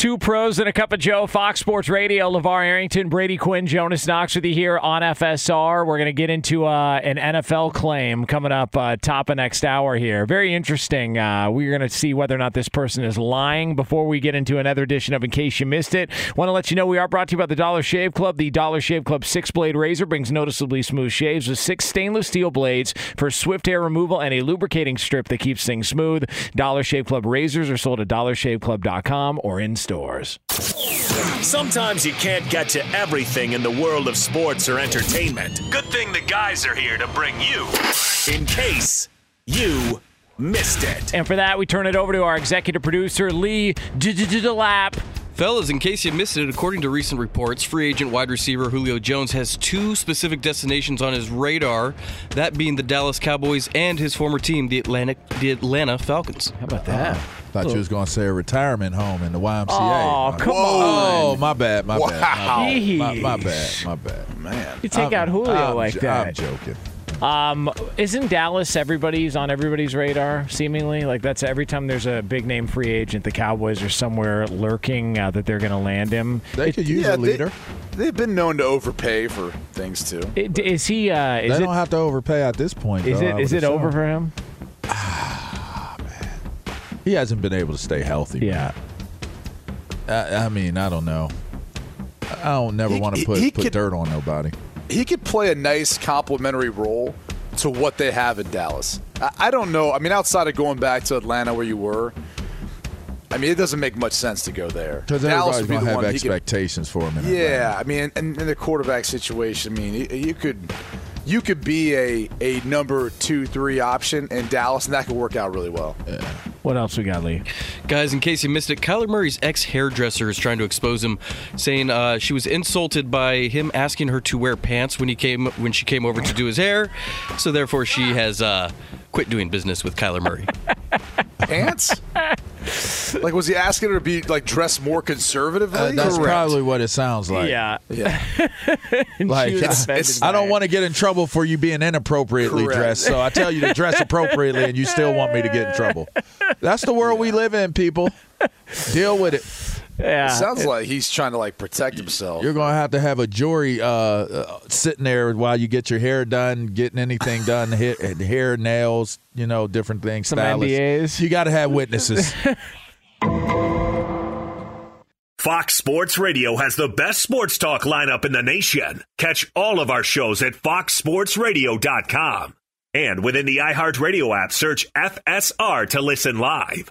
Two 0.00 0.16
pros 0.16 0.58
and 0.58 0.66
a 0.66 0.72
cup 0.72 0.94
of 0.94 0.98
Joe, 0.98 1.26
Fox 1.26 1.60
Sports 1.60 1.90
Radio. 1.90 2.30
LeVar 2.30 2.64
Arrington, 2.64 3.10
Brady 3.10 3.36
Quinn, 3.36 3.66
Jonas 3.66 4.06
Knox 4.06 4.34
with 4.34 4.46
you 4.46 4.54
here 4.54 4.78
on 4.78 5.02
FSR. 5.02 5.86
We're 5.86 5.98
going 5.98 6.06
to 6.06 6.14
get 6.14 6.30
into 6.30 6.64
uh, 6.64 6.98
an 7.04 7.18
NFL 7.18 7.74
claim 7.74 8.24
coming 8.24 8.50
up 8.50 8.74
uh, 8.78 8.96
top 8.96 9.28
of 9.28 9.36
next 9.36 9.62
hour 9.62 9.96
here. 9.96 10.24
Very 10.24 10.54
interesting. 10.54 11.18
Uh, 11.18 11.50
we're 11.50 11.68
going 11.68 11.86
to 11.86 11.94
see 11.94 12.14
whether 12.14 12.34
or 12.34 12.38
not 12.38 12.54
this 12.54 12.66
person 12.66 13.04
is 13.04 13.18
lying 13.18 13.76
before 13.76 14.08
we 14.08 14.20
get 14.20 14.34
into 14.34 14.56
another 14.56 14.84
edition 14.84 15.12
of 15.12 15.22
In 15.22 15.30
Case 15.30 15.60
You 15.60 15.66
Missed 15.66 15.94
It. 15.94 16.08
Want 16.34 16.48
to 16.48 16.52
let 16.52 16.70
you 16.70 16.76
know 16.76 16.86
we 16.86 16.96
are 16.96 17.06
brought 17.06 17.28
to 17.28 17.32
you 17.32 17.38
by 17.38 17.44
the 17.44 17.54
Dollar 17.54 17.82
Shave 17.82 18.14
Club. 18.14 18.38
The 18.38 18.48
Dollar 18.48 18.80
Shave 18.80 19.04
Club 19.04 19.22
six 19.22 19.50
blade 19.50 19.76
razor 19.76 20.06
brings 20.06 20.32
noticeably 20.32 20.80
smooth 20.80 21.12
shaves 21.12 21.46
with 21.46 21.58
six 21.58 21.84
stainless 21.84 22.28
steel 22.28 22.50
blades 22.50 22.94
for 23.18 23.30
swift 23.30 23.66
hair 23.66 23.82
removal 23.82 24.18
and 24.18 24.32
a 24.32 24.40
lubricating 24.40 24.96
strip 24.96 25.28
that 25.28 25.40
keeps 25.40 25.66
things 25.66 25.88
smooth. 25.88 26.24
Dollar 26.56 26.84
Shave 26.84 27.04
Club 27.04 27.26
razors 27.26 27.68
are 27.68 27.76
sold 27.76 28.00
at 28.00 28.08
dollarshaveclub.com 28.08 29.42
or 29.44 29.60
in 29.60 29.76
stores. 29.90 30.38
Sometimes 31.42 32.06
you 32.06 32.12
can't 32.12 32.48
get 32.48 32.68
to 32.68 32.86
everything 32.94 33.54
in 33.54 33.62
the 33.64 33.70
world 33.70 34.06
of 34.06 34.16
sports 34.16 34.68
or 34.68 34.78
entertainment. 34.78 35.60
Good 35.72 35.84
thing 35.86 36.12
the 36.12 36.20
guys 36.20 36.64
are 36.64 36.76
here 36.76 36.96
to 36.96 37.08
bring 37.08 37.34
you 37.40 37.66
in 38.32 38.46
case 38.46 39.08
you 39.46 40.00
missed 40.38 40.84
it. 40.84 41.12
And 41.12 41.26
for 41.26 41.34
that, 41.34 41.58
we 41.58 41.66
turn 41.66 41.88
it 41.88 41.96
over 41.96 42.12
to 42.12 42.22
our 42.22 42.36
executive 42.36 42.82
producer, 42.82 43.32
Lee 43.32 43.74
Lap. 44.44 44.94
Fellas, 45.34 45.70
in 45.70 45.80
case 45.80 46.04
you 46.04 46.12
missed 46.12 46.36
it, 46.36 46.48
according 46.48 46.82
to 46.82 46.88
recent 46.88 47.20
reports, 47.20 47.64
free 47.64 47.88
agent 47.88 48.12
wide 48.12 48.30
receiver 48.30 48.70
Julio 48.70 49.00
Jones 49.00 49.32
has 49.32 49.56
two 49.56 49.96
specific 49.96 50.40
destinations 50.40 51.02
on 51.02 51.14
his 51.14 51.30
radar, 51.30 51.96
that 52.30 52.56
being 52.56 52.76
the 52.76 52.84
Dallas 52.84 53.18
Cowboys 53.18 53.68
and 53.74 53.98
his 53.98 54.14
former 54.14 54.38
team, 54.38 54.68
the 54.68 54.78
Atlanta, 54.78 55.16
the 55.40 55.50
Atlanta 55.50 55.98
Falcons. 55.98 56.50
How 56.60 56.66
about 56.66 56.84
that? 56.84 57.18
Thought 57.52 57.68
you 57.70 57.78
was 57.78 57.88
going 57.88 58.06
to 58.06 58.10
say 58.10 58.26
a 58.26 58.32
retirement 58.32 58.94
home 58.94 59.22
in 59.22 59.32
the 59.32 59.40
YMCA. 59.40 59.66
Oh, 59.70 60.36
come 60.38 60.52
Oh, 60.54 60.80
on. 60.80 61.34
Oh, 61.34 61.36
my 61.36 61.52
bad, 61.52 61.84
my 61.86 61.98
bad. 61.98 62.20
Wow. 62.20 62.64
My, 62.64 63.14
my, 63.14 63.14
my 63.14 63.36
bad, 63.42 63.84
my 63.84 63.94
bad. 63.96 64.38
Man. 64.38 64.78
You 64.82 64.88
take 64.88 65.12
I'm- 65.12 65.14
out 65.14 65.28
Julio 65.28 65.52
I'm 65.52 65.74
like 65.76 65.94
jo- 65.94 66.00
that. 66.00 66.26
I'm 66.28 66.34
joking. 66.34 66.76
Um, 67.20 67.70
isn't 67.98 68.28
Dallas 68.30 68.74
everybody's 68.76 69.36
on 69.36 69.50
everybody's 69.50 69.94
radar? 69.94 70.48
Seemingly, 70.48 71.02
like 71.04 71.20
that's 71.20 71.42
every 71.42 71.66
time 71.66 71.86
there's 71.86 72.06
a 72.06 72.22
big 72.22 72.46
name 72.46 72.66
free 72.66 72.88
agent, 72.88 73.24
the 73.24 73.30
Cowboys 73.30 73.82
are 73.82 73.90
somewhere 73.90 74.46
lurking 74.46 75.18
uh, 75.18 75.30
that 75.32 75.44
they're 75.44 75.58
going 75.58 75.70
to 75.72 75.76
land 75.76 76.10
him. 76.12 76.40
They 76.54 76.72
could 76.72 76.88
use 76.88 77.02
Yeah, 77.04 77.16
a 77.16 77.18
leader. 77.18 77.52
They, 77.92 78.06
have 78.06 78.16
been 78.16 78.34
known 78.34 78.56
to 78.56 78.64
overpay 78.64 79.28
for 79.28 79.50
things 79.72 80.08
too. 80.08 80.22
It, 80.34 80.58
is 80.58 80.86
he? 80.86 81.10
Uh, 81.10 81.40
is 81.40 81.50
they 81.50 81.56
it? 81.56 81.60
don't 81.66 81.74
have 81.74 81.90
to 81.90 81.98
overpay 81.98 82.42
at 82.42 82.56
this 82.56 82.72
point. 82.72 83.06
Is 83.06 83.20
though, 83.20 83.26
it? 83.38 83.52
I 83.52 83.56
it 83.56 83.64
over 83.64 83.92
for 83.92 84.06
him? 84.06 84.32
He 87.04 87.12
hasn't 87.14 87.40
been 87.42 87.52
able 87.52 87.72
to 87.72 87.78
stay 87.78 88.02
healthy. 88.02 88.40
Yeah. 88.46 88.72
I, 90.08 90.34
I 90.46 90.48
mean, 90.48 90.76
I 90.76 90.88
don't 90.88 91.04
know. 91.04 91.28
I 92.42 92.52
don't 92.52 92.76
never 92.76 92.96
want 92.98 93.16
to 93.16 93.24
put 93.24 93.38
he 93.38 93.50
put 93.50 93.64
could- 93.64 93.72
dirt 93.72 93.94
on 93.94 94.08
nobody. 94.10 94.50
He 94.88 95.04
could 95.04 95.22
play 95.24 95.52
a 95.52 95.54
nice 95.54 95.98
complementary 95.98 96.68
role 96.68 97.14
to 97.58 97.70
what 97.70 97.96
they 97.96 98.10
have 98.10 98.38
in 98.40 98.50
Dallas. 98.50 99.00
I, 99.20 99.30
I 99.38 99.50
don't 99.52 99.70
know. 99.72 99.92
I 99.92 99.98
mean, 100.00 100.10
outside 100.12 100.48
of 100.48 100.56
going 100.56 100.78
back 100.80 101.04
to 101.04 101.16
Atlanta 101.16 101.54
where 101.54 101.64
you 101.64 101.76
were, 101.76 102.12
I 103.30 103.38
mean, 103.38 103.52
it 103.52 103.56
doesn't 103.56 103.78
make 103.78 103.96
much 103.96 104.12
sense 104.12 104.42
to 104.46 104.52
go 104.52 104.68
there. 104.68 105.02
Because 105.06 105.22
Dallas 105.22 105.58
everybody's 105.58 105.60
would 105.60 105.68
going 105.68 105.84
to 105.84 105.86
have 105.90 105.96
one 105.96 106.04
he 106.12 106.18
could- 106.18 106.30
expectations 106.32 106.88
for 106.88 107.02
him. 107.02 107.18
In 107.18 107.18
Atlanta. 107.18 107.36
yeah, 107.36 107.76
I 107.78 107.84
mean, 107.84 108.10
and 108.16 108.36
in 108.36 108.46
the 108.46 108.56
quarterback 108.56 109.04
situation, 109.04 109.76
I 109.76 109.80
mean, 109.80 109.94
you- 109.94 110.16
you 110.16 110.34
could 110.34 110.58
you 111.26 111.40
could 111.40 111.62
be 111.62 111.94
a 111.94 112.28
a 112.40 112.60
number 112.64 113.10
two 113.10 113.46
three 113.46 113.78
option 113.78 114.26
in 114.32 114.48
Dallas, 114.48 114.86
and 114.86 114.94
that 114.94 115.06
could 115.06 115.14
work 115.16 115.36
out 115.36 115.54
really 115.54 115.70
well. 115.70 115.94
What 116.62 116.76
else 116.76 116.98
we 116.98 117.04
got, 117.04 117.24
Lee? 117.24 117.42
Guys, 117.88 118.12
in 118.12 118.20
case 118.20 118.44
you 118.44 118.50
missed 118.50 118.68
it, 118.68 118.80
Kyler 118.80 119.08
Murray's 119.08 119.38
ex 119.42 119.64
hairdresser 119.64 120.28
is 120.28 120.36
trying 120.36 120.58
to 120.58 120.64
expose 120.64 121.02
him, 121.02 121.18
saying 121.56 121.88
uh, 121.88 122.18
she 122.18 122.34
was 122.34 122.46
insulted 122.46 123.10
by 123.10 123.48
him 123.48 123.70
asking 123.72 124.08
her 124.08 124.20
to 124.22 124.36
wear 124.36 124.56
pants 124.56 124.98
when 124.98 125.08
he 125.08 125.14
came 125.14 125.46
when 125.46 125.72
she 125.72 125.86
came 125.86 126.04
over 126.04 126.20
to 126.20 126.34
do 126.34 126.44
his 126.44 126.58
hair. 126.58 126.90
So 127.38 127.50
therefore, 127.50 127.86
she 127.86 128.12
has 128.12 128.42
uh, 128.42 128.70
quit 129.12 129.30
doing 129.30 129.48
business 129.48 129.82
with 129.82 129.96
Kyler 129.96 130.20
Murray. 130.20 130.46
Pants? 131.38 132.00
like, 133.22 133.34
was 133.34 133.46
he 133.46 133.56
asking 133.56 133.88
her 133.90 133.94
to 133.96 134.00
be 134.00 134.22
like 134.22 134.44
dressed 134.44 134.82
more 134.82 135.02
conservatively? 135.02 135.78
Uh, 135.78 135.92
that's 135.92 136.16
Correct. 136.16 136.24
probably 136.30 136.62
what 136.62 136.80
it 136.80 136.88
sounds 136.88 137.30
like. 137.30 137.48
Yeah. 137.48 137.78
Yeah. 137.88 138.20
Like, 139.20 139.52
was 139.52 139.62
it's- 139.62 139.84
offended 139.84 140.00
it's- 140.00 140.18
by 140.20 140.28
I 140.28 140.32
don't 140.32 140.48
want 140.48 140.62
to 140.62 140.68
get 140.68 140.82
in 140.82 140.92
trouble 140.92 141.26
for 141.26 141.44
you 141.44 141.58
being 141.58 141.82
inappropriately 141.82 142.64
Correct. 142.64 142.78
dressed. 142.78 143.02
So 143.04 143.20
I 143.20 143.28
tell 143.30 143.50
you 143.50 143.60
to 143.62 143.74
dress 143.74 144.00
appropriately, 144.00 144.64
and 144.64 144.76
you 144.76 144.84
still 144.86 145.12
want 145.14 145.34
me 145.34 145.42
to 145.42 145.48
get 145.48 145.68
in 145.68 145.74
trouble. 145.74 146.08
That's 146.60 146.84
the 146.84 146.92
world 146.94 147.18
we 147.18 147.30
live 147.32 147.54
in, 147.54 147.72
people. 147.72 148.10
Deal 148.92 149.18
with 149.18 149.34
it. 149.34 149.44
Yeah. 150.00 150.28
Sounds 150.28 150.64
like 150.64 150.86
he's 150.86 151.10
trying 151.10 151.32
to 151.32 151.38
like 151.38 151.58
protect 151.58 151.96
himself. 151.96 152.42
You're 152.42 152.52
gonna 152.52 152.74
have 152.74 152.90
to 152.92 153.00
have 153.00 153.18
a 153.18 153.26
jury 153.26 153.80
uh, 153.80 153.86
uh, 153.86 154.60
sitting 154.68 155.04
there 155.04 155.34
while 155.34 155.56
you 155.56 155.68
get 155.68 155.90
your 155.90 155.98
hair 155.98 156.24
done, 156.24 156.66
getting 156.66 156.98
anything 156.98 157.44
done, 157.44 157.72
hair, 157.72 157.96
hair 158.18 158.56
nails, 158.56 159.18
you 159.34 159.46
know, 159.46 159.66
different 159.66 160.02
things. 160.02 160.28
Some 160.28 160.38
stylists. 160.38 160.78
NDAs. 160.78 161.20
You 161.20 161.28
got 161.28 161.44
to 161.44 161.50
have 161.50 161.70
witnesses. 161.70 162.32
Fox 165.38 165.74
Sports 165.74 166.18
Radio 166.18 166.56
has 166.56 166.76
the 166.76 166.88
best 166.88 167.22
sports 167.22 167.56
talk 167.56 167.82
lineup 167.82 168.26
in 168.26 168.32
the 168.32 168.42
nation. 168.42 169.02
Catch 169.16 169.50
all 169.56 169.80
of 169.80 169.90
our 169.90 170.02
shows 170.02 170.42
at 170.42 170.52
foxsportsradio.com. 170.52 172.54
And 172.92 173.24
within 173.24 173.46
the 173.46 173.58
iHeartRadio 173.58 174.44
app, 174.44 174.52
search 174.52 174.92
FSR 174.92 175.88
to 175.90 176.02
listen 176.02 176.38
live. 176.38 176.90